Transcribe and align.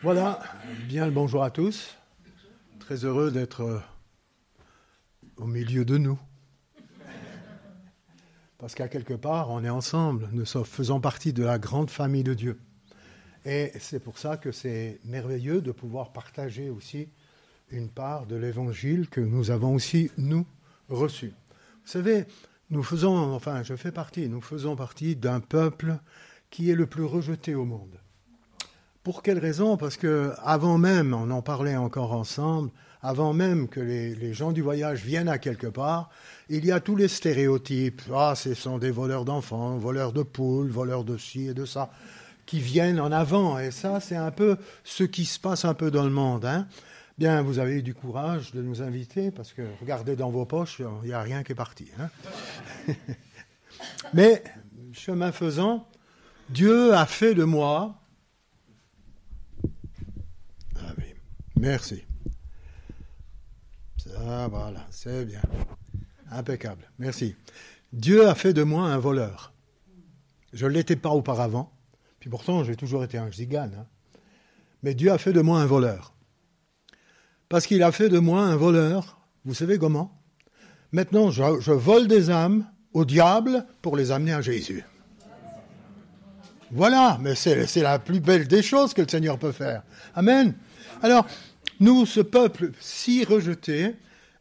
Voilà, 0.00 0.38
bien 0.86 1.06
le 1.06 1.10
bonjour 1.10 1.42
à 1.42 1.50
tous. 1.50 1.96
Très 2.78 3.04
heureux 3.04 3.32
d'être 3.32 3.62
euh, 3.62 3.80
au 5.36 5.46
milieu 5.46 5.84
de 5.84 5.98
nous. 5.98 6.16
Parce 8.58 8.76
qu'à 8.76 8.86
quelque 8.86 9.14
part, 9.14 9.50
on 9.50 9.64
est 9.64 9.68
ensemble, 9.68 10.28
nous 10.30 10.46
faisons 10.46 11.00
partie 11.00 11.32
de 11.32 11.42
la 11.42 11.58
grande 11.58 11.90
famille 11.90 12.22
de 12.22 12.34
Dieu. 12.34 12.60
Et 13.44 13.72
c'est 13.80 13.98
pour 13.98 14.18
ça 14.18 14.36
que 14.36 14.52
c'est 14.52 15.00
merveilleux 15.04 15.60
de 15.60 15.72
pouvoir 15.72 16.12
partager 16.12 16.70
aussi 16.70 17.08
une 17.70 17.88
part 17.88 18.26
de 18.26 18.36
l'évangile 18.36 19.08
que 19.08 19.20
nous 19.20 19.50
avons 19.50 19.74
aussi, 19.74 20.12
nous, 20.16 20.46
reçu. 20.88 21.32
Vous 21.84 21.90
savez, 21.90 22.24
nous 22.70 22.84
faisons, 22.84 23.34
enfin, 23.34 23.64
je 23.64 23.74
fais 23.74 23.90
partie, 23.90 24.28
nous 24.28 24.42
faisons 24.42 24.76
partie 24.76 25.16
d'un 25.16 25.40
peuple 25.40 25.98
qui 26.50 26.70
est 26.70 26.76
le 26.76 26.86
plus 26.86 27.04
rejeté 27.04 27.56
au 27.56 27.64
monde. 27.64 27.98
Pour 29.08 29.22
quelle 29.22 29.38
raison? 29.38 29.78
Parce 29.78 29.96
que 29.96 30.34
avant 30.44 30.76
même, 30.76 31.14
on 31.14 31.30
en 31.30 31.40
parlait 31.40 31.76
encore 31.76 32.12
ensemble, 32.12 32.68
avant 33.00 33.32
même 33.32 33.66
que 33.66 33.80
les, 33.80 34.34
gens 34.34 34.52
du 34.52 34.60
voyage 34.60 35.02
viennent 35.02 35.30
à 35.30 35.38
quelque 35.38 35.66
part, 35.66 36.10
il 36.50 36.66
y 36.66 36.72
a 36.72 36.78
tous 36.78 36.94
les 36.94 37.08
stéréotypes. 37.08 38.02
Ah, 38.14 38.34
ce 38.36 38.52
sont 38.52 38.76
des 38.76 38.90
voleurs 38.90 39.24
d'enfants, 39.24 39.78
voleurs 39.78 40.12
de 40.12 40.22
poules, 40.22 40.68
voleurs 40.68 41.04
de 41.04 41.16
ci 41.16 41.46
et 41.46 41.54
de 41.54 41.64
ça, 41.64 41.88
qui 42.44 42.60
viennent 42.60 43.00
en 43.00 43.10
avant. 43.10 43.58
Et 43.58 43.70
ça, 43.70 43.98
c'est 43.98 44.14
un 44.14 44.30
peu 44.30 44.58
ce 44.84 45.04
qui 45.04 45.24
se 45.24 45.40
passe 45.40 45.64
un 45.64 45.72
peu 45.72 45.90
dans 45.90 46.04
le 46.04 46.10
monde. 46.10 46.44
Hein. 46.44 46.66
Bien, 47.16 47.40
vous 47.40 47.58
avez 47.58 47.76
eu 47.76 47.82
du 47.82 47.94
courage 47.94 48.52
de 48.52 48.60
nous 48.60 48.82
inviter, 48.82 49.30
parce 49.30 49.54
que 49.54 49.62
regardez 49.80 50.16
dans 50.16 50.28
vos 50.28 50.44
poches, 50.44 50.82
il 51.02 51.08
n'y 51.08 51.14
a 51.14 51.22
rien 51.22 51.42
qui 51.44 51.52
est 51.52 51.54
parti. 51.54 51.88
Hein. 51.98 52.92
Mais, 54.12 54.44
chemin 54.92 55.32
faisant, 55.32 55.88
Dieu 56.50 56.92
a 56.92 57.06
fait 57.06 57.34
de 57.34 57.44
moi 57.44 57.98
Merci. 61.58 62.04
Ça, 63.96 64.48
voilà, 64.48 64.86
c'est 64.90 65.24
bien. 65.24 65.42
Impeccable. 66.30 66.88
Merci. 66.98 67.34
Dieu 67.92 68.28
a 68.28 68.34
fait 68.34 68.52
de 68.52 68.62
moi 68.62 68.84
un 68.84 68.98
voleur. 68.98 69.52
Je 70.52 70.66
ne 70.66 70.70
l'étais 70.70 70.96
pas 70.96 71.10
auparavant, 71.10 71.72
puis 72.20 72.30
pourtant 72.30 72.62
j'ai 72.62 72.76
toujours 72.76 73.02
été 73.02 73.18
un 73.18 73.30
zigane. 73.32 73.74
Hein. 73.78 73.86
Mais 74.82 74.94
Dieu 74.94 75.10
a 75.10 75.18
fait 75.18 75.32
de 75.32 75.40
moi 75.40 75.60
un 75.60 75.66
voleur. 75.66 76.14
Parce 77.48 77.66
qu'il 77.66 77.82
a 77.82 77.90
fait 77.90 78.08
de 78.08 78.18
moi 78.18 78.42
un 78.42 78.56
voleur, 78.56 79.18
vous 79.44 79.54
savez 79.54 79.78
comment? 79.78 80.12
Maintenant, 80.92 81.30
je, 81.30 81.60
je 81.60 81.72
vole 81.72 82.06
des 82.06 82.30
âmes 82.30 82.66
au 82.92 83.04
diable 83.04 83.66
pour 83.82 83.96
les 83.96 84.12
amener 84.12 84.32
à 84.32 84.42
Jésus. 84.42 84.84
Voilà, 86.70 87.18
mais 87.20 87.34
c'est 87.34 87.82
la 87.82 87.98
plus 87.98 88.20
belle 88.20 88.46
des 88.46 88.62
choses 88.62 88.94
que 88.94 89.02
le 89.02 89.08
Seigneur 89.08 89.38
peut 89.38 89.52
faire. 89.52 89.82
Amen. 90.14 90.54
Alors, 91.02 91.26
nous, 91.80 92.06
ce 92.06 92.20
peuple 92.20 92.72
si 92.80 93.24
rejeté, 93.24 93.94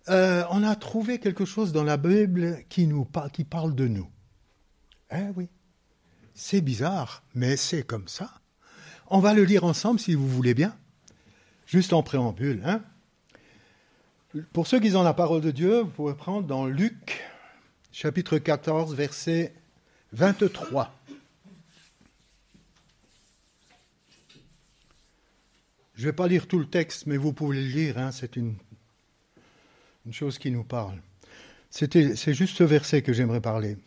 euh, 0.09 0.43
on 0.49 0.63
a 0.63 0.75
trouvé 0.75 1.19
quelque 1.19 1.45
chose 1.45 1.71
dans 1.71 1.83
la 1.83 1.97
Bible 1.97 2.63
qui, 2.69 2.87
nous, 2.87 3.07
qui 3.33 3.43
parle 3.43 3.75
de 3.75 3.87
nous. 3.87 4.09
Eh 5.11 5.27
oui, 5.35 5.49
c'est 6.33 6.61
bizarre, 6.61 7.23
mais 7.35 7.57
c'est 7.57 7.83
comme 7.83 8.07
ça. 8.07 8.31
On 9.09 9.19
va 9.19 9.33
le 9.33 9.43
lire 9.43 9.63
ensemble 9.63 9.99
si 9.99 10.15
vous 10.15 10.27
voulez 10.27 10.53
bien, 10.53 10.75
juste 11.65 11.93
en 11.93 12.03
préambule. 12.03 12.61
Hein. 12.65 12.81
Pour 14.53 14.67
ceux 14.67 14.79
qui 14.79 14.95
ont 14.95 15.03
la 15.03 15.13
parole 15.13 15.41
de 15.41 15.51
Dieu, 15.51 15.81
vous 15.81 15.89
pouvez 15.89 16.13
prendre 16.13 16.47
dans 16.47 16.65
Luc, 16.65 17.21
chapitre 17.91 18.37
14, 18.37 18.95
verset 18.95 19.53
23. 20.13 20.96
Je 25.97 26.03
ne 26.03 26.09
vais 26.09 26.13
pas 26.13 26.27
lire 26.27 26.45
tout 26.45 26.59
le 26.59 26.67
texte, 26.67 27.07
mais 27.07 27.17
vous 27.17 27.33
pouvez 27.33 27.57
le 27.57 27.67
lire, 27.67 27.97
hein, 27.97 28.11
c'est 28.11 28.35
une, 28.35 28.55
chose 30.11 30.37
qui 30.37 30.51
nous 30.51 30.63
parle. 30.63 31.01
C'est 31.71 32.33
juste 32.33 32.55
ce 32.55 32.63
verset 32.63 33.01
que 33.01 33.13
j'aimerais 33.13 33.41
parler. 33.41 33.77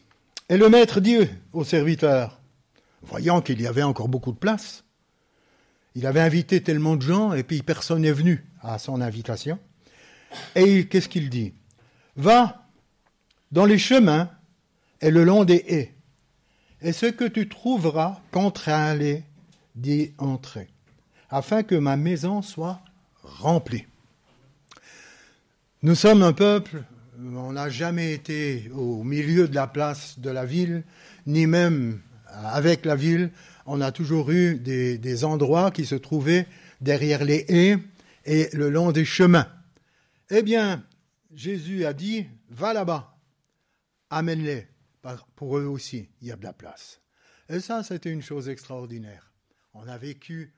Et 0.48 0.56
le 0.56 0.69
maître 0.69 1.00
dit 1.00 1.19
au 1.53 1.62
serviteur, 1.62 2.41
voyant 3.03 3.41
qu'il 3.41 3.62
y 3.62 3.66
avait 3.69 3.84
encore 3.84 4.09
beaucoup 4.09 4.32
de 4.32 4.38
place, 4.38 4.82
il 5.94 6.04
avait 6.04 6.21
invité 6.21 6.60
tellement 6.60 6.97
de 6.97 7.03
gens 7.03 7.32
et 7.32 7.44
puis 7.44 7.62
personne 7.62 8.03
n'est 8.03 8.10
venu 8.10 8.44
à 8.60 8.81
son 8.81 9.00
invitation. 9.00 9.60
Et 10.56 10.88
qu'est-ce 10.88 11.09
qu'il 11.09 11.31
dit? 11.31 11.54
Va 12.16 12.66
dans 13.53 13.66
les 13.66 13.78
chemins 13.78 14.32
et 15.00 15.12
le 15.12 15.22
long 15.22 15.44
des 15.44 15.65
haies, 15.69 15.94
et 16.82 16.92
ce 16.92 17.06
que 17.06 17.25
tu 17.25 17.48
trouveras 17.48 18.21
contre 18.32 18.69
aller 18.69 19.22
d'y 19.77 20.12
entrer 20.19 20.69
afin 21.30 21.62
que 21.62 21.74
ma 21.74 21.96
maison 21.96 22.42
soit 22.42 22.80
remplie. 23.22 23.86
Nous 25.82 25.94
sommes 25.94 26.22
un 26.22 26.32
peuple, 26.32 26.82
on 27.18 27.52
n'a 27.52 27.70
jamais 27.70 28.12
été 28.12 28.70
au 28.74 29.02
milieu 29.02 29.48
de 29.48 29.54
la 29.54 29.66
place 29.66 30.18
de 30.18 30.30
la 30.30 30.44
ville, 30.44 30.84
ni 31.26 31.46
même 31.46 32.00
avec 32.26 32.84
la 32.84 32.96
ville. 32.96 33.30
On 33.66 33.80
a 33.80 33.92
toujours 33.92 34.30
eu 34.30 34.56
des, 34.56 35.24
endroits 35.24 35.70
qui 35.70 35.86
se 35.86 35.94
trouvaient 35.94 36.46
derrière 36.80 37.24
les 37.24 37.44
haies 37.48 37.78
et 38.24 38.48
le 38.52 38.68
long 38.68 38.92
des 38.92 39.04
chemins. 39.04 39.47
Eh 40.30 40.42
bien, 40.42 40.84
Jésus 41.32 41.84
a 41.84 41.92
dit, 41.92 42.26
va 42.50 42.72
là-bas, 42.72 43.16
amène-les. 44.10 44.66
Pour 45.34 45.56
eux 45.56 45.64
aussi, 45.64 46.08
il 46.20 46.28
y 46.28 46.32
a 46.32 46.36
de 46.36 46.44
la 46.44 46.52
place. 46.52 47.00
Et 47.48 47.60
ça, 47.60 47.82
c'était 47.82 48.12
une 48.12 48.22
chose 48.22 48.48
extraordinaire. 48.48 49.32
On 49.72 49.88
a 49.88 49.97
vécu 49.97 50.52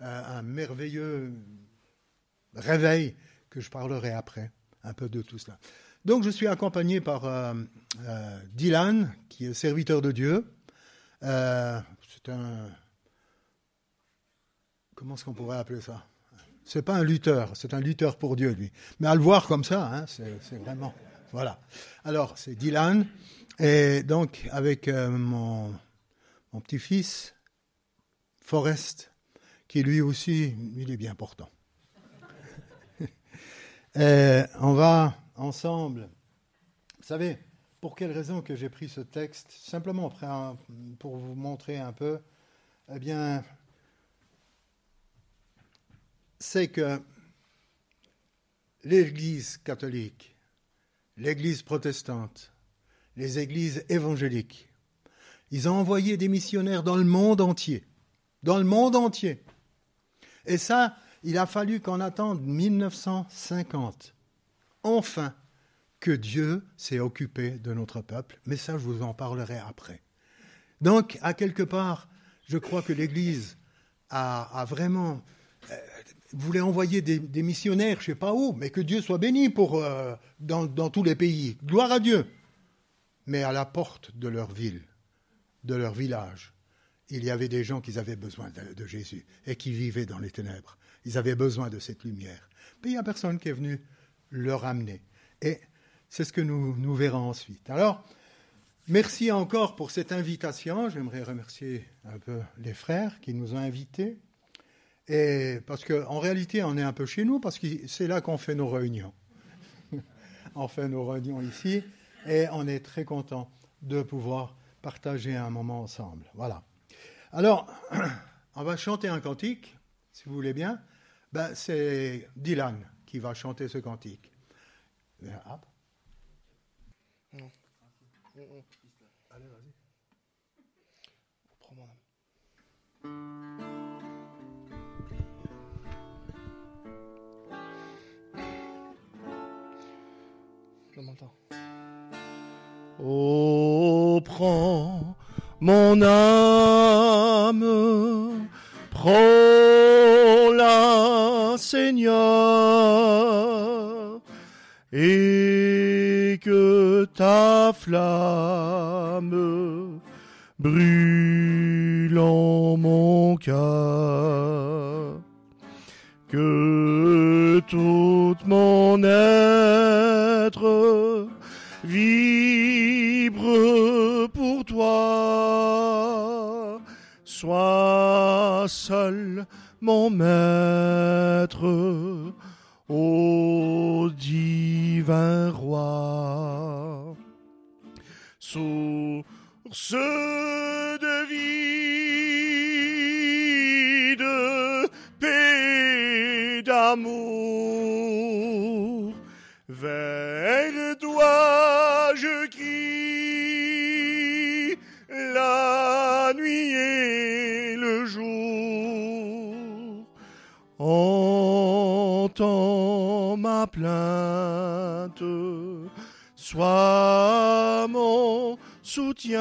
un, 0.00 0.42
merveilleux 0.42 1.32
réveil 2.54 3.14
que 3.50 3.60
je 3.60 3.70
parlerai 3.70 4.12
après, 4.12 4.50
un 4.84 4.92
peu 4.92 5.08
de 5.08 5.22
tout 5.22 5.38
cela. 5.38 5.58
Donc 6.04 6.24
je 6.24 6.30
suis 6.30 6.46
accompagné 6.46 7.00
par 7.00 7.24
euh, 7.24 7.54
euh, 8.00 8.40
Dylan, 8.54 9.14
qui 9.28 9.46
est 9.46 9.54
serviteur 9.54 10.00
de 10.00 10.12
Dieu. 10.12 10.44
Euh, 11.22 11.80
c'est 12.12 12.30
un... 12.30 12.68
Comment 14.94 15.14
est-ce 15.14 15.24
qu'on 15.24 15.34
pourrait 15.34 15.58
appeler 15.58 15.80
ça? 15.80 16.06
C'est 16.64 16.82
pas 16.82 16.96
un 16.96 17.04
lutteur, 17.04 17.56
c'est 17.56 17.72
un 17.72 17.80
lutteur 17.80 18.18
pour 18.18 18.36
Dieu, 18.36 18.50
lui. 18.52 18.70
Mais 19.00 19.08
à 19.08 19.14
le 19.14 19.20
voir 19.20 19.46
comme 19.46 19.64
ça, 19.64 19.90
hein, 19.94 20.04
c'est 20.06 20.58
vraiment... 20.58 20.94
Voilà. 21.32 21.60
Alors, 22.04 22.36
c'est 22.36 22.54
Dylan. 22.54 23.06
Et 23.58 24.02
donc, 24.02 24.48
avec 24.50 24.88
mon, 24.88 25.74
mon 26.52 26.60
petit-fils, 26.60 27.34
Forrest, 28.40 29.12
qui 29.68 29.82
lui 29.82 30.00
aussi, 30.00 30.54
il 30.76 30.90
est 30.90 30.96
bien 30.96 31.14
portant. 31.14 31.50
Euh, 33.96 34.46
on 34.60 34.74
va 34.74 35.16
ensemble. 35.34 36.08
Vous 36.98 37.04
savez, 37.04 37.38
pour 37.80 37.96
quelle 37.96 38.12
raison 38.12 38.42
que 38.42 38.54
j'ai 38.54 38.68
pris 38.68 38.88
ce 38.88 39.00
texte 39.00 39.50
Simplement 39.50 40.12
pour 40.98 41.16
vous 41.16 41.34
montrer 41.34 41.78
un 41.78 41.92
peu, 41.92 42.20
eh 42.94 42.98
bien, 42.98 43.42
c'est 46.38 46.68
que 46.68 47.00
l'Église 48.84 49.56
catholique, 49.56 50.36
l'Église 51.16 51.62
protestante, 51.62 52.52
les 53.16 53.38
églises 53.38 53.84
évangéliques, 53.88 54.68
ils 55.50 55.68
ont 55.68 55.74
envoyé 55.74 56.16
des 56.16 56.28
missionnaires 56.28 56.82
dans 56.82 56.96
le 56.96 57.04
monde 57.04 57.40
entier. 57.40 57.84
Dans 58.42 58.58
le 58.58 58.64
monde 58.64 58.94
entier. 58.94 59.42
Et 60.48 60.56
ça, 60.58 60.96
il 61.22 61.36
a 61.36 61.46
fallu 61.46 61.80
qu'on 61.80 62.00
attende 62.00 62.40
1950, 62.42 64.14
enfin, 64.82 65.34
que 66.00 66.10
Dieu 66.10 66.64
s'est 66.76 67.00
occupé 67.00 67.50
de 67.50 67.74
notre 67.74 68.00
peuple. 68.00 68.40
Mais 68.46 68.56
ça, 68.56 68.78
je 68.78 68.84
vous 68.84 69.02
en 69.02 69.12
parlerai 69.12 69.58
après. 69.58 70.02
Donc, 70.80 71.18
à 71.20 71.34
quelque 71.34 71.62
part, 71.62 72.08
je 72.48 72.56
crois 72.56 72.80
que 72.80 72.94
l'Église 72.94 73.58
a, 74.08 74.64
vraiment 74.66 75.20
euh, 75.70 75.76
voulait 76.32 76.60
envoyer 76.60 77.02
des, 77.02 77.42
missionnaires, 77.42 77.96
je 78.00 78.10
ne 78.10 78.14
sais 78.14 78.18
pas 78.18 78.32
où, 78.32 78.54
mais 78.54 78.70
que 78.70 78.80
Dieu 78.80 79.02
soit 79.02 79.18
béni 79.18 79.50
pour 79.50 79.76
euh, 79.76 80.14
dans, 80.40 80.66
tous 80.88 81.02
les 81.02 81.14
pays. 81.14 81.58
Gloire 81.62 81.92
à 81.92 82.00
Dieu. 82.00 82.26
Mais 83.26 83.42
à 83.42 83.52
la 83.52 83.66
porte 83.66 84.16
de 84.16 84.28
leur 84.28 84.50
ville, 84.50 84.82
de 85.64 85.74
leur 85.74 85.92
village, 85.92 86.54
il 87.10 87.24
y 87.24 87.30
avait 87.30 87.48
des 87.48 87.64
gens 87.64 87.80
qui 87.80 87.98
avaient 87.98 88.16
besoin 88.16 88.50
de, 88.76 88.86
Jésus 88.86 89.24
et 89.46 89.56
qui 89.56 89.72
vivaient 89.72 90.06
dans 90.06 90.18
les 90.18 90.30
ténèbres. 90.30 90.76
Ils 91.04 91.16
avaient 91.16 91.34
besoin 91.34 91.70
de 91.70 91.78
cette 91.78 92.04
lumière. 92.04 92.48
Mais 92.82 92.90
il 92.90 92.92
n'y 92.92 92.98
a 92.98 93.02
personne 93.02 93.38
qui 93.38 93.48
est 93.48 93.52
venu 93.52 93.80
leur 94.30 94.64
amener. 94.64 95.02
Et 95.40 95.60
c'est 96.08 96.24
ce 96.24 96.32
que 96.32 96.40
nous, 96.40 96.76
nous 96.76 96.94
verrons 96.94 97.30
ensuite. 97.30 97.70
Alors, 97.70 98.04
merci 98.88 99.32
encore 99.32 99.74
pour 99.76 99.90
cette 99.90 100.12
invitation. 100.12 100.90
J'aimerais 100.90 101.22
remercier 101.22 101.86
un 102.04 102.18
peu 102.18 102.40
les 102.58 102.74
frères 102.74 103.20
qui 103.20 103.32
nous 103.34 103.54
ont 103.54 103.58
invités. 103.58 104.18
Parce 105.66 105.84
qu'en 105.84 106.18
réalité, 106.18 106.62
on 106.62 106.76
est 106.76 106.82
un 106.82 106.92
peu 106.92 107.06
chez 107.06 107.24
nous, 107.24 107.40
parce 107.40 107.58
que 107.58 107.66
c'est 107.86 108.06
là 108.06 108.20
qu'on 108.20 108.36
fait 108.36 108.54
nos 108.54 108.68
réunions. 108.68 109.14
on 110.54 110.68
fait 110.68 110.88
nos 110.88 111.06
réunions 111.06 111.40
ici, 111.40 111.82
et 112.26 112.46
on 112.52 112.68
est 112.68 112.80
très 112.80 113.04
content 113.04 113.50
de 113.80 114.02
pouvoir 114.02 114.54
partager 114.82 115.34
un 115.34 115.48
moment 115.48 115.82
ensemble. 115.82 116.30
Voilà. 116.34 116.62
Alors, 117.32 117.70
on 118.54 118.64
va 118.64 118.76
chanter 118.76 119.08
un 119.08 119.20
cantique. 119.20 119.76
si 120.12 120.24
vous 120.24 120.34
voulez 120.34 120.54
bien, 120.54 120.82
ben, 121.32 121.54
c'est 121.54 122.30
Dylan 122.36 122.88
qui 123.04 123.18
va 123.18 123.34
chanter 123.34 123.68
ce 123.68 123.78
cantique. 123.78 124.32
Non. 127.34 127.50
Allez, 129.30 129.46
vas-y. 129.46 129.74
Prends 131.60 131.74
mon 131.74 131.86
Donne-moi 140.94 141.12
le 141.12 141.18
temps. 141.18 141.34
Oh, 143.00 144.20
prends 144.24 145.17
mon 145.60 146.00
âme, 146.02 147.64
prends-la, 148.90 150.74
Seigneur, 151.56 152.12
et 154.92 156.40
que 156.42 157.06
ta 157.14 157.72
flamme 157.78 159.30
brûle 160.58 162.18
en 162.18 162.76
mon 162.76 163.36
cœur, 163.36 165.20
que 166.28 167.62
toute 167.68 168.46
mon 168.46 169.02
être 169.02 171.07
seul 178.68 179.46
mon 179.80 180.10
maître, 180.10 181.64
ô 182.88 184.10
divin 184.16 185.50
roi. 185.50 187.16
Source 188.38 189.92
de 189.92 191.16
vie, 191.28 192.56
de 194.16 194.88
paix, 195.20 196.62
d'amour, 196.62 197.77
plainte, 213.66 215.22
sois 216.36 217.86
mon 217.88 218.56
soutien, 218.82 219.38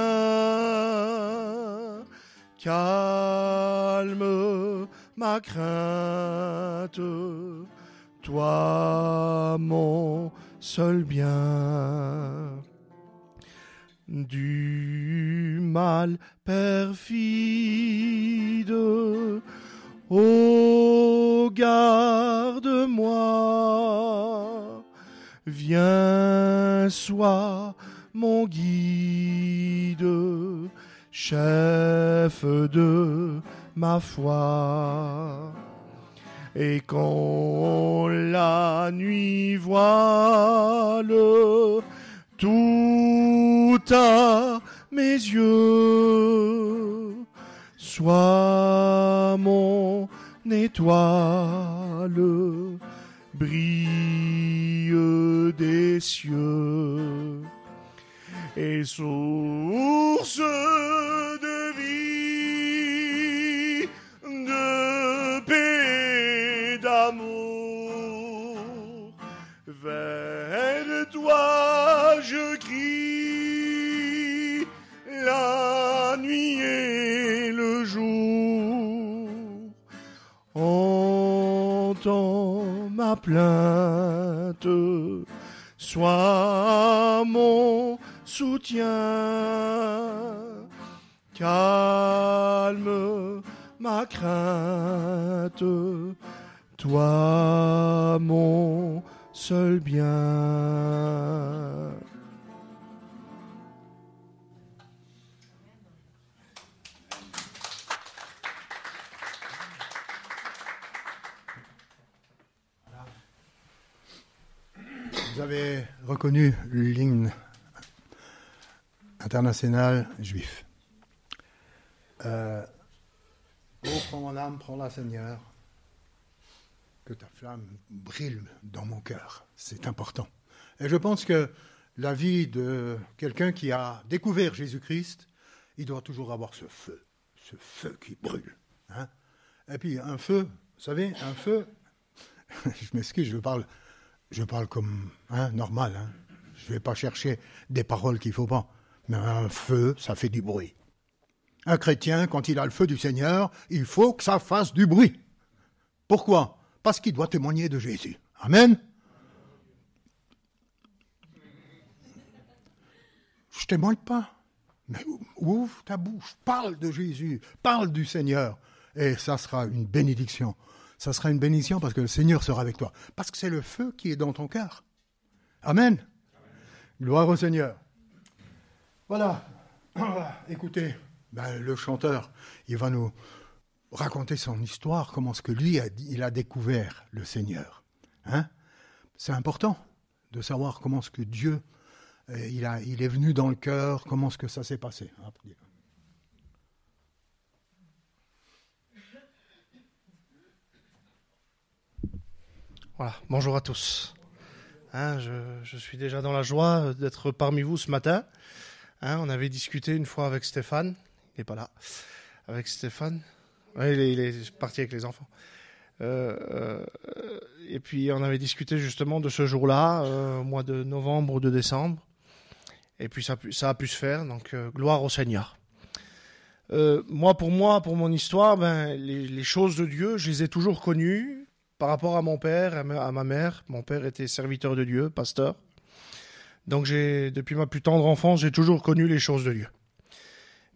calme 2.57 4.17
ma 5.15 5.39
crainte, 5.39 6.99
toi 8.21 9.57
mon 9.59 10.31
seul 10.59 11.03
bien. 11.03 12.63
Du 14.07 15.59
mal 15.61 16.17
perfide, 16.45 17.03
ô 20.09 21.49
garde-moi, 21.53 23.03
viens, 25.45 26.89
sois 26.89 27.75
mon 28.13 28.45
guide, 28.45 30.05
chef 31.11 32.45
de 32.45 33.41
ma 33.75 33.99
foi. 33.99 35.53
Et 36.55 36.81
quand 36.87 38.07
la 38.07 38.89
nuit 38.91 39.57
voile 39.57 41.13
tout 42.37 43.79
à 43.91 44.59
mes 44.91 45.13
yeux, 45.13 46.86
sois 47.97 49.37
mon 49.39 50.07
étoile, 50.51 52.21
brille 53.33 54.93
des 55.57 55.99
cieux 55.99 57.41
et 58.55 58.83
source 58.83 60.37
de 60.37 61.73
vie, 61.79 63.87
de 64.23 65.39
paix, 65.49 66.77
d'amour. 66.77 68.57
Vers 69.83 71.09
toi 71.11 72.21
je 72.21 72.57
plainte, 83.15 84.67
sois 85.77 87.23
mon 87.25 87.97
soutien, 88.25 88.85
calme 91.33 93.41
ma 93.79 94.05
crainte, 94.05 95.63
toi 96.77 98.17
mon 98.19 99.01
seul 99.33 99.79
bien. 99.79 100.05
Avez 115.47 115.85
reconnu 116.05 116.53
l'hymne 116.73 117.31
international 119.21 120.05
juif. 120.19 120.65
Euh, 122.25 122.65
oh, 123.85 123.89
prends 124.09 124.19
mon 124.19 124.35
âme, 124.35 124.59
prends-la, 124.59 124.89
Seigneur. 124.89 125.39
Que 127.05 127.13
ta 127.13 127.27
flamme 127.27 127.65
brille 127.89 128.41
dans 128.61 128.85
mon 128.85 128.99
cœur. 128.99 129.47
C'est 129.55 129.87
important. 129.87 130.27
Et 130.81 130.89
je 130.89 130.97
pense 130.97 131.23
que 131.23 131.49
la 131.95 132.13
vie 132.13 132.47
de 132.47 132.97
quelqu'un 133.15 133.53
qui 133.53 133.71
a 133.71 134.03
découvert 134.09 134.53
Jésus-Christ, 134.53 135.29
il 135.77 135.85
doit 135.85 136.01
toujours 136.01 136.33
avoir 136.33 136.55
ce 136.55 136.65
feu, 136.65 137.05
ce 137.37 137.55
feu 137.55 137.97
qui 138.03 138.17
brûle. 138.21 138.57
Hein. 138.89 139.07
Et 139.69 139.77
puis 139.77 139.97
un 139.97 140.17
feu, 140.17 140.41
vous 140.41 140.83
savez, 140.83 141.13
un 141.21 141.33
feu, 141.33 141.65
je 142.65 142.89
m'excuse, 142.91 143.29
je 143.29 143.37
parle, 143.37 143.65
je 144.31 144.43
parle 144.43 144.67
comme 144.67 145.09
hein, 145.29 145.51
normal. 145.51 145.93
Hein. 145.95 146.09
Je 146.55 146.69
ne 146.69 146.73
vais 146.73 146.79
pas 146.79 146.95
chercher 146.95 147.39
des 147.69 147.83
paroles 147.83 148.19
qu'il 148.19 148.31
ne 148.31 148.35
faut 148.35 148.47
pas. 148.47 148.69
Mais 149.07 149.17
un 149.17 149.49
feu, 149.49 149.95
ça 149.97 150.15
fait 150.15 150.29
du 150.29 150.41
bruit. 150.41 150.75
Un 151.65 151.77
chrétien, 151.77 152.27
quand 152.27 152.47
il 152.47 152.59
a 152.59 152.65
le 152.65 152.71
feu 152.71 152.87
du 152.87 152.97
Seigneur, 152.97 153.51
il 153.69 153.85
faut 153.85 154.13
que 154.13 154.23
ça 154.23 154.39
fasse 154.39 154.73
du 154.73 154.85
bruit. 154.85 155.19
Pourquoi? 156.07 156.57
Parce 156.83 156.99
qu'il 156.99 157.13
doit 157.13 157.27
témoigner 157.27 157.69
de 157.69 157.79
Jésus. 157.79 158.17
Amen. 158.39 158.79
Je 163.51 163.65
témoigne 163.65 163.97
pas. 163.97 164.33
Mais 164.87 165.03
ouvre 165.37 165.83
ta 165.83 165.97
bouche, 165.97 166.37
parle 166.45 166.79
de 166.79 166.91
Jésus, 166.91 167.41
parle 167.61 167.91
du 167.91 168.05
Seigneur. 168.05 168.57
Et 168.95 169.15
ça 169.15 169.37
sera 169.37 169.65
une 169.65 169.85
bénédiction. 169.85 170.55
Ça 170.97 171.13
sera 171.13 171.29
une 171.29 171.39
bénédiction 171.39 171.79
parce 171.79 171.93
que 171.93 172.01
le 172.01 172.07
Seigneur 172.07 172.43
sera 172.43 172.61
avec 172.61 172.77
toi. 172.77 172.91
Parce 173.15 173.31
que 173.31 173.37
c'est 173.37 173.49
le 173.49 173.61
feu 173.61 173.93
qui 173.97 174.11
est 174.11 174.15
dans 174.15 174.33
ton 174.33 174.47
cœur. 174.47 174.83
Amen. 175.61 175.97
Gloire 177.01 177.27
au 177.27 177.35
Seigneur. 177.35 177.79
Voilà. 179.07 179.47
Écoutez, 180.49 180.95
ben, 181.31 181.59
le 181.59 181.75
chanteur, 181.75 182.31
il 182.67 182.77
va 182.77 182.89
nous 182.89 183.11
raconter 183.91 184.37
son 184.37 184.59
histoire, 184.61 185.11
comment 185.11 185.33
ce 185.33 185.41
que 185.41 185.51
lui, 185.51 185.79
a, 185.79 185.85
il 186.09 186.23
a 186.23 186.31
découvert 186.31 187.05
le 187.11 187.23
Seigneur. 187.23 187.83
Hein 188.25 188.47
C'est 189.15 189.31
important 189.31 189.77
de 190.31 190.41
savoir 190.41 190.79
comment 190.79 191.01
ce 191.01 191.09
que 191.09 191.21
Dieu, 191.21 191.61
il, 192.29 192.65
a, 192.65 192.81
il 192.81 193.01
est 193.01 193.07
venu 193.07 193.33
dans 193.33 193.49
le 193.49 193.55
cœur, 193.55 194.03
comment 194.03 194.29
ce 194.29 194.37
que 194.37 194.47
ça 194.47 194.63
s'est 194.63 194.77
passé. 194.77 195.11
Voilà, 202.97 203.13
bonjour 203.29 203.55
à 203.55 203.61
tous. 203.61 204.15
Hein, 204.91 205.19
je, 205.19 205.77
suis 205.77 205.99
déjà 205.99 206.23
dans 206.23 206.31
la 206.31 206.41
joie 206.41 206.95
d'être 206.95 207.29
parmi 207.29 207.61
vous 207.61 207.77
ce 207.77 207.91
matin. 207.91 208.23
Hein, 209.03 209.19
on 209.21 209.29
avait 209.29 209.49
discuté 209.49 209.91
une 209.95 210.07
fois 210.07 210.25
avec 210.25 210.43
Stéphane, 210.43 210.95
il 211.35 211.41
n'est 211.41 211.43
pas 211.43 211.53
là, 211.53 211.69
avec 212.47 212.67
Stéphane. 212.67 213.21
Il, 213.77 214.19
est, 214.19 214.49
parti 214.49 214.81
avec 214.81 214.91
les 214.91 215.05
enfants. 215.05 215.27
Euh, 216.01 216.39
euh, 216.49 216.85
et 217.69 217.79
puis 217.79 218.11
on 218.11 218.23
avait 218.23 218.39
discuté 218.39 218.79
justement 218.79 219.19
de 219.19 219.29
ce 219.29 219.45
jour-là, 219.45 220.01
euh, 220.01 220.39
au 220.39 220.43
mois 220.43 220.63
de 220.63 220.83
novembre 220.83 221.35
ou 221.35 221.39
de 221.39 221.51
décembre. 221.51 222.03
Et 222.99 223.09
puis 223.09 223.23
ça, 223.23 223.33
a 223.33 223.75
pu- 223.75 223.87
se 223.87 223.95
faire, 223.95 224.25
donc 224.25 224.55
gloire 224.73 225.03
au 225.03 225.09
Seigneur. 225.09 225.59
Moi, 226.71 227.37
pour 227.37 227.51
moi, 227.51 227.81
pour 227.81 227.95
mon 227.95 228.11
histoire, 228.11 228.57
ben, 228.57 228.95
les 228.95 229.43
choses 229.43 229.75
de 229.75 229.85
Dieu, 229.85 230.17
je 230.17 230.31
les 230.31 230.41
ai 230.41 230.47
toujours 230.47 230.81
connues 230.81 231.46
par 231.77 231.89
rapport 231.89 232.17
à 232.17 232.21
mon 232.21 232.37
père, 232.37 232.75
à 232.75 232.83
ma, 232.83 233.23
mère. 233.23 233.63
Mon 233.67 233.83
père 233.83 234.05
était 234.05 234.27
serviteur 234.27 234.75
de 234.75 234.83
Dieu, 234.83 235.09
pasteur. 235.09 235.55
Donc 236.65 236.85
j'ai, 236.85 237.31
depuis 237.31 237.55
ma 237.55 237.67
plus 237.67 237.81
tendre 237.81 238.05
enfance, 238.05 238.41
j'ai 238.41 238.51
toujours 238.51 238.81
connu 238.81 239.07
les 239.07 239.19
choses 239.19 239.45
de 239.45 239.53
Dieu. 239.53 239.67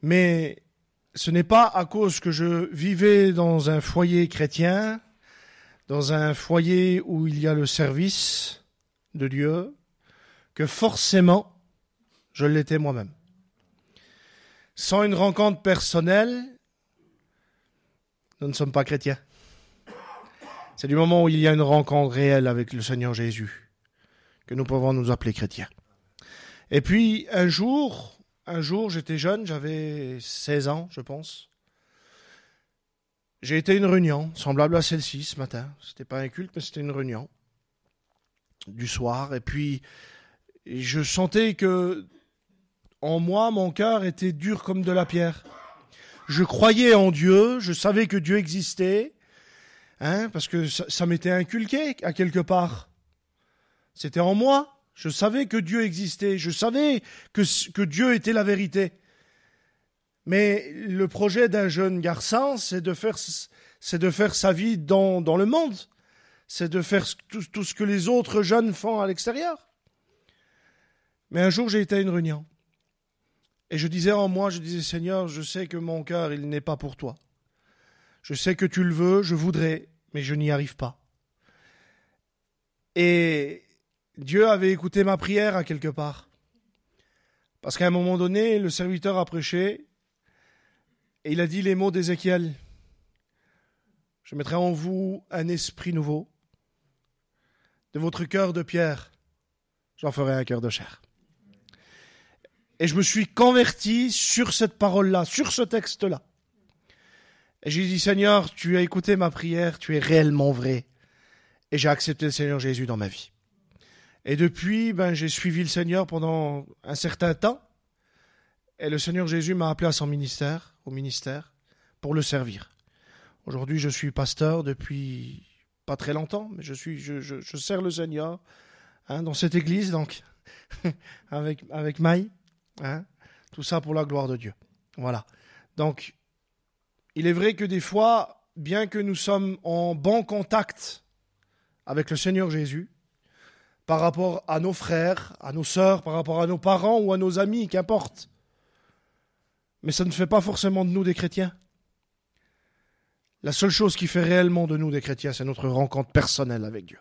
Mais 0.01 0.63
ce 1.15 1.31
n'est 1.31 1.43
pas 1.43 1.65
à 1.65 1.86
cause 1.86 2.20
que 2.20 2.31
je 2.31 2.70
vivais 2.74 3.34
dans 3.34 3.70
un 3.70 3.81
foyer 3.81 4.27
chrétien, 4.27 5.01
dans 5.88 6.13
un 6.13 6.34
foyer 6.34 7.01
où 7.05 7.27
il 7.27 7.39
y 7.39 7.48
a 7.48 7.53
le 7.53 7.65
service 7.65 8.63
de 9.13 9.27
Dieu, 9.27 9.75
que 10.53 10.65
forcément 10.65 11.53
je 12.31 12.46
l'étais 12.46 12.77
moi-même. 12.77 13.10
Sans 14.75 15.03
une 15.03 15.15
rencontre 15.15 15.62
personnelle, 15.62 16.46
nous 18.39 18.48
ne 18.48 18.53
sommes 18.53 18.72
pas 18.72 18.84
chrétiens. 18.84 19.17
C'est 20.81 20.88
du 20.88 20.95
moment 20.95 21.21
où 21.21 21.29
il 21.29 21.38
y 21.38 21.47
a 21.47 21.53
une 21.53 21.61
rencontre 21.61 22.15
réelle 22.15 22.47
avec 22.47 22.73
le 22.73 22.81
Seigneur 22.81 23.13
Jésus 23.13 23.69
que 24.47 24.55
nous 24.55 24.63
pouvons 24.63 24.93
nous 24.93 25.11
appeler 25.11 25.31
chrétiens. 25.31 25.67
Et 26.71 26.81
puis 26.81 27.27
un 27.31 27.47
jour, 27.50 28.19
un 28.47 28.61
jour, 28.61 28.89
j'étais 28.89 29.19
jeune, 29.19 29.45
j'avais 29.45 30.17
16 30.19 30.69
ans, 30.69 30.89
je 30.89 31.01
pense. 31.01 31.51
J'ai 33.43 33.59
été 33.59 33.73
à 33.73 33.75
une 33.75 33.85
réunion 33.85 34.31
semblable 34.33 34.75
à 34.75 34.81
celle-ci 34.81 35.23
ce 35.23 35.38
matin. 35.38 35.71
C'était 35.88 36.03
pas 36.03 36.19
un 36.19 36.29
culte, 36.29 36.50
mais 36.55 36.63
c'était 36.63 36.79
une 36.79 36.89
réunion 36.89 37.29
du 38.65 38.88
soir. 38.88 39.35
Et 39.35 39.39
puis 39.39 39.83
je 40.65 41.03
sentais 41.03 41.53
que 41.53 42.07
en 43.01 43.19
moi, 43.19 43.51
mon 43.51 43.69
cœur 43.69 44.03
était 44.03 44.33
dur 44.33 44.63
comme 44.63 44.81
de 44.81 44.91
la 44.91 45.05
pierre. 45.05 45.43
Je 46.27 46.43
croyais 46.43 46.95
en 46.95 47.11
Dieu, 47.11 47.59
je 47.59 47.71
savais 47.71 48.07
que 48.07 48.17
Dieu 48.17 48.38
existait, 48.38 49.13
hein, 50.01 50.29
parce 50.29 50.50
que 50.50 50.67
ça, 50.67 50.86
ça 50.89 51.05
m'était 51.05 51.31
inculqué 51.31 51.96
à 52.03 52.12
quelque 52.12 52.39
part. 52.39 52.89
C'était 53.93 54.20
en 54.20 54.36
moi. 54.36 54.77
Je 54.93 55.10
savais 55.10 55.46
que 55.46 55.58
Dieu 55.58 55.84
existait, 55.84 56.38
je 56.38 56.51
savais 56.51 57.01
que, 57.34 57.41
que 57.72 57.81
Dieu 57.81 58.13
était 58.13 58.34
la 58.34 58.43
vérité. 58.43 58.91
Mais 60.25 60.72
le 60.74 61.08
projet 61.08 61.50
d'un 61.50 61.70
jeune 61.70 62.01
garçon, 62.01 62.58
c'est 62.58 62.81
de 62.81 62.93
faire, 62.93 63.17
c'est 63.79 64.00
de 64.00 64.12
faire 64.12 64.36
sa 64.36 64.53
vie 64.53 64.77
dans, 64.77 65.22
dans 65.22 65.38
le 65.38 65.46
monde. 65.46 65.75
C'est 66.48 66.70
de 66.70 66.81
faire 66.81 67.05
tout, 67.29 67.43
tout 67.51 67.63
ce 67.63 67.74
que 67.74 67.84
les 67.84 68.10
autres 68.10 68.43
jeunes 68.43 68.74
font 68.74 69.00
à 69.00 69.08
l'extérieur. 69.08 69.70
Mais 71.31 71.41
un 71.41 71.50
jour, 71.50 71.70
j'ai 71.70 71.79
été 71.79 71.96
à 71.96 72.01
une 72.01 72.10
réunion. 72.10 72.46
Et 73.70 73.77
je 73.77 73.88
disais 73.88 74.12
en 74.12 74.27
moi, 74.27 74.50
je 74.50 74.60
disais, 74.60 74.81
Seigneur, 74.81 75.29
je 75.29 75.41
sais 75.41 75.65
que 75.65 75.77
mon 75.77 76.03
cœur, 76.03 76.34
il 76.34 76.50
n'est 76.50 76.62
pas 76.62 76.75
pour 76.75 76.98
toi. 76.98 77.15
Je 78.22 78.34
sais 78.34 78.55
que 78.55 78.65
tu 78.65 78.84
le 78.84 78.93
veux, 78.93 79.24
je 79.24 79.34
voudrais, 79.34 79.88
mais 80.13 80.24
je 80.24 80.36
n'y 80.36 80.51
arrive 80.51 80.75
pas. 80.75 81.00
Et 82.96 83.63
Dieu 84.18 84.48
avait 84.48 84.72
écouté 84.72 85.03
ma 85.03 85.18
prière 85.18 85.56
à 85.56 85.63
quelque 85.63 85.88
part. 85.88 86.30
Parce 87.62 87.77
qu'à 87.77 87.88
un 87.88 87.91
moment 87.91 88.18
donné, 88.18 88.60
le 88.60 88.70
serviteur 88.70 89.18
a 89.18 89.25
prêché 89.25 89.88
et 91.24 91.32
il 91.32 91.41
a 91.41 91.48
dit 91.48 91.62
les 91.62 91.75
mots 91.75 91.91
d'Ézéchiel. 91.91 92.53
Je 94.24 94.36
mettrai 94.36 94.56
en 94.56 94.72
vous 94.72 95.24
un 95.30 95.48
esprit 95.48 95.94
nouveau. 95.94 96.27
De 97.94 98.00
votre 98.00 98.24
cœur 98.24 98.53
de 98.53 98.63
pierre, 98.63 99.12
j'en 99.98 100.12
ferai 100.12 100.34
un 100.34 100.44
cœur 100.46 100.62
de 100.62 100.70
chair. 100.70 101.01
Et 102.80 102.88
je 102.88 102.96
me 102.96 103.01
suis 103.03 103.27
converti 103.27 104.12
sur 104.12 104.53
cette 104.53 104.77
parole-là, 104.77 105.25
sur 105.25 105.51
ce 105.51 105.62
texte-là. 105.62 106.24
Et 107.63 107.70
j'ai 107.70 107.86
dit, 107.86 108.00
Seigneur, 108.00 108.53
tu 108.53 108.77
as 108.77 108.82
écouté 108.82 109.15
ma 109.15 109.30
prière, 109.30 109.77
tu 109.77 109.96
es 109.96 110.00
réellement 110.00 110.51
vrai. 110.51 110.86
Et 111.72 111.77
j'ai 111.77 111.89
accepté 111.89 112.25
le 112.25 112.32
Seigneur 112.32 112.60
Jésus 112.60 112.86
dans 112.86 112.98
ma 112.98 113.08
vie. 113.08 113.32
Et 114.25 114.36
depuis, 114.36 114.94
ben, 114.94 115.13
j'ai 115.13 115.30
suivi 115.30 115.62
le 115.62 115.68
Seigneur 115.68 116.08
pendant 116.08 116.65
un 116.84 116.96
certain 116.96 117.34
temps. 117.34 117.62
Et 118.80 118.89
le 118.89 118.98
Seigneur 118.98 119.27
Jésus 119.27 119.53
m'a 119.53 119.70
appelé 119.70 119.88
à 119.88 119.91
son 119.91 120.08
ministère, 120.08 120.75
au 120.86 120.91
ministère, 120.91 121.53
pour 122.01 122.13
le 122.13 122.22
servir. 122.22 122.72
Aujourd'hui, 123.46 123.80
je 123.80 123.89
suis 123.89 124.12
pasteur 124.12 124.63
depuis 124.63 125.48
pas 125.86 125.98
très 125.98 126.13
longtemps, 126.13 126.50
mais 126.56 126.63
je 126.63 126.74
suis, 126.74 127.00
je, 127.00 127.20
je, 127.20 127.58
sers 127.58 127.82
le 127.82 127.91
Seigneur 127.91 128.39
hein, 129.08 129.24
dans 129.24 129.34
cette 129.34 129.56
église, 129.56 129.91
donc 129.91 130.22
avec 131.32 131.63
avec 131.72 132.00
Maï, 132.00 132.30
hein, 132.82 133.03
tout 133.51 133.63
ça 133.63 133.82
pour 133.82 133.94
la 133.94 134.06
gloire 134.06 134.27
de 134.27 134.38
Dieu. 134.38 134.53
Voilà. 134.98 135.25
Donc, 135.77 136.13
il 137.15 137.27
est 137.27 137.34
vrai 137.34 137.53
que 137.53 137.65
des 137.65 137.80
fois, 137.80 138.41
bien 138.56 138.88
que 138.88 139.00
nous 139.00 139.15
sommes 139.15 139.58
en 139.63 139.96
bon 139.96 140.24
contact 140.24 141.03
avec 141.86 142.10
le 142.10 142.18
Seigneur 142.18 142.50
Jésus, 142.50 142.89
par 143.86 144.00
rapport 144.00 144.44
à 144.48 144.60
nos 144.60 144.74
frères, 144.74 145.36
à 145.39 145.51
nos 145.51 145.63
sœurs, 145.63 146.03
par 146.03 146.13
rapport 146.13 146.41
à 146.41 146.48
nos 146.48 146.58
parents 146.58 147.00
ou 147.00 147.12
à 147.12 147.18
nos 147.18 147.39
amis, 147.39 147.68
qu'importe. 147.68 148.30
Mais 149.84 149.91
ça 149.91 150.06
ne 150.06 150.12
fait 150.12 150.27
pas 150.27 150.41
forcément 150.41 150.86
de 150.86 150.91
nous 150.91 151.03
des 151.03 151.13
chrétiens. 151.13 151.53
La 153.44 153.51
seule 153.51 153.72
chose 153.72 153.96
qui 153.96 154.08
fait 154.08 154.24
réellement 154.24 154.68
de 154.68 154.77
nous 154.77 154.91
des 154.91 155.01
chrétiens, 155.01 155.34
c'est 155.34 155.44
notre 155.44 155.68
rencontre 155.68 156.12
personnelle 156.12 156.63
avec 156.63 156.86
Dieu. 156.86 157.00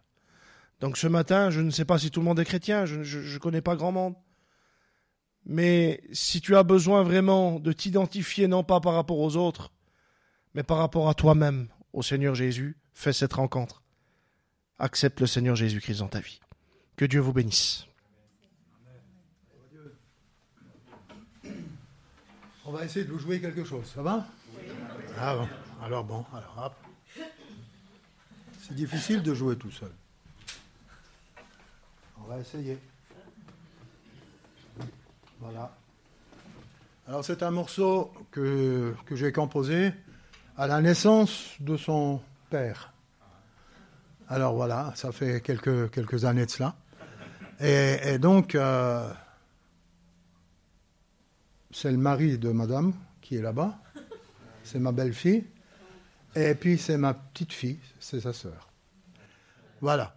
Donc 0.81 0.97
ce 0.97 1.07
matin, 1.07 1.51
je 1.51 1.61
ne 1.61 1.71
sais 1.71 1.85
pas 1.85 1.99
si 1.99 2.11
tout 2.11 2.21
le 2.21 2.25
monde 2.25 2.41
est 2.41 2.45
chrétien, 2.47 2.87
je 2.87 3.19
ne 3.19 3.39
connais 3.39 3.61
pas 3.61 3.77
grand 3.77 3.93
monde. 3.93 4.15
Mais 5.45 6.03
si 6.13 6.41
tu 6.41 6.57
as 6.57 6.63
besoin 6.63 7.03
vraiment 7.03 7.61
de 7.61 7.73
t'identifier, 7.73 8.49
non 8.49 8.65
pas 8.65 8.81
par 8.81 8.95
rapport 8.95 9.19
aux 9.19 9.37
autres, 9.37 9.71
mais 10.55 10.63
par 10.63 10.79
rapport 10.79 11.09
à 11.09 11.15
toi-même, 11.15 11.69
au 11.93 12.03
Seigneur 12.03 12.35
Jésus, 12.35 12.77
fais 12.95 13.13
cette 13.13 13.33
rencontre. 13.35 13.83
Accepte 14.79 15.21
le 15.21 15.27
Seigneur 15.27 15.57
Jésus-Christ 15.57 15.99
dans 15.99 16.09
ta 16.09 16.21
vie. 16.21 16.41
Que 16.97 17.05
Dieu 17.05 17.21
vous 17.21 17.33
bénisse. 17.33 17.87
On 22.65 22.73
va 22.73 22.85
essayer 22.85 23.05
de 23.05 23.11
vous 23.11 23.19
jouer 23.19 23.41
quelque 23.41 23.65
chose, 23.65 23.85
ça 23.93 24.03
va? 24.03 24.27
Ah 25.19 25.37
bon, 25.37 25.49
alors 25.83 26.05
bon, 26.05 26.25
alors 26.33 26.55
hop. 26.67 27.25
C'est 28.63 28.75
difficile 28.75 29.23
de 29.23 29.35
jouer 29.35 29.57
tout 29.57 29.71
seul. 29.71 29.91
On 32.23 32.29
va 32.29 32.39
essayer. 32.39 32.79
Voilà. 35.41 35.77
Alors 37.09 37.25
c'est 37.25 37.43
un 37.43 37.51
morceau 37.51 38.13
que, 38.31 38.95
que 39.07 39.17
j'ai 39.17 39.33
composé 39.33 39.93
à 40.61 40.67
la 40.67 40.83
naissance 40.83 41.57
de 41.59 41.79
son 41.79 42.21
père. 42.51 42.93
Alors 44.29 44.55
voilà, 44.55 44.93
ça 44.95 45.11
fait 45.11 45.41
quelques, 45.41 45.91
quelques 45.91 46.27
années 46.27 46.45
de 46.45 46.51
cela. 46.51 46.77
Et, 47.61 48.19
donc, 48.19 48.55
euh, 48.55 49.11
c'est 51.71 51.91
le 51.91 51.97
mari 51.97 52.37
de 52.37 52.51
madame 52.51 52.93
qui 53.23 53.37
est 53.37 53.41
là-bas. 53.41 53.79
C'est 54.63 54.79
ma 54.79 54.93
belle-fille. 54.93 55.47
Et 56.37 56.55
puis 56.55 56.77
c'est 56.77 56.99
ma 56.99 57.15
petite 57.15 57.55
fille, 57.55 57.79
c'est 57.99 58.21
sa 58.21 58.35
sœur. 58.35 58.69
Voilà. 59.81 60.15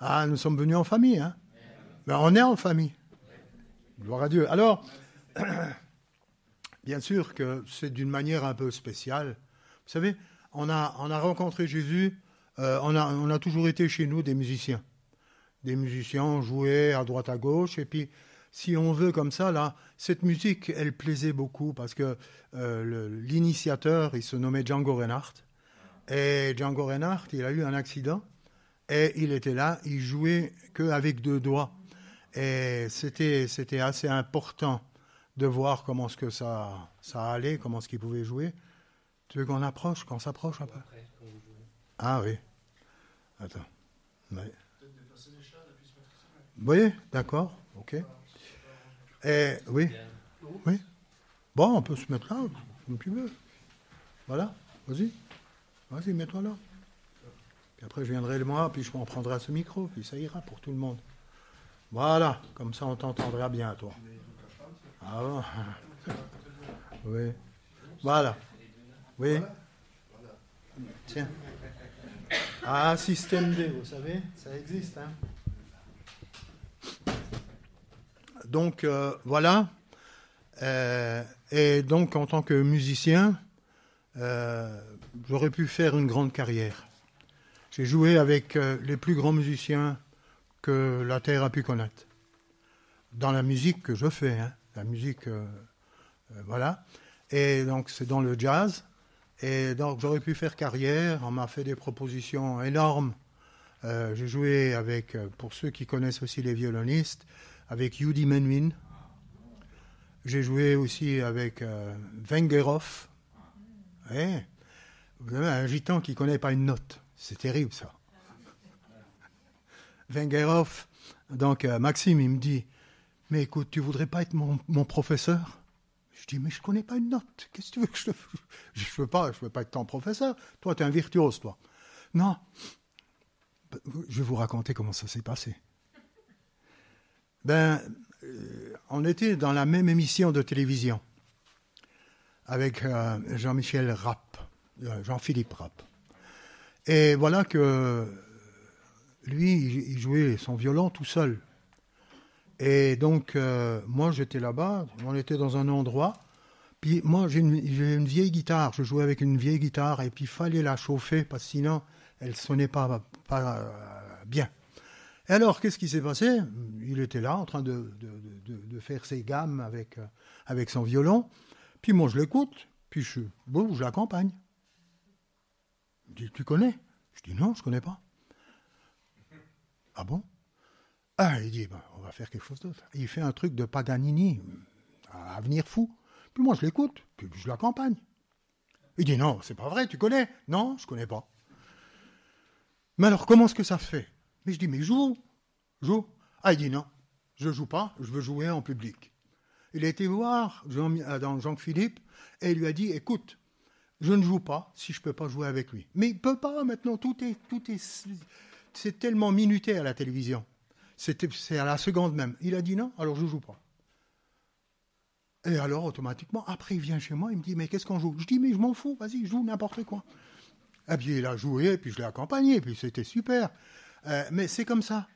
Ah, 0.00 0.26
nous 0.26 0.36
sommes 0.36 0.58
venus 0.58 0.74
en 0.74 0.82
famille. 0.82 1.20
Hein 1.20 1.36
on 2.08 2.34
est 2.34 2.42
en 2.42 2.56
famille. 2.56 2.94
Gloire 4.00 4.24
à 4.24 4.28
Dieu. 4.28 4.50
Alors, 4.50 4.84
bien 6.84 6.98
sûr 6.98 7.32
que 7.32 7.64
c'est 7.68 7.90
d'une 7.90 8.10
manière 8.10 8.44
un 8.44 8.54
peu 8.54 8.72
spéciale. 8.72 9.36
Vous 9.86 9.92
savez, 9.92 10.16
on 10.52 10.68
a, 10.68 10.94
on 10.98 11.10
a 11.10 11.18
rencontré 11.18 11.66
Jésus, 11.66 12.18
euh, 12.58 12.78
on, 12.82 13.30
a, 13.30 13.38
toujours 13.38 13.68
été 13.68 13.88
chez 13.88 14.06
nous 14.06 14.22
des 14.22 14.34
musiciens. 14.34 14.82
Des 15.64 15.76
musiciens 15.76 16.42
jouaient 16.42 16.92
à 16.92 17.04
droite 17.04 17.28
à 17.28 17.38
gauche, 17.38 17.78
et 17.78 17.84
puis 17.84 18.10
si 18.50 18.76
on 18.76 18.92
veut 18.92 19.12
comme 19.12 19.32
ça, 19.32 19.52
là, 19.52 19.74
cette 19.96 20.22
musique, 20.22 20.70
elle 20.76 20.92
plaisait 20.92 21.32
beaucoup 21.32 21.72
parce 21.72 21.94
que 21.94 22.18
euh, 22.54 23.08
l'initiateur, 23.26 24.14
il 24.14 24.22
se 24.22 24.36
nommait 24.36 24.64
Django 24.64 24.94
Reinhardt. 24.96 25.44
Et 26.08 26.52
Django 26.56 26.86
Reinhardt, 26.86 27.28
il 27.32 27.44
a 27.44 27.50
eu 27.50 27.64
un 27.64 27.72
accident 27.72 28.22
et 28.90 29.12
il 29.16 29.32
était 29.32 29.54
là, 29.54 29.80
il 29.84 30.00
jouait 30.00 30.52
qu'avec 30.74 31.22
deux 31.22 31.40
doigts. 31.40 31.72
Et 32.34 32.86
c'était, 32.90 33.46
c'était 33.48 33.80
assez 33.80 34.08
important 34.08 34.82
de 35.38 35.46
voir 35.46 35.84
comment 35.84 36.08
ce 36.08 36.16
que 36.16 36.28
ça, 36.28 36.90
ça 37.00 37.30
allait, 37.30 37.56
comment 37.56 37.80
ce 37.80 37.88
qu'il 37.88 37.98
pouvait 37.98 38.24
jouer. 38.24 38.52
Tu 39.32 39.38
veux 39.38 39.46
qu'on 39.46 39.62
approche, 39.62 40.04
qu'on 40.04 40.18
s'approche 40.18 40.60
un 40.60 40.66
peu 40.66 40.78
Ah 41.98 42.20
oui. 42.22 42.36
Attends. 43.40 43.64
Ouais. 44.30 44.52
Oui, 46.62 46.92
d'accord, 47.10 47.56
ok. 47.74 47.96
Et, 49.24 49.54
oui, 49.68 49.88
oui. 50.66 50.78
Bon, 51.56 51.78
on 51.78 51.80
peut 51.80 51.96
se 51.96 52.12
mettre 52.12 52.30
là, 52.30 52.42
comme 52.84 52.98
tu 52.98 53.08
veux. 53.08 53.32
Voilà, 54.28 54.54
vas-y. 54.86 55.10
Vas-y, 55.90 56.12
mets-toi 56.12 56.42
là. 56.42 56.54
Puis 57.78 57.86
après, 57.86 58.04
je 58.04 58.10
viendrai 58.10 58.38
le 58.38 58.44
moi, 58.44 58.70
puis 58.70 58.82
je 58.82 58.92
m'en 58.94 59.06
prendrai 59.06 59.36
à 59.36 59.38
ce 59.38 59.50
micro, 59.50 59.86
puis 59.86 60.04
ça 60.04 60.18
ira 60.18 60.42
pour 60.42 60.60
tout 60.60 60.72
le 60.72 60.76
monde. 60.76 60.98
Voilà, 61.90 62.42
comme 62.52 62.74
ça 62.74 62.84
on 62.84 62.96
t'entendra 62.96 63.48
bien, 63.48 63.74
toi. 63.76 63.94
Ah 65.00 65.22
bon 65.22 65.42
Tiens. 71.06 71.28
Ah, 72.64 72.96
système 72.96 73.54
D, 73.54 73.68
vous 73.68 73.84
savez, 73.84 74.20
ça 74.34 74.56
existe. 74.56 74.98
Hein 74.98 75.12
donc, 78.46 78.82
euh, 78.82 79.14
voilà. 79.24 79.68
Euh, 80.62 81.22
et 81.52 81.82
donc, 81.82 82.16
en 82.16 82.26
tant 82.26 82.42
que 82.42 82.62
musicien, 82.62 83.38
euh, 84.16 84.80
j'aurais 85.28 85.50
pu 85.50 85.68
faire 85.68 85.96
une 85.96 86.08
grande 86.08 86.32
carrière. 86.32 86.88
J'ai 87.70 87.84
joué 87.84 88.18
avec 88.18 88.54
les 88.54 88.96
plus 88.96 89.14
grands 89.14 89.32
musiciens 89.32 89.98
que 90.62 91.02
la 91.06 91.20
Terre 91.20 91.44
a 91.44 91.50
pu 91.50 91.62
connaître. 91.62 92.06
Dans 93.12 93.30
la 93.30 93.42
musique 93.42 93.82
que 93.82 93.94
je 93.94 94.10
fais, 94.10 94.38
hein. 94.38 94.52
la 94.74 94.84
musique, 94.84 95.26
voilà. 96.44 96.84
Et 97.30 97.64
donc, 97.64 97.88
c'est 97.88 98.04
dans 98.04 98.20
le 98.20 98.38
jazz. 98.38 98.84
Et 99.42 99.74
donc, 99.74 100.00
j'aurais 100.00 100.20
pu 100.20 100.36
faire 100.36 100.54
carrière. 100.54 101.20
On 101.24 101.32
m'a 101.32 101.48
fait 101.48 101.64
des 101.64 101.74
propositions 101.74 102.62
énormes. 102.62 103.12
Euh, 103.84 104.14
j'ai 104.14 104.28
joué 104.28 104.74
avec, 104.74 105.16
euh, 105.16 105.28
pour 105.36 105.52
ceux 105.52 105.70
qui 105.70 105.84
connaissent 105.84 106.22
aussi 106.22 106.42
les 106.42 106.54
violonistes, 106.54 107.26
avec 107.68 107.98
Yudi 107.98 108.24
Menwin. 108.24 108.72
J'ai 110.24 110.44
joué 110.44 110.76
aussi 110.76 111.20
avec 111.20 111.62
euh, 111.62 111.92
Vengerov. 112.24 113.08
Vous 115.20 115.34
avez 115.34 115.48
un 115.48 115.66
gitan 115.66 116.00
qui 116.00 116.12
ne 116.12 116.16
connaît 116.16 116.38
pas 116.38 116.52
une 116.52 116.66
note. 116.66 117.00
C'est 117.16 117.38
terrible, 117.38 117.72
ça. 117.72 117.92
Vengerov, 120.10 120.86
donc 121.30 121.64
Maxime, 121.64 122.20
il 122.20 122.30
me 122.30 122.38
dit 122.38 122.66
Mais 123.30 123.42
écoute, 123.42 123.68
tu 123.70 123.80
voudrais 123.80 124.06
pas 124.06 124.22
être 124.22 124.34
mon 124.34 124.84
professeur? 124.84 125.61
Je 126.22 126.26
dis, 126.28 126.38
mais 126.38 126.50
je 126.50 126.58
ne 126.58 126.62
connais 126.62 126.84
pas 126.84 126.96
une 126.96 127.08
note. 127.08 127.50
Qu'est-ce 127.52 127.70
que 127.70 127.74
tu 127.74 127.80
veux 127.80 127.86
que 127.86 127.98
je 127.98 128.04
te 128.04 128.10
Je 128.74 128.84
ne 128.84 128.96
veux, 128.98 129.06
pas, 129.08 129.32
je 129.32 129.44
être 129.44 129.70
ton 129.72 129.84
professeur. 129.84 130.36
Toi, 130.60 130.76
tu 130.76 130.84
es 130.84 130.86
un 130.86 130.90
virtuose, 130.90 131.40
toi. 131.40 131.58
Non. 132.14 132.36
Je 134.08 134.18
vais 134.18 134.22
vous 134.22 134.36
raconter 134.36 134.72
comment 134.72 134.92
ça 134.92 135.08
s'est 135.08 135.22
passé. 135.22 135.56
Ben, 137.44 137.80
euh, 138.22 138.72
on 138.88 139.04
était 139.04 139.34
dans 139.34 139.52
la 139.52 139.66
même 139.66 139.88
émission 139.88 140.30
de 140.30 140.42
télévision 140.42 141.00
avec 142.46 142.84
euh, 142.84 143.18
Jean-Michel 143.36 143.90
Rapp, 143.90 144.36
euh, 144.84 145.02
Jean-Philippe 145.02 145.52
Rapp. 145.54 145.82
Et 146.86 147.16
voilà 147.16 147.42
que 147.42 148.06
lui, 149.24 149.54
il 149.54 149.98
jouait 149.98 150.36
son 150.36 150.54
violon 150.54 150.88
tout 150.88 151.04
seul. 151.04 151.40
Et 152.64 152.94
donc, 152.94 153.34
euh, 153.34 153.80
moi, 153.88 154.12
j'étais 154.12 154.38
là-bas, 154.38 154.86
on 155.04 155.16
était 155.16 155.36
dans 155.36 155.56
un 155.56 155.68
endroit. 155.68 156.12
Puis 156.80 157.00
moi, 157.02 157.26
j'ai 157.26 157.40
une, 157.40 158.04
vieille 158.04 158.30
guitare, 158.30 158.72
je 158.72 158.84
jouais 158.84 159.02
avec 159.02 159.20
une 159.20 159.36
vieille 159.36 159.58
guitare, 159.58 160.00
et 160.00 160.10
puis 160.10 160.26
il 160.26 160.28
fallait 160.28 160.62
la 160.62 160.76
chauffer, 160.76 161.24
parce 161.24 161.42
que 161.42 161.50
sinon, 161.50 161.82
elle 162.20 162.36
sonnait 162.36 162.68
pas, 162.68 163.04
pas 163.26 163.58
euh, 163.58 164.24
bien. 164.26 164.48
Et 165.28 165.32
alors, 165.32 165.60
qu'est-ce 165.60 165.76
qui 165.76 165.88
s'est 165.88 166.00
passé? 166.00 166.38
Il 166.80 167.00
était 167.00 167.20
là, 167.20 167.36
en 167.36 167.46
train 167.46 167.62
de, 167.62 167.92
de, 168.46 168.78
faire 168.78 169.06
ses 169.06 169.24
gammes 169.24 169.58
avec, 169.58 169.98
euh, 169.98 170.06
avec 170.46 170.70
son 170.70 170.84
violon. 170.84 171.28
Puis 171.80 171.92
moi, 171.92 172.08
je 172.08 172.16
l'écoute, 172.16 172.68
puis 172.90 173.02
je, 173.02 173.22
bon, 173.48 173.74
je 173.74 173.82
l'accompagne. 173.82 174.30
Dit, 176.10 176.30
tu 176.32 176.44
connais? 176.44 176.78
Je 177.14 177.22
dis, 177.22 177.34
non, 177.34 177.54
je 177.54 177.62
connais 177.64 177.80
pas. 177.80 178.00
Ah 179.96 180.04
bon? 180.04 180.22
Ah, 181.18 181.40
il 181.40 181.50
dit, 181.50 181.66
bah, 181.66 181.84
on 182.02 182.06
va 182.06 182.12
faire 182.12 182.30
quelque 182.30 182.44
chose 182.44 182.58
d'autre. 182.58 182.82
Il 182.94 183.06
fait 183.06 183.20
un 183.20 183.30
truc 183.32 183.54
de 183.54 183.64
Paganini, 183.64 184.42
à 185.12 185.40
venir 185.40 185.66
fou. 185.66 185.96
Puis 186.34 186.42
moi, 186.42 186.56
je 186.56 186.62
l'écoute, 186.62 187.00
puis 187.16 187.28
je 187.34 187.46
l'accompagne. 187.46 187.94
Il 188.98 189.04
dit, 189.04 189.16
non, 189.16 189.38
c'est 189.42 189.54
pas 189.54 189.68
vrai, 189.68 189.86
tu 189.86 189.98
connais? 189.98 190.28
Non, 190.48 190.76
je 190.78 190.86
connais 190.86 191.06
pas. 191.06 191.30
Mais 192.98 193.06
alors, 193.06 193.24
comment 193.24 193.44
est-ce 193.44 193.54
que 193.54 193.62
ça 193.62 193.78
fait? 193.78 194.08
Mais 194.44 194.52
je 194.52 194.58
dis, 194.58 194.66
mais 194.66 194.82
joue, 194.82 195.16
joue. 195.80 196.06
Ah, 196.42 196.52
il 196.52 196.58
dit, 196.58 196.70
non, 196.70 196.84
je 197.36 197.52
joue 197.52 197.66
pas, 197.66 197.94
je 198.00 198.10
veux 198.10 198.20
jouer 198.20 198.50
en 198.50 198.62
public. 198.62 199.12
Il 199.72 199.84
a 199.84 199.88
été 199.88 200.08
voir 200.08 200.64
Jean, 200.68 200.94
euh, 200.98 201.40
Jean-Philippe 201.40 202.00
et 202.40 202.50
il 202.50 202.58
lui 202.58 202.66
a 202.66 202.72
dit, 202.72 202.90
écoute, 202.90 203.38
je 204.00 204.12
ne 204.12 204.22
joue 204.22 204.40
pas 204.40 204.72
si 204.74 204.92
je 204.92 204.98
ne 204.98 205.04
peux 205.04 205.12
pas 205.12 205.28
jouer 205.28 205.46
avec 205.46 205.70
lui. 205.70 205.86
Mais 205.94 206.08
il 206.08 206.18
peut 206.18 206.38
pas 206.38 206.64
maintenant, 206.64 206.96
tout 206.96 207.22
est, 207.22 207.36
tout 207.48 207.62
est, 207.70 207.80
c'est 208.72 208.98
tellement 208.98 209.30
minuté 209.30 209.78
à 209.78 209.84
la 209.84 209.94
télévision. 209.94 210.44
C'est 211.04 211.58
à 211.58 211.64
la 211.64 211.78
seconde 211.78 212.14
même. 212.14 212.36
Il 212.40 212.54
a 212.54 212.62
dit 212.62 212.76
non, 212.76 212.92
alors 212.96 213.16
je 213.16 213.22
ne 213.22 213.26
joue 213.26 213.40
pas. 213.40 213.60
Et 215.44 215.58
alors, 215.58 215.84
automatiquement, 215.84 216.44
après, 216.46 216.76
il 216.76 216.80
vient 216.80 217.00
chez 217.00 217.14
moi, 217.14 217.32
il 217.32 217.38
me 217.38 217.42
dit, 217.42 217.56
mais 217.56 217.66
qu'est-ce 217.66 217.84
qu'on 217.84 217.98
joue? 217.98 218.14
Je 218.18 218.26
dis, 218.26 218.38
mais 218.38 218.52
je 218.52 218.58
m'en 218.58 218.72
fous, 218.72 218.96
vas-y, 219.00 219.26
joue 219.26 219.42
n'importe 219.42 219.82
quoi. 219.82 220.04
Et 220.88 220.96
puis 220.96 221.18
il 221.18 221.26
a 221.26 221.36
joué, 221.36 221.76
puis 221.76 221.90
je 221.90 221.98
l'ai 221.98 222.04
accompagné, 222.04 222.60
puis 222.60 222.76
c'était 222.76 223.02
super. 223.02 223.50
Euh, 224.06 224.24
mais 224.30 224.46
c'est 224.46 224.64
comme 224.64 224.82
ça. 224.82 225.08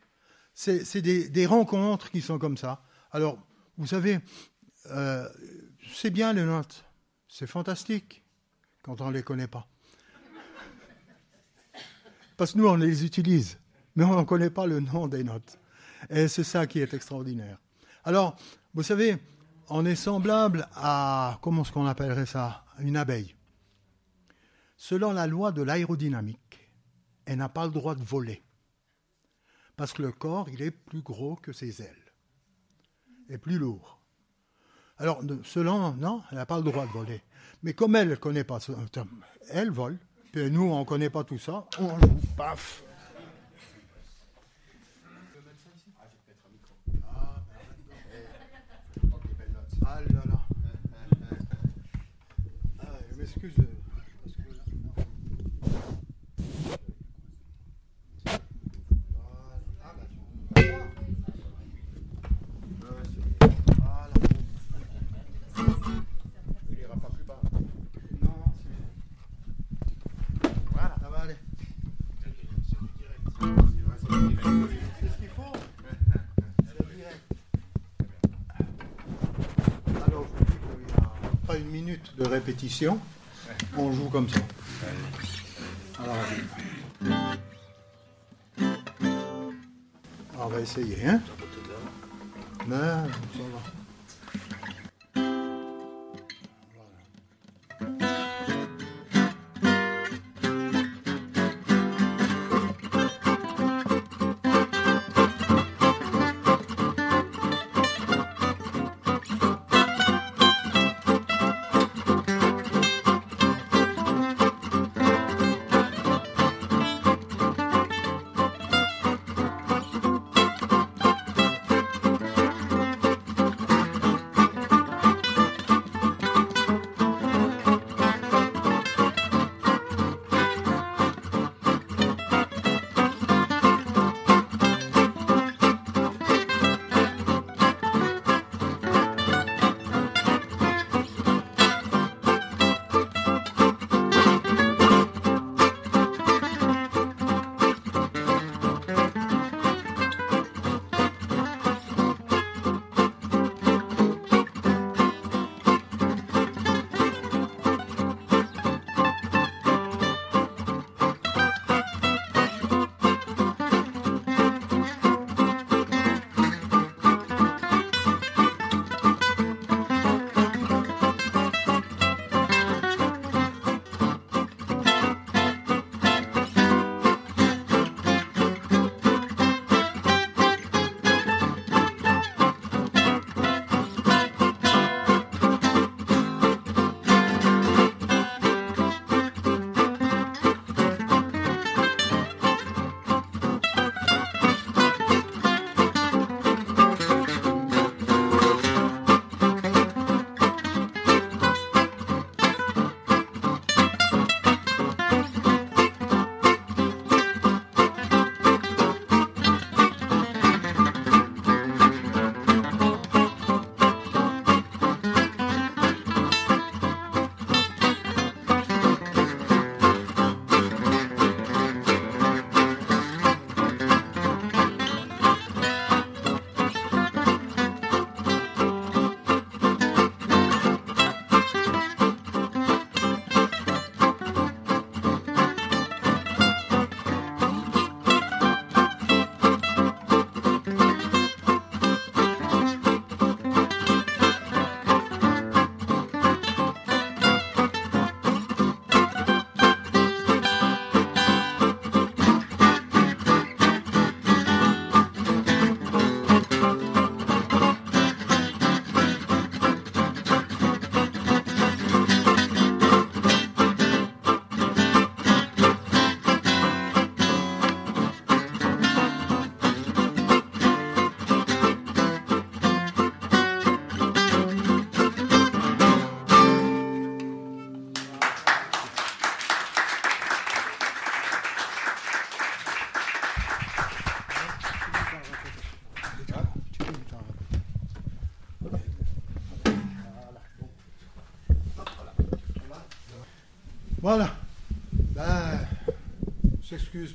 C'est 0.54 1.02
des, 1.02 1.46
rencontres 1.46 2.10
qui 2.10 2.20
sont 2.20 2.40
comme 2.40 2.56
ça. 2.56 2.82
Alors, 3.12 3.38
vous 3.76 3.86
savez, 3.86 4.18
euh, 4.86 5.28
c'est 5.92 6.10
bien 6.10 6.32
les 6.32 6.44
notes. 6.44 6.84
C'est 7.28 7.46
fantastique 7.46 8.24
quand 8.82 9.00
on 9.00 9.08
ne 9.08 9.12
les 9.12 9.22
connaît 9.22 9.46
pas. 9.46 9.68
Parce 12.36 12.54
que 12.54 12.58
nous, 12.58 12.66
on 12.66 12.74
les 12.74 13.04
utilise, 13.04 13.58
mais 13.94 14.02
on 14.04 14.18
ne 14.18 14.24
connaît 14.24 14.50
pas 14.50 14.66
le 14.66 14.80
nom 14.80 15.06
des 15.06 15.22
notes. 15.22 15.58
Et 16.10 16.28
c'est 16.28 16.44
ça 16.44 16.66
qui 16.66 16.80
est 16.80 16.94
extraordinaire. 16.94 17.58
Alors, 18.04 18.36
vous 18.74 18.82
savez, 18.82 19.18
on 19.68 19.84
est 19.84 19.96
semblable 19.96 20.68
à, 20.74 21.38
comment 21.42 21.62
est-ce 21.62 21.72
qu'on 21.72 21.86
appellerait 21.86 22.26
ça 22.26 22.64
Une 22.78 22.96
abeille. 22.96 23.34
Selon 24.76 25.12
la 25.12 25.26
loi 25.26 25.52
de 25.52 25.62
l'aérodynamique, 25.62 26.70
elle 27.24 27.38
n'a 27.38 27.48
pas 27.48 27.64
le 27.64 27.72
droit 27.72 27.94
de 27.94 28.04
voler. 28.04 28.42
Parce 29.76 29.92
que 29.92 30.02
le 30.02 30.12
corps, 30.12 30.48
il 30.48 30.62
est 30.62 30.70
plus 30.70 31.02
gros 31.02 31.36
que 31.36 31.52
ses 31.52 31.82
ailes. 31.82 32.12
Et 33.28 33.38
plus 33.38 33.58
lourd. 33.58 34.00
Alors, 34.98 35.20
selon, 35.44 35.92
non, 35.94 36.22
elle 36.30 36.38
n'a 36.38 36.46
pas 36.46 36.58
le 36.58 36.62
droit 36.62 36.86
de 36.86 36.92
voler. 36.92 37.20
Mais 37.62 37.74
comme 37.74 37.96
elle 37.96 38.08
ne 38.08 38.14
connaît 38.14 38.44
pas 38.44 38.60
ça, 38.60 38.72
elle 39.50 39.70
vole. 39.70 39.98
Puis 40.32 40.50
nous, 40.50 40.62
on 40.62 40.80
ne 40.80 40.84
connaît 40.84 41.10
pas 41.10 41.24
tout 41.24 41.38
ça. 41.38 41.66
On 41.78 41.98
joue, 41.98 42.20
paf, 42.36 42.82
de 82.18 82.26
répétition, 82.26 82.98
on 83.76 83.92
joue 83.92 84.08
comme 84.08 84.28
ça. 84.28 84.40
Alors, 86.02 86.16
on 90.38 90.46
va 90.46 90.60
essayer, 90.60 91.06
hein 91.06 91.20
Mais, 92.66 92.76
ça 92.76 93.42
va. 93.52 93.85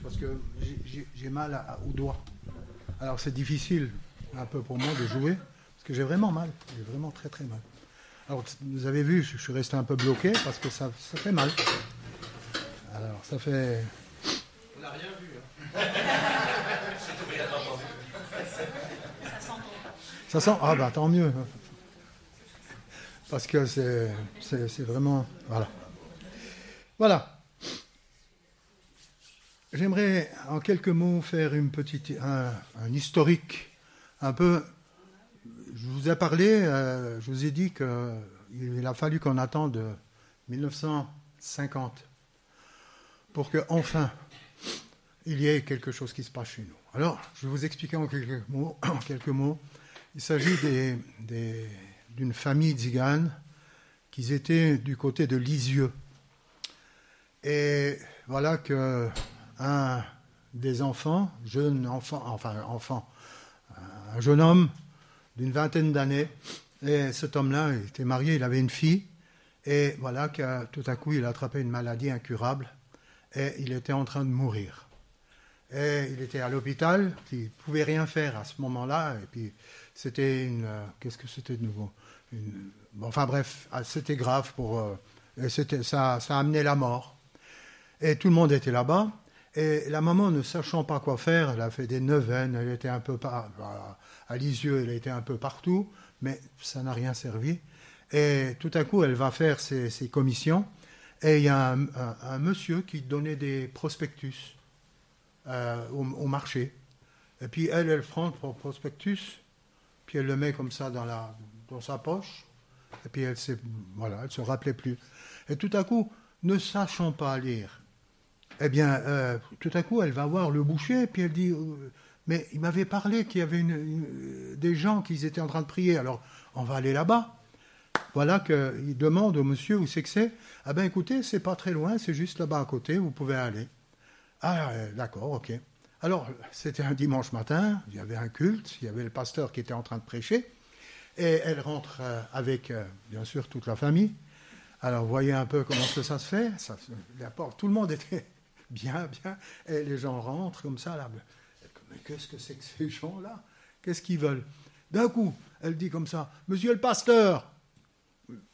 Parce 0.02 0.18
que 0.18 0.40
j'ai 1.16 1.30
mal 1.30 1.54
à, 1.54 1.80
au 1.88 1.92
doigt. 1.92 2.24
Alors 3.00 3.20
c'est 3.20 3.34
difficile 3.34 3.92
un 4.38 4.46
peu 4.46 4.62
pour 4.62 4.78
moi 4.78 4.94
de 5.00 5.08
jouer 5.08 5.36
parce 5.36 5.84
que 5.86 5.94
j'ai 5.94 6.04
vraiment 6.04 6.32
mal. 6.32 6.50
J'ai 6.78 6.84
vraiment 6.84 7.12
très 7.12 7.30
très 7.30 7.44
mal. 7.46 7.60
Alors 8.30 8.44
vous 8.62 8.86
avez 8.86 9.04
vu, 9.04 9.24
je 9.24 9.38
suis 9.38 9.54
resté 9.54 9.76
un 9.76 9.84
peu 9.84 9.96
bloqué 9.96 10.32
parce 10.44 10.58
que 10.58 10.70
ça, 10.70 10.92
ça 11.00 11.18
fait 11.18 11.32
mal. 11.32 11.50
Alors 12.94 13.20
ça 13.24 13.40
fait. 13.40 13.84
On 14.78 14.82
n'a 14.82 14.92
rien 14.92 15.10
vu. 15.20 15.30
Hein. 15.76 15.80
ça 20.30 20.40
sent. 20.40 20.56
Ah 20.62 20.76
bah 20.76 20.92
tant 20.94 21.08
mieux. 21.08 21.34
Parce 23.30 23.48
que 23.48 23.66
c'est 23.66 24.84
vraiment. 24.84 25.26
Voilà. 25.48 25.68
Voilà. 27.00 27.31
J'aimerais 29.74 30.30
en 30.50 30.60
quelques 30.60 30.90
mots 30.90 31.22
faire 31.22 31.54
un, 31.54 32.94
historique, 32.94 33.70
un 34.20 34.34
peu. 34.34 34.66
Je 35.74 35.88
vous 35.88 36.10
ai 36.10 36.16
parlé, 36.18 36.46
euh, 36.50 37.22
je 37.22 37.32
vous 37.32 37.46
ai 37.46 37.52
dit 37.52 37.72
qu'il 37.72 38.86
a 38.86 38.94
fallu 38.94 39.22
qu'on 39.22 39.38
attende 39.38 39.82
1950 40.50 42.04
pour 43.32 43.50
que 43.50 43.60
enfin 43.70 44.12
il 45.26 45.40
y 45.40 45.48
ait 45.48 45.62
quelque 45.62 45.94
chose 45.94 46.12
qui 46.12 46.24
se 46.24 46.32
passe 46.32 46.50
chez 46.50 46.64
nous. 46.64 46.76
Alors, 46.94 47.22
je 47.36 47.48
vais 47.48 47.52
vous 47.52 47.64
expliquer 47.64 47.96
en 47.96 48.08
quelques 48.08 48.48
mots. 48.50 48.78
En 48.84 48.98
quelques 48.98 49.28
mots. 49.28 49.58
Il 50.16 50.22
s'agit 50.22 50.58
d'une 52.10 52.34
famille 52.34 52.74
tziganes 52.74 53.34
qui 54.10 54.34
étaient 54.34 54.78
du 54.78 54.98
côté 54.98 55.28
de 55.28 55.38
Lisieux. 55.38 55.94
Et 57.46 57.98
voilà 58.28 58.58
que 58.58 59.10
un 59.62 60.04
des 60.54 60.82
enfants, 60.82 61.32
jeune 61.46 61.88
enfant, 61.88 62.24
enfin 62.26 62.62
enfant, 62.64 63.08
un 64.16 64.20
jeune 64.20 64.42
homme 64.42 64.70
d'une 65.38 65.52
vingtaine 65.52 65.94
d'années, 65.94 66.28
et 66.86 67.14
cet 67.14 67.36
homme-là 67.36 67.74
était 67.74 68.04
marié, 68.04 68.36
il 68.36 68.44
avait 68.44 68.60
une 68.60 68.70
fille, 68.70 69.06
et 69.66 69.96
voilà 70.00 70.28
que 70.30 70.66
tout 70.66 70.84
à 70.88 70.96
coup 70.96 71.14
il 71.14 71.24
a 71.24 71.30
attrapé 71.30 71.62
une 71.62 71.70
maladie 71.70 72.10
incurable, 72.10 72.68
et 73.34 73.54
il 73.60 73.72
était 73.72 73.94
en 73.94 74.04
train 74.04 74.26
de 74.26 74.30
mourir. 74.30 74.88
Et 75.74 76.10
il 76.12 76.22
était 76.22 76.42
à 76.42 76.50
l'hôpital, 76.50 77.16
il 77.32 77.44
ne 77.44 77.48
pouvait 77.50 77.84
rien 77.84 78.06
faire 78.06 78.38
à 78.38 78.44
ce 78.44 78.62
moment-là, 78.62 79.16
et 79.24 79.26
puis 79.32 79.54
c'était 79.94 80.46
une... 80.46 80.68
Qu'est-ce 81.00 81.18
que 81.18 81.28
c'était 81.28 81.56
de 81.56 81.64
nouveau? 81.64 81.90
Enfin 83.02 83.26
bref, 83.26 83.70
ah, 83.72 83.84
c'était 83.86 84.18
grave 84.18 84.52
pour... 84.56 84.80
Euh, 84.80 85.48
ça, 85.48 86.20
ça 86.20 86.36
a 86.36 86.40
amené 86.40 86.62
la 86.62 86.76
mort. 86.76 87.16
Et 88.02 88.18
tout 88.18 88.28
le 88.28 88.34
monde 88.34 88.52
était 88.52 88.72
là-bas, 88.72 89.12
et 89.54 89.90
la 89.90 90.00
maman, 90.00 90.32
ne 90.32 90.42
sachant 90.42 90.86
pas 90.86 91.00
quoi 91.02 91.18
faire, 91.18 91.52
elle 91.52 91.62
a 91.62 91.70
fait 91.70 91.88
des 91.88 92.00
neuvaines, 92.00 92.56
elle 92.56 92.70
était 92.70 92.88
un 92.88 93.02
peu 93.02 93.18
par, 93.18 93.50
à 94.28 94.38
Lisieux, 94.38 94.82
elle 94.82 94.92
était 94.92 95.10
un 95.10 95.22
peu 95.22 95.38
partout, 95.38 95.92
mais 96.22 96.40
ça 96.62 96.84
n'a 96.84 96.94
rien 96.94 97.14
servi. 97.14 97.60
Et 98.14 98.56
tout 98.60 98.72
à 98.74 98.86
coup, 98.86 99.04
elle 99.04 99.14
va 99.14 99.30
faire 99.30 99.60
ses, 99.60 100.10
commissions, 100.10 100.66
et 101.22 101.38
il 101.38 101.44
y 101.44 101.50
a 101.50 101.72
un, 101.74 102.40
monsieur 102.40 102.82
qui 102.82 103.02
donnait 103.02 103.36
des 103.36 103.68
prospectus 103.68 104.56
euh, 105.48 105.88
au, 105.90 106.28
marché. 106.28 106.74
Et 107.42 107.48
puis 107.50 107.68
elle, 107.68 107.90
elle 107.90 108.04
prend 108.04 108.28
le 108.28 108.54
prospectus, 108.54 109.42
puis 110.06 110.18
elle 110.20 110.28
le 110.28 110.38
met 110.38 110.54
comme 110.54 110.72
ça 110.72 110.90
dans, 110.90 111.06
la, 111.06 111.36
dans 111.68 111.82
sa 111.82 111.98
poche, 111.98 112.46
et 113.06 113.10
puis 113.10 113.24
elle 113.24 113.36
ne 113.50 113.56
voilà, 113.96 114.30
se 114.30 114.40
rappelait 114.40 114.74
plus. 114.74 114.98
Et 115.50 115.58
tout 115.58 115.70
à 115.74 115.84
coup, 115.84 116.10
ne 116.44 116.58
sachant 116.58 117.12
pas 117.12 117.38
lire, 117.38 117.81
eh 118.62 118.70
bien, 118.70 118.94
euh, 118.94 119.38
tout 119.60 119.72
à 119.74 119.84
coup, 119.84 120.02
elle 120.02 120.12
va 120.12 120.26
voir 120.26 120.52
le 120.52 120.64
boucher, 120.64 121.08
puis 121.08 121.24
elle 121.24 121.32
dit 121.32 121.50
euh, 121.50 121.92
Mais 122.28 122.48
il 122.54 122.60
m'avait 122.60 122.86
parlé 122.86 123.26
qu'il 123.26 123.40
y 123.40 123.42
avait 123.42 123.64
des 124.56 124.76
gens 124.76 125.02
qui 125.02 125.26
étaient 125.26 125.42
en 125.42 125.48
train 125.48 125.62
de 125.62 125.68
prier, 125.68 125.98
alors 125.98 126.22
on 126.56 126.64
va 126.64 126.76
aller 126.76 126.94
là-bas. 126.94 127.36
Voilà 128.14 128.40
qu'il 128.40 128.98
demande 128.98 129.38
au 129.38 129.44
monsieur 129.44 129.78
où 129.78 129.88
c'est 129.88 130.04
que 130.04 130.10
c'est. 130.10 130.32
Ah 130.66 130.74
ben 130.74 130.84
écoutez, 130.84 131.24
c'est 131.24 131.40
pas 131.40 131.56
très 131.56 131.72
loin, 131.72 131.98
c'est 131.98 132.14
juste 132.14 132.40
là-bas 132.40 132.60
à 132.60 132.66
côté, 132.66 132.98
vous 132.98 133.12
pouvez 133.12 133.36
aller. 133.36 133.68
Ah, 134.42 134.70
euh, 134.72 134.92
d'accord, 134.94 135.32
ok. 135.32 135.52
Alors, 136.02 136.28
c'était 136.52 136.84
un 136.84 136.94
dimanche 136.94 137.32
matin, 137.32 137.82
il 137.90 137.96
y 137.96 138.00
avait 138.00 138.16
un 138.16 138.28
culte, 138.28 138.78
il 138.82 138.86
y 138.86 138.88
avait 138.90 139.04
le 139.04 139.10
pasteur 139.10 139.52
qui 139.52 139.60
était 139.60 139.74
en 139.74 139.84
train 139.84 139.98
de 139.98 140.04
prêcher, 140.04 140.52
et 141.18 141.42
elle 141.44 141.60
rentre 141.60 142.02
avec, 142.34 142.74
bien 143.12 143.24
sûr, 143.24 143.48
toute 143.48 143.68
la 143.68 143.76
famille. 143.76 144.12
Alors, 144.82 145.06
voyez 145.06 145.32
un 145.32 145.46
peu 145.46 145.64
comment 145.64 145.84
ça 145.84 146.18
se 146.18 146.28
fait. 146.28 146.52
Ça, 146.58 146.76
tout 147.56 147.68
le 147.68 147.74
monde 147.74 147.92
était 147.92 148.26
bien, 148.72 149.08
bien. 149.22 149.38
Et 149.68 149.84
les 149.84 149.98
gens 149.98 150.20
rentrent 150.20 150.62
comme 150.62 150.78
ça, 150.78 150.98
là. 150.98 151.10
Mais 151.90 151.98
qu'est-ce 152.06 152.28
que 152.28 152.38
c'est 152.38 152.56
que 152.56 152.64
ces 152.64 152.90
gens-là? 152.90 153.44
Qu'est-ce 153.82 154.02
qu'ils 154.02 154.20
veulent? 154.20 154.44
D'un 154.92 155.08
coup, 155.10 155.34
elle 155.62 155.78
dit 155.78 155.90
comme 155.90 156.08
ça 156.08 156.32
Monsieur 156.48 156.74
le 156.74 156.80
pasteur, 156.80 157.52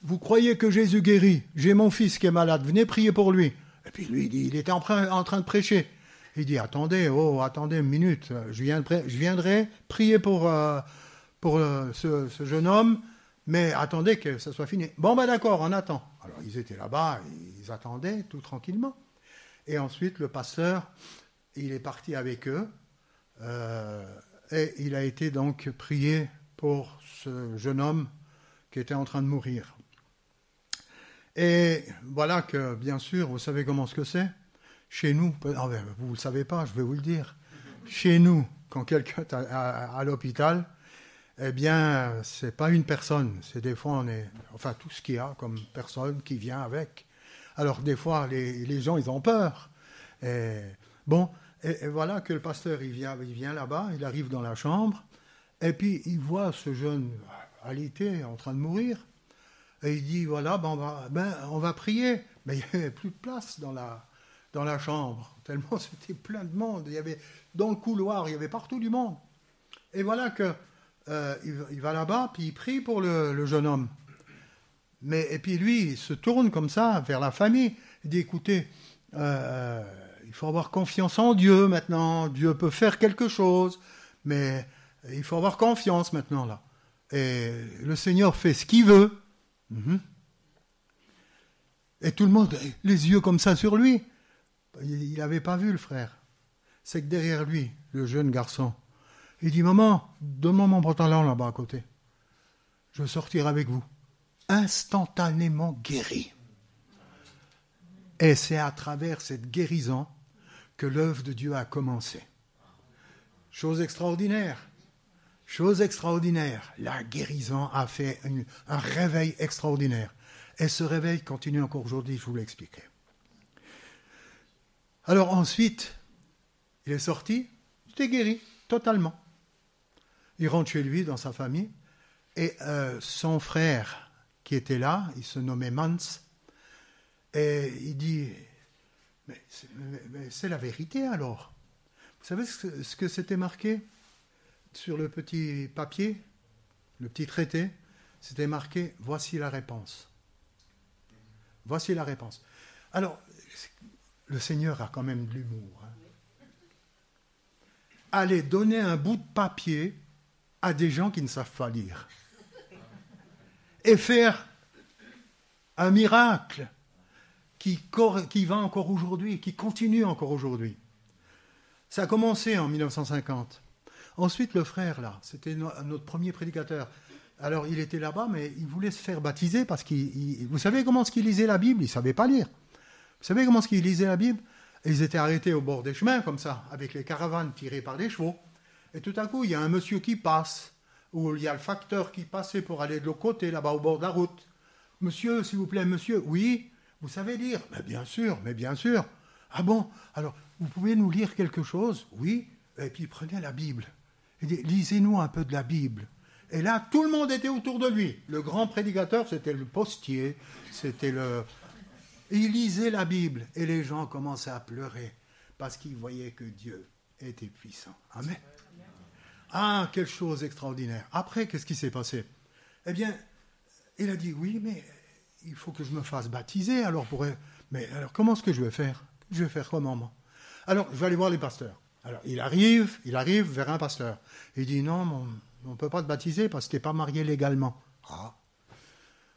vous 0.02 0.18
croyez 0.18 0.58
que 0.58 0.72
Jésus 0.72 1.02
guérit? 1.02 1.44
J'ai 1.56 1.74
mon 1.74 1.90
fils 1.90 2.18
qui 2.18 2.28
est 2.28 2.32
malade, 2.32 2.64
venez 2.66 2.86
prier 2.86 3.12
pour 3.12 3.32
lui. 3.32 3.54
Et 3.86 3.92
puis 3.92 4.06
lui, 4.06 4.26
il, 4.26 4.30
dit, 4.30 4.48
il 4.48 4.56
était 4.56 4.72
en, 4.72 4.80
train 4.80 5.40
de 5.40 5.46
prêcher. 5.46 5.88
Il 6.36 6.46
dit 6.46 6.58
Attendez, 6.58 7.10
oh, 7.10 7.42
attendez 7.42 7.78
une 7.78 7.88
minute, 7.88 8.32
je 8.52 8.64
viendrai, 8.64 9.70
prier 9.88 10.20
pour, 10.20 10.48
euh, 10.48 10.80
euh, 11.46 11.94
ce, 11.94 12.28
ce, 12.28 12.46
jeune 12.46 12.68
homme, 12.68 13.02
mais 13.46 13.72
attendez 13.74 14.18
que 14.18 14.38
ça 14.38 14.52
soit 14.52 14.68
fini. 14.68 14.90
Bon, 14.98 15.16
ben 15.16 15.26
d'accord, 15.26 15.62
on 15.62 15.72
attend. 15.72 16.04
Alors 16.24 16.38
ils 16.44 16.58
étaient 16.58 16.76
là-bas, 16.76 17.22
ils 17.64 17.72
attendaient 17.72 18.24
tout 18.24 18.42
tranquillement. 18.42 18.96
Et 19.68 19.78
ensuite, 19.78 20.20
le 20.20 20.28
pasteur, 20.28 20.90
il 21.56 21.72
est 21.72 21.80
parti 21.80 22.16
avec 22.16 22.48
eux. 22.48 22.68
Euh, 23.42 24.06
et 24.52 24.74
il 24.80 24.96
a 24.96 25.04
été 25.04 25.30
donc 25.30 25.70
prié 25.72 26.30
pour 26.56 27.00
ce 27.24 27.58
jeune 27.58 27.82
homme 27.82 28.08
qui 28.72 28.80
était 28.80 28.94
en 28.94 29.06
train 29.06 29.22
de 29.22 29.28
mourir. 29.28 29.76
Et 31.36 31.84
voilà 32.04 32.42
que, 32.42 32.76
bien 32.76 32.98
sûr, 32.98 33.28
vous 33.28 33.40
savez 33.40 33.64
comment 33.66 33.86
ce 33.86 33.96
que 33.96 34.04
c'est? 34.04 34.30
Chez 34.90 35.14
nous, 35.14 35.36
ah 35.56 35.68
ben, 35.68 35.84
vous 35.98 36.08
ne 36.08 36.12
le 36.12 36.18
savez 36.18 36.46
pas, 36.46 36.66
je 36.66 36.74
vais 36.74 36.82
vous 36.82 36.94
le 36.94 37.02
dire. 37.02 37.36
Chez 37.86 38.20
nous, 38.20 38.48
quand 38.70 38.86
quelqu'un 38.86 39.22
est 39.22 39.34
à, 39.34 40.02
l'hôpital, 40.04 40.66
eh 41.40 41.52
bien, 41.52 42.24
c'est 42.24 42.56
pas 42.56 42.70
une 42.70 42.84
personne, 42.84 43.38
c'est 43.42 43.62
des 43.62 43.76
fois 43.76 43.94
on 43.94 44.08
est, 44.08 44.28
enfin 44.54 44.74
tout 44.74 44.90
ce 44.90 45.02
qu'il 45.02 45.16
y 45.16 45.20
a 45.20 45.36
comme 45.38 45.60
personne 45.74 46.22
qui 46.24 46.38
vient 46.38 46.62
avec. 46.62 47.07
Alors 47.58 47.82
des 47.82 47.96
fois, 47.96 48.28
les, 48.28 48.82
gens, 48.82 48.98
ils 48.98 49.10
ont 49.10 49.20
peur. 49.20 49.70
Bon, 51.08 51.30
et, 51.64 51.88
voilà 51.88 52.22
que 52.22 52.34
le 52.34 52.42
pasteur, 52.42 52.82
il 52.84 52.92
vient, 52.92 53.54
là-bas, 53.54 53.90
il 53.96 54.06
arrive 54.06 54.30
dans 54.30 54.42
la 54.42 54.56
chambre, 54.56 55.04
et 55.62 55.74
puis 55.74 56.02
il 56.06 56.20
voit 56.20 56.52
ce 56.54 56.74
jeune 56.74 57.12
alité 57.64 58.24
en 58.24 58.36
train 58.36 58.54
de 58.54 58.60
mourir, 58.60 59.00
et 59.84 59.96
il 59.96 60.04
dit, 60.04 60.26
voilà, 60.26 60.58
ben 60.58 60.70
on, 60.70 60.76
va, 60.76 61.08
ben, 61.10 61.74
prier. 61.74 62.22
Mais 62.46 62.58
il 62.58 62.64
n'y 62.74 62.86
avait 62.86 62.92
plus 62.92 63.10
de 63.10 63.16
place 63.16 63.60
dans 63.60 63.74
la, 63.74 64.06
dans 64.54 64.64
la 64.64 64.80
chambre, 64.80 65.36
tellement 65.44 65.78
c'était 65.78 66.14
plein 66.14 66.44
de 66.44 66.56
monde. 66.56 66.84
Il 66.88 66.94
y 66.94 66.98
avait, 66.98 67.20
dans 67.56 67.70
le 67.70 67.76
couloir, 67.76 68.30
il 68.30 68.34
y 68.34 68.36
avait 68.36 68.50
partout 68.50 68.80
du 68.80 68.90
monde. 68.90 69.16
Et 69.94 70.04
voilà 70.04 70.30
que 70.30 70.54
euh, 71.10 71.36
il, 71.72 71.82
va 71.82 71.94
là-bas, 71.94 72.32
puis 72.34 72.44
il 72.44 72.54
prie 72.54 72.82
pour 72.82 73.02
le 73.02 73.46
jeune 73.46 73.66
homme. 73.66 73.88
Mais, 75.02 75.28
et 75.32 75.40
puis 75.40 75.58
lui, 75.58 75.82
il 75.92 75.98
se 75.98 76.14
tourne 76.14 76.50
comme 76.50 76.70
ça 76.70 77.04
vers 77.08 77.20
la 77.20 77.32
famille. 77.32 77.76
Il 78.04 78.10
dit, 78.10 78.20
écoutez, 78.20 78.68
euh, 79.14 79.84
il 80.26 80.34
faut 80.34 80.48
avoir 80.48 80.72
confiance 80.72 81.20
en 81.20 81.34
Dieu 81.34 81.68
maintenant. 81.68 82.30
Dieu 82.30 82.56
peut 82.56 82.70
faire 82.70 82.98
quelque 82.98 83.28
chose, 83.28 83.80
mais 84.26 84.68
il 85.12 85.24
faut 85.24 85.38
avoir 85.38 85.58
confiance 85.58 86.14
maintenant 86.14 86.46
là. 86.46 86.62
Et 87.12 87.52
le 87.84 87.96
Seigneur 87.96 88.36
fait 88.36 88.54
ce 88.54 88.66
qu'il 88.66 88.86
veut. 88.86 89.18
Mhm. 89.70 90.00
Et 92.02 92.12
tout 92.12 92.26
le 92.26 92.32
monde, 92.32 92.58
les 92.84 93.10
yeux 93.10 93.22
comme 93.22 93.40
ça 93.40 93.56
sur 93.56 93.78
lui. 93.78 94.04
Il 94.84 95.18
n'avait 95.18 95.42
pas 95.42 95.58
vu 95.58 95.72
le 95.72 95.78
frère. 95.78 96.18
C'est 96.84 97.02
que 97.02 97.08
derrière 97.08 97.46
lui, 97.46 97.72
le 97.92 98.06
jeune 98.06 98.30
garçon, 98.30 98.74
il 99.42 99.52
dit 99.52 99.64
Maman, 99.64 100.08
donne-moi 100.22 100.68
mon 100.68 100.82
pantalon 100.82 101.24
là-bas 101.24 101.48
à 101.48 101.52
côté. 101.52 101.84
Je 102.92 103.02
veux 103.02 103.08
sortir 103.08 103.48
avec 103.48 103.70
vous 103.70 103.84
instantanément 104.50 105.74
guéri. 105.84 106.34
Et 108.20 108.36
c'est 108.36 108.58
à 108.58 108.72
travers 108.72 109.22
cette 109.22 109.50
guérison 109.52 110.08
que 110.76 110.86
l'œuvre 110.86 111.24
de 111.24 111.34
Dieu 111.34 111.56
a 111.56 111.66
commencé. 111.66 112.24
Chose 113.52 113.82
extraordinaire. 113.82 114.70
Chose 115.46 115.82
extraordinaire. 115.82 116.74
La 116.78 117.04
guérison 117.04 117.68
a 117.68 117.88
fait 117.88 118.20
un 118.68 118.78
réveil 118.78 119.36
extraordinaire. 119.40 120.14
Et 120.60 120.68
ce 120.68 120.84
réveil 120.84 121.22
continue 121.22 121.62
encore 121.62 121.86
aujourd'hui, 121.86 122.18
je 122.18 122.26
vous 122.26 122.36
l'expliquerai. 122.36 122.84
Alors 125.06 125.34
ensuite, 125.34 125.96
il 126.86 126.94
est 126.94 127.00
sorti, 127.00 127.50
il 127.86 127.92
était 127.94 128.10
guéri, 128.10 128.42
totalement. 128.68 129.18
Il 130.40 130.50
rentre 130.50 130.72
chez 130.72 130.84
lui, 130.84 131.04
dans 131.06 131.18
sa 131.18 131.32
famille, 131.32 131.70
et 132.36 132.54
euh, 132.62 133.00
son 133.00 133.40
frère 133.40 134.07
qui 134.48 134.56
était 134.56 134.80
là, 134.80 135.12
il 135.18 135.26
se 135.26 135.40
nommait 135.40 135.72
Mans, 135.72 135.98
Et 137.34 137.68
il 137.82 137.98
dit, 137.98 138.30
mais 139.28 140.30
c'est 140.30 140.48
la 140.48 140.56
vérité 140.56 141.06
alors. 141.06 141.54
Vous 142.22 142.28
savez 142.28 142.46
ce 142.46 142.96
que 142.96 143.10
c'était 143.10 143.36
marqué 143.36 143.86
sur 144.72 144.96
le 144.96 145.10
petit 145.10 145.68
papier, 145.76 146.24
le 147.02 147.10
petit 147.10 147.28
traité? 147.28 147.72
C'était 148.22 148.48
marqué, 148.48 148.96
voici 149.00 149.38
la 149.38 149.50
réponse. 149.50 150.10
Voici 151.66 151.94
la 151.94 152.06
réponse. 152.06 152.42
Alors, 152.94 153.20
le 154.28 154.40
Seigneur 154.40 154.82
a 154.82 154.88
quand 154.88 155.04
même 155.04 155.28
de 155.28 155.34
l'humour. 155.34 155.84
Hein. 155.84 156.46
Aller 158.14 158.44
donner 158.44 158.80
un 158.80 158.96
bout 158.96 159.18
de 159.18 159.28
papier 159.34 159.94
à 160.62 160.74
des 160.74 160.90
gens 160.90 161.12
qui 161.12 161.22
ne 161.22 161.28
savent 161.28 161.52
pas 161.52 161.70
lire. 161.70 162.08
Et 163.88 163.98
faire 163.98 164.46
un 165.78 165.92
miracle 165.92 166.68
qui, 167.58 167.80
va 168.46 168.58
encore 168.58 168.90
aujourd'hui, 168.90 169.40
qui 169.40 169.54
continue 169.54 170.04
encore 170.04 170.32
aujourd'hui. 170.32 170.78
Ça 171.90 172.04
a 172.04 172.08
commencé 172.08 172.58
en 172.58 172.68
1950. 172.68 173.62
Ensuite, 174.18 174.54
le 174.54 174.64
frère, 174.64 175.00
là, 175.02 175.18
c'était 175.22 175.56
notre 175.56 176.04
premier 176.04 176.32
prédicateur. 176.32 176.90
Alors, 177.40 177.68
il 177.68 177.80
était 177.80 178.00
là-bas, 178.00 178.28
mais 178.30 178.52
il 178.58 178.66
voulait 178.66 178.92
se 178.92 179.02
faire 179.02 179.22
baptiser 179.22 179.64
parce 179.64 179.84
qu'il. 179.84 180.48
Vous 180.48 180.58
savez 180.58 180.84
comment 180.84 181.06
ce 181.06 181.12
qu'il 181.12 181.26
lisait 181.26 181.48
la 181.48 181.58
Bible? 181.58 181.82
Il 181.82 181.86
ne 181.86 181.90
savait 181.90 182.14
pas 182.14 182.28
lire. 182.28 182.48
Vous 182.48 183.26
savez 183.26 183.46
comment 183.46 183.62
ce 183.62 183.68
qu'il 183.68 183.84
lisait 183.84 184.06
la 184.06 184.18
Bible? 184.18 184.40
Ils 184.86 185.02
étaient 185.02 185.18
arrêtés 185.18 185.54
au 185.54 185.62
bord 185.62 185.84
des 185.84 185.94
chemins, 185.94 186.22
comme 186.22 186.40
ça, 186.40 186.66
avec 186.72 186.94
les 186.94 187.04
caravanes 187.04 187.54
tirées 187.54 187.82
par 187.82 187.98
des 187.98 188.10
chevaux. 188.10 188.36
Et 188.94 189.02
tout 189.02 189.14
à 189.16 189.28
coup, 189.28 189.44
il 189.44 189.52
y 189.52 189.56
a 189.56 189.60
un 189.60 189.70
monsieur 189.70 190.00
qui 190.00 190.16
passe, 190.16 190.74
ou 191.14 191.36
il 191.36 191.44
y 191.44 191.48
a 191.48 191.54
le 191.54 191.60
facteur 191.60 192.12
qui 192.12 192.24
passait 192.24 192.62
pour 192.62 192.82
aller 192.82 193.00
de 193.00 193.06
l'autre 193.06 193.20
côté, 193.20 193.52
là-bas 193.52 193.72
au 193.72 193.80
bord 193.80 193.98
de 193.98 194.04
la 194.04 194.10
route. 194.10 194.48
Monsieur, 195.02 195.44
s'il 195.44 195.60
vous 195.60 195.68
plaît, 195.68 195.86
monsieur, 195.86 196.22
oui, 196.26 196.72
vous 197.02 197.10
savez 197.10 197.38
lire 197.38 197.60
Mais 197.72 197.84
bien 197.84 198.06
sûr, 198.06 198.38
mais 198.44 198.54
bien 198.54 198.76
sûr. 198.76 199.06
Ah 199.52 199.64
bon 199.64 199.90
Alors, 200.16 200.36
vous 200.60 200.68
pouvez 200.68 200.96
nous 200.96 201.12
lire 201.12 201.36
quelque 201.36 201.64
chose? 201.64 202.08
Oui. 202.14 202.48
Et 202.78 202.90
puis 202.90 203.08
prenez 203.08 203.40
la 203.40 203.52
Bible. 203.52 203.86
Lisez-nous 204.42 205.20
un 205.20 205.28
peu 205.28 205.46
de 205.46 205.54
la 205.54 205.64
Bible. 205.64 206.08
Et 206.52 206.62
là, 206.62 206.88
tout 206.92 207.04
le 207.04 207.10
monde 207.10 207.32
était 207.32 207.50
autour 207.50 207.80
de 207.80 207.88
lui. 207.88 208.20
Le 208.28 208.42
grand 208.42 208.68
prédicateur, 208.68 209.28
c'était 209.28 209.54
le 209.54 209.66
postier, 209.66 210.38
c'était 210.72 211.12
le... 211.12 211.44
il 212.32 212.52
lisait 212.52 212.90
la 212.90 213.04
Bible. 213.04 213.48
Et 213.56 213.66
les 213.66 213.84
gens 213.84 214.06
commençaient 214.06 214.52
à 214.52 214.60
pleurer 214.60 215.14
parce 215.58 215.78
qu'ils 215.78 215.96
voyaient 215.96 216.32
que 216.32 216.46
Dieu 216.46 216.88
était 217.20 217.48
puissant. 217.48 217.96
Amen. 218.12 218.38
Ah, 219.52 219.90
quelle 219.92 220.08
chose 220.08 220.44
extraordinaire. 220.44 221.08
Après, 221.12 221.48
qu'est-ce 221.48 221.66
qui 221.66 221.76
s'est 221.76 221.92
passé? 221.92 222.26
Eh 222.86 222.94
bien, 222.94 223.16
il 223.98 224.10
a 224.10 224.16
dit, 224.16 224.34
oui, 224.34 224.60
mais 224.62 224.84
il 225.46 225.56
faut 225.56 225.72
que 225.72 225.84
je 225.84 225.92
me 225.92 226.02
fasse 226.02 226.30
baptiser. 226.30 226.84
Alors, 226.84 227.06
pour... 227.06 227.26
mais 227.72 227.88
alors, 227.96 228.12
comment 228.12 228.34
est-ce 228.34 228.44
que 228.44 228.54
je 228.54 228.62
vais 228.62 228.72
faire? 228.72 229.04
Je 229.32 229.44
vais 229.44 229.50
faire 229.50 229.70
comment, 229.70 229.96
moi? 229.96 230.12
Alors, 230.68 230.88
je 230.92 230.98
vais 230.98 231.06
aller 231.06 231.16
voir 231.16 231.30
les 231.30 231.38
pasteurs. 231.38 231.80
Alors, 232.04 232.22
il 232.26 232.40
arrive, 232.40 233.00
il 233.06 233.16
arrive 233.16 233.50
vers 233.52 233.70
un 233.70 233.78
pasteur. 233.78 234.20
Il 234.56 234.66
dit, 234.66 234.82
non, 234.82 235.28
on 235.66 235.70
ne 235.72 235.76
peut 235.76 235.90
pas 235.90 236.02
te 236.02 236.08
baptiser 236.08 236.50
parce 236.50 236.66
que 236.66 236.72
tu 236.72 236.76
n'es 236.78 236.82
pas 236.82 236.94
marié 236.94 237.24
légalement. 237.24 237.82
Ah, 238.10 238.36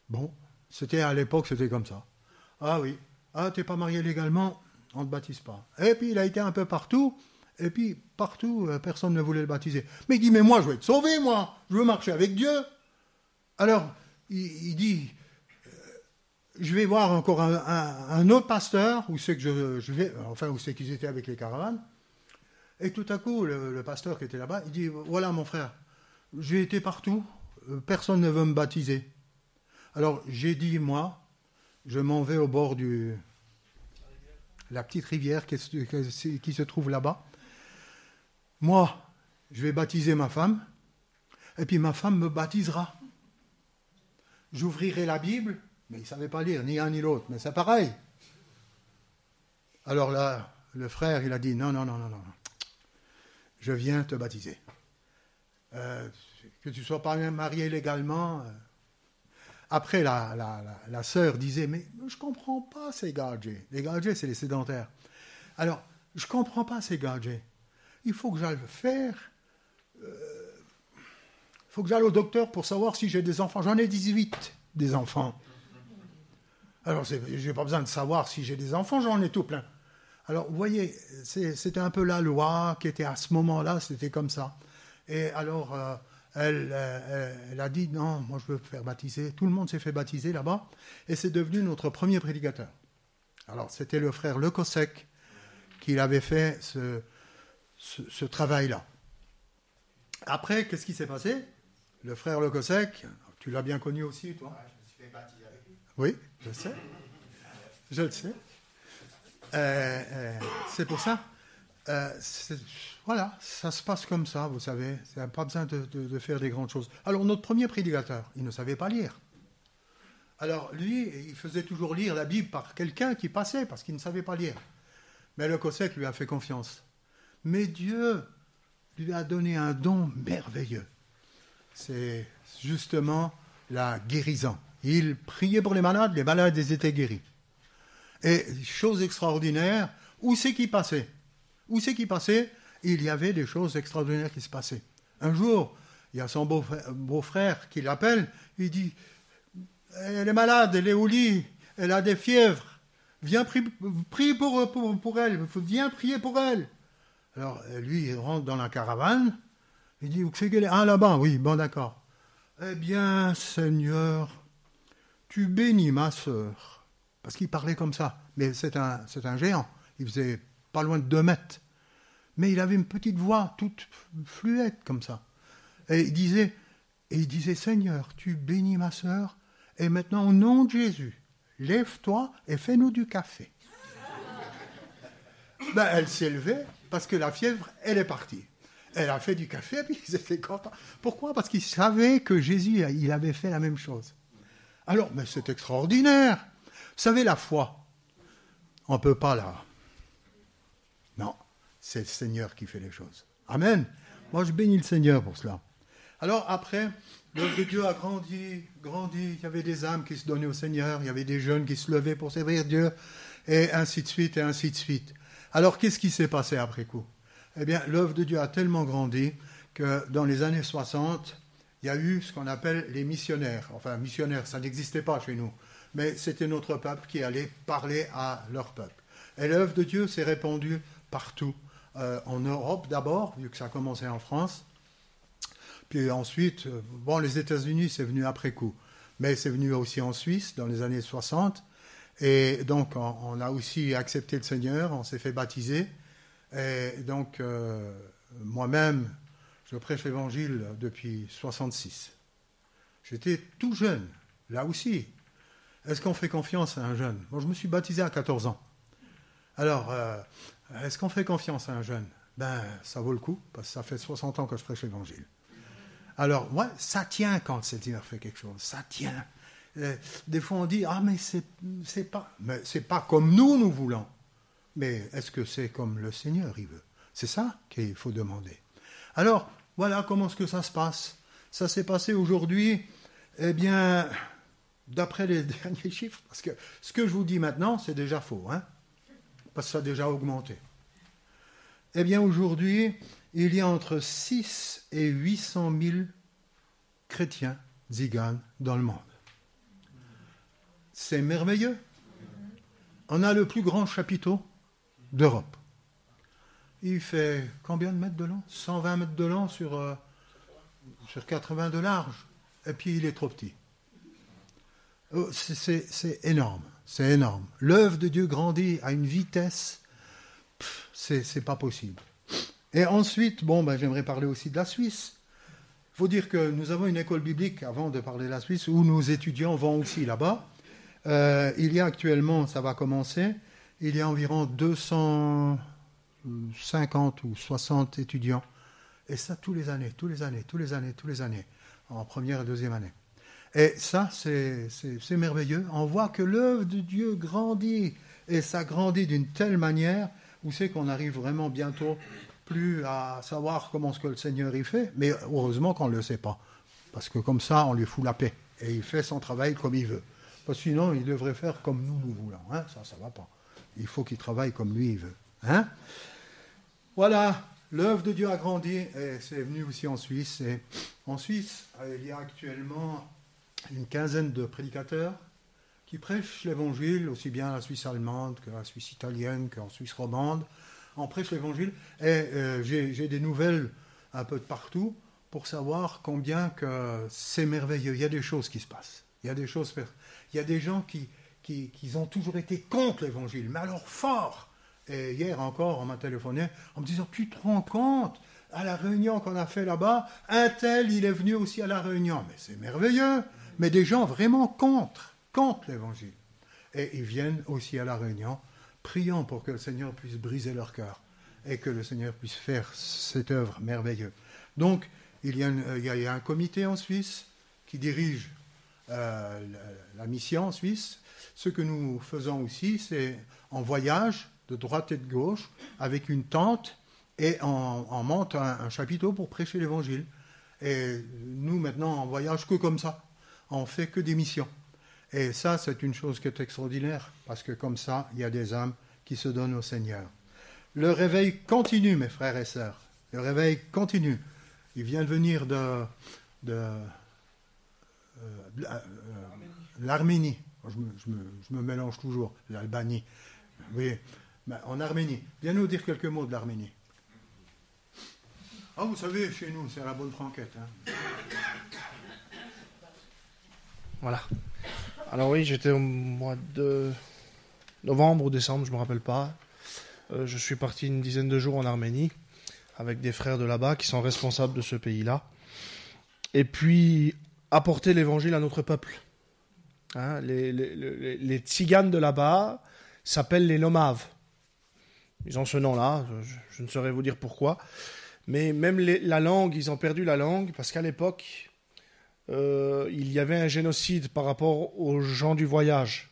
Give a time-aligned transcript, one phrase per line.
[0.09, 0.33] bon,
[0.69, 2.05] c'était à l'époque, c'était comme ça.
[2.61, 2.99] Ah oui,
[3.35, 4.61] ah, tu n'es pas marié légalement,
[4.95, 5.67] on ne te baptise pas.
[5.79, 7.19] Et puis, il a été un peu partout.
[7.61, 9.85] Et puis, partout, euh, personne ne voulait le baptiser.
[10.09, 11.55] Mais il dit, mais moi, je veux être sauvé, moi.
[11.71, 12.51] Je veux marcher avec Dieu.
[13.59, 13.95] Alors,
[14.31, 15.11] il, dit,
[15.67, 15.71] euh,
[16.59, 19.43] je vais voir encore un, autre pasteur, où c'est que
[19.81, 21.81] je, vais, enfin, c'est qu'ils étaient avec les caravanes.
[22.81, 25.75] Et tout à coup, le, pasteur qui était là-bas, il dit, voilà, mon frère,
[26.39, 27.25] j'ai été partout,
[27.69, 29.07] euh, personne ne veut me baptiser.
[29.95, 31.21] Alors, j'ai dit, moi,
[31.85, 33.15] je m'en vais au bord du...
[34.71, 37.25] La petite rivière qui se trouve là-bas.
[38.61, 38.95] Moi,
[39.51, 40.65] je vais baptiser ma femme,
[41.59, 42.95] et puis ma femme me baptisera.
[44.53, 47.53] J'ouvrirai la Bible, mais il ne savait pas lire, ni un ni l'autre, mais c'est
[47.53, 47.93] pareil.
[49.87, 52.23] Alors là, le frère, il a dit, non, non, non, non, non,
[53.61, 54.59] je viens te baptiser.
[55.75, 56.09] Euh,
[56.63, 58.41] que tu sois pas marié légalement.
[58.41, 58.51] Euh.
[59.71, 63.67] Après, la, la, la, sœur disait, mais je ne comprends pas ces gadgets.
[63.71, 64.89] Les gadgets, c'est les sédentaires.
[65.57, 65.81] Alors,
[66.17, 67.43] je ne comprends pas ces gadgets
[68.05, 69.15] il faut que j'aille faire.
[69.99, 70.15] Il euh,
[71.69, 73.63] faut que j'aille au docteur pour savoir si j'ai des enfants.
[73.63, 75.39] J'en ai 18 des enfants.
[76.85, 79.65] Alors, je n'ai pas besoin de savoir si j'ai des enfants, j'en ai tout plein.
[80.27, 84.31] Alors, vous voyez, c'était un peu la loi qui était à ce moment-là, c'était comme
[84.31, 84.57] ça.
[85.09, 85.97] Et alors, euh,
[86.35, 89.33] elle, euh, elle, a dit non, moi je veux faire baptiser.
[89.33, 90.67] Tout le monde s'est fait baptiser là-bas.
[91.09, 92.69] Et c'est devenu notre premier prédicateur.
[93.49, 95.09] Alors, c'était le frère Le Cossec
[95.81, 97.03] qui avait fait ce,
[97.81, 98.85] ce, travail-là.
[100.27, 101.37] Après, qu'est-ce qui s'est passé?
[102.05, 103.07] Le frère Le Cossec,
[103.39, 104.57] tu l'as bien connu aussi, toi?
[104.63, 105.77] Je me suis fait avec lui.
[105.97, 106.75] Oui, je sais.
[107.91, 108.35] Je le sais.
[109.55, 110.39] Euh, euh,
[110.69, 111.25] c'est pour ça.
[111.89, 112.11] Euh,
[113.07, 114.99] voilà, ça se passe comme ça, vous savez.
[115.17, 116.91] Il n'y a pas besoin de, de, faire des grandes choses.
[117.07, 119.19] Alors, notre premier prédicateur, il ne savait pas lire.
[120.39, 124.01] Alors, lui, il faisait toujours lire la Bible par quelqu'un qui passait, parce qu'il ne
[124.01, 124.55] savait pas lire.
[125.39, 126.83] Mais le Cossec lui a fait confiance.
[127.45, 128.23] Mais Dieu
[128.99, 130.87] lui a donné un don merveilleux.
[131.75, 132.27] C'est
[132.63, 133.33] justement
[133.71, 134.59] la guérison.
[134.83, 137.21] Il priait pour les malades, les malades étaient guéris.
[138.23, 141.09] Et chose extraordinaire, où c'est qui passait?
[141.69, 142.53] Où c'est qui passait?
[142.83, 144.83] Il y avait des choses extraordinaires qui se passaient.
[145.21, 145.77] Un jour,
[146.13, 148.93] il y a son beau-frère qui l'appelle, il dit
[149.97, 151.45] Elle est malade, elle est au lit,
[151.77, 152.67] elle a des fièvres.
[153.23, 156.69] Viens prier pour, pour, pour elle, viens prier pour elle.
[157.41, 159.35] Alors, lui, il rentre dans la caravane.
[160.03, 162.05] Il dit, où c'est qu'elle est Ah, là-bas, oui, bon, d'accord.
[162.61, 164.45] Eh bien, Seigneur,
[165.27, 166.85] tu bénis ma sœur.
[167.23, 168.19] Parce qu'il parlait comme ça.
[168.37, 169.67] Mais c'est un, c'est géant.
[169.99, 170.39] Il faisait
[170.71, 171.63] pas loin de deux mètres.
[172.37, 173.89] Mais il avait une petite voix toute
[174.27, 175.23] fluette comme ça.
[175.89, 176.55] Et il disait,
[177.11, 179.39] et il disait, Seigneur, tu bénis ma sœur.
[179.79, 181.23] Et maintenant, au nom de Jésus,
[181.59, 183.51] lève-toi et fais-nous du café.
[185.75, 188.45] ben, elle s'est levée parce que la fièvre, elle est partie.
[188.95, 190.73] Elle a fait du café, puis ils étaient contents.
[191.01, 191.33] Pourquoi?
[191.33, 194.15] Parce qu'ils savaient que Jésus, il avait fait la même chose.
[194.87, 196.45] Alors, mais c'est extraordinaire.
[196.67, 197.77] Vous savez, la foi,
[198.89, 199.65] On ne peut pas là.
[201.17, 201.35] Non,
[201.81, 203.25] c'est le Seigneur qui fait les choses.
[203.47, 203.87] Amen.
[204.33, 205.61] Moi, je bénis le Seigneur pour cela.
[206.21, 206.91] Alors après,
[207.35, 209.35] l'œuvre de Dieu a grandi, grandi.
[209.35, 211.65] Il y avait des âmes qui se donnaient au Seigneur, il y avait des jeunes
[211.65, 212.91] qui se levaient pour servir Dieu,
[213.49, 215.15] et ainsi de suite, et ainsi de suite.
[215.53, 217.05] Alors qu'est-ce qui s'est passé après coup?
[217.57, 219.33] Eh bien, l'œuvre de Dieu a tellement grandi
[219.75, 221.37] que dans les années 60,
[221.83, 223.69] il y a eu ce qu'on appelle les missionnaires.
[223.75, 225.53] Enfin, missionnaires, ça n'existait pas chez nous,
[225.95, 228.95] mais c'était notre peuple qui allait parler à leur peuple.
[229.39, 231.55] Et l'œuvre de Dieu s'est répandue partout.
[231.97, 234.65] Euh, en Europe d'abord, vu que ça a commencé en France.
[235.89, 238.77] Puis ensuite, euh, bon, les États-Unis, c'est venu après coup.
[239.19, 241.65] Mais c'est venu aussi en Suisse dans les années 60.
[242.21, 245.87] Et donc, on, a aussi accepté le Seigneur, on s'est fait baptiser.
[246.57, 247.93] Et donc, euh,
[248.41, 249.15] moi-même,
[249.71, 252.13] je prêche l'évangile depuis 66.
[253.05, 254.07] J'étais tout jeune,
[254.51, 255.09] là aussi.
[255.89, 257.19] Est-ce qu'on fait confiance à un jeune?
[257.31, 258.61] Moi, je me suis baptisé à 14 ans.
[259.57, 259.95] Alors,
[260.83, 262.07] est-ce qu'on fait confiance à un jeune?
[262.37, 265.25] Ben, ça vaut le coup, parce que ça fait 60 ans que je prêche l'évangile.
[266.17, 269.25] Alors, ouais, ça tient quand le Seigneur fait quelque chose, ça tient.
[269.77, 269.97] Euh,
[270.27, 272.37] des fois, on dit, ah, mais c'est pas,
[272.89, 274.07] pas comme nous, nous voulons.
[274.77, 276.83] Mais est-ce que c'est comme le Seigneur, il veut?
[277.13, 278.57] C'est ça qu'il faut demander.
[279.15, 281.19] Alors, voilà comment est-ce que ça se passe.
[281.51, 282.85] Ça s'est passé aujourd'hui,
[283.39, 284.09] eh bien,
[284.89, 286.51] d'après les derniers chiffres, parce que
[286.81, 288.63] ce que je vous dis maintenant, c'est déjà faux, hein
[289.55, 290.57] parce que ça a déjà augmenté.
[291.95, 292.95] Eh bien, aujourd'hui,
[293.35, 295.97] il y a entre 6 et 800 000
[297.09, 297.59] chrétiens
[297.91, 298.99] ziganes dans le monde.
[301.03, 301.79] C'est merveilleux.
[303.09, 304.39] On a le plus grand chapiteau
[305.13, 305.57] d'Europe.
[306.83, 308.43] Il fait combien de mètres de long?
[308.49, 309.95] 120 mètres de long sur, euh,
[311.09, 312.27] sur 80 de large.
[312.67, 313.55] Et puis il est trop petit.
[315.15, 316.63] Oh, c'est énorme.
[316.85, 317.47] C'est énorme.
[317.61, 319.81] L'œuvre de Dieu grandit à une vitesse,
[320.93, 322.01] c'est pas possible.
[322.75, 325.17] Et ensuite, bon, ben, j'aimerais parler aussi de la Suisse.
[325.95, 328.69] Il faut dire que nous avons une école biblique, avant de parler de la Suisse,
[328.69, 330.47] où nos étudiants vont aussi là-bas.
[331.07, 333.35] Euh, il y a actuellement, ça va commencer,
[333.81, 338.45] il y a environ 250 ou 60 étudiants.
[339.09, 341.47] Et ça tous les années, tous les années, tous les années, tous les années,
[341.89, 342.93] en première et deuxième année.
[343.55, 344.69] Et ça, c'est
[345.17, 345.67] merveilleux.
[345.73, 347.95] On voit que l'œuvre de Dieu grandit,
[348.29, 350.09] et ça grandit d'une telle manière,
[350.45, 351.99] où c'est qu'on arrive vraiment bientôt
[352.45, 356.03] plus à savoir comment ce que le Seigneur y fait, mais heureusement qu'on ne le
[356.03, 356.39] sait pas.
[356.93, 359.75] Parce que comme ça, on lui fout la paix, et il fait son travail comme
[359.75, 360.03] il veut.
[360.55, 362.39] Sinon, il devrait faire comme nous, nous voulons.
[362.51, 362.65] Hein.
[362.73, 363.29] Ça, ça ne va pas.
[363.77, 365.15] Il faut qu'il travaille comme lui, il veut.
[365.43, 365.67] Hein
[366.97, 367.43] voilà,
[367.73, 370.43] l'œuvre de Dieu a grandi, et c'est venu aussi en Suisse.
[371.07, 371.67] En Suisse,
[371.99, 373.09] il y a actuellement
[373.71, 375.15] une quinzaine de prédicateurs
[375.87, 379.93] qui prêchent l'évangile, aussi bien à la Suisse allemande que la Suisse italienne qu'en Suisse
[379.93, 380.45] romande.
[380.97, 383.71] On prêche l'évangile et euh, j'ai des nouvelles
[384.13, 384.95] un peu de partout
[385.31, 387.95] pour savoir combien que c'est merveilleux.
[387.95, 389.05] Il y a des choses qui se passent.
[389.23, 389.75] Il y a des choses.
[390.33, 391.09] Il y a des gens qui,
[391.43, 394.49] qui, qui ont toujours été contre l'évangile, mais alors fort.
[394.89, 398.21] Et hier encore, on m'a téléphoné en me disant Tu te rends compte
[398.53, 401.81] à la réunion qu'on a fait là-bas, un tel, il est venu aussi à la
[401.81, 402.25] réunion.
[402.29, 403.23] Mais c'est merveilleux
[403.61, 406.15] mais des gens vraiment contre, contre l'évangile.
[406.73, 408.39] Et ils viennent aussi à la réunion,
[408.83, 411.03] priant pour que le Seigneur puisse briser leur cœur
[411.45, 414.13] et que le Seigneur puisse faire cette œuvre merveilleuse.
[414.57, 414.89] Donc,
[415.23, 417.27] il y, a il y a un comité en Suisse
[417.67, 418.31] qui dirige
[418.91, 419.47] euh,
[419.97, 421.01] la, mission en Suisse.
[421.35, 423.19] Ce que nous faisons aussi, c'est
[423.51, 426.77] en voyage de droite et de gauche avec une tente
[427.19, 430.07] et on, monte un, chapiteau pour prêcher l'évangile.
[430.63, 433.03] Et nous, maintenant, on voyage que comme ça
[433.51, 434.49] on fait que des missions.
[435.13, 438.31] Et ça, c'est une chose qui est extraordinaire, parce que comme ça, il y a
[438.31, 438.75] des âmes
[439.05, 440.09] qui se donnent au Seigneur.
[440.75, 442.81] Le réveil continue, mes frères et sœurs.
[443.13, 444.21] Le réveil continue.
[444.77, 445.85] Il vient de venir de,
[448.23, 448.79] euh, euh,
[449.81, 450.39] l'Arménie.
[450.69, 453.05] Je me, mélange toujours, l'Albanie.
[453.75, 453.97] Oui,
[454.65, 455.23] en Arménie.
[455.43, 456.71] Viens nous dire quelques mots de l'Arménie.
[458.77, 460.53] Ah, vous savez, chez nous, c'est la bonne franquette.
[460.59, 460.93] Hein.
[464.01, 464.23] Voilà.
[465.13, 466.91] Alors oui, j'étais au mois de
[467.85, 469.35] novembre ou décembre, je ne me rappelle pas.
[470.13, 472.11] Euh, je suis parti une dizaine de jours en Arménie
[472.77, 475.25] avec des frères de là-bas qui sont responsables de ce pays-là.
[476.33, 477.15] Et puis
[477.51, 479.01] apporter l'évangile à notre peuple.
[479.95, 482.63] Hein, les, tziganes de là-bas
[483.05, 484.05] s'appellent les nomaves.
[485.27, 486.07] Ils ont ce nom-là,
[486.53, 487.59] je, ne saurais vous dire pourquoi.
[488.27, 491.51] Mais même la langue, ils ont perdu la langue parce qu'à l'époque,
[492.31, 496.11] euh, il y avait un génocide par rapport aux gens du voyage.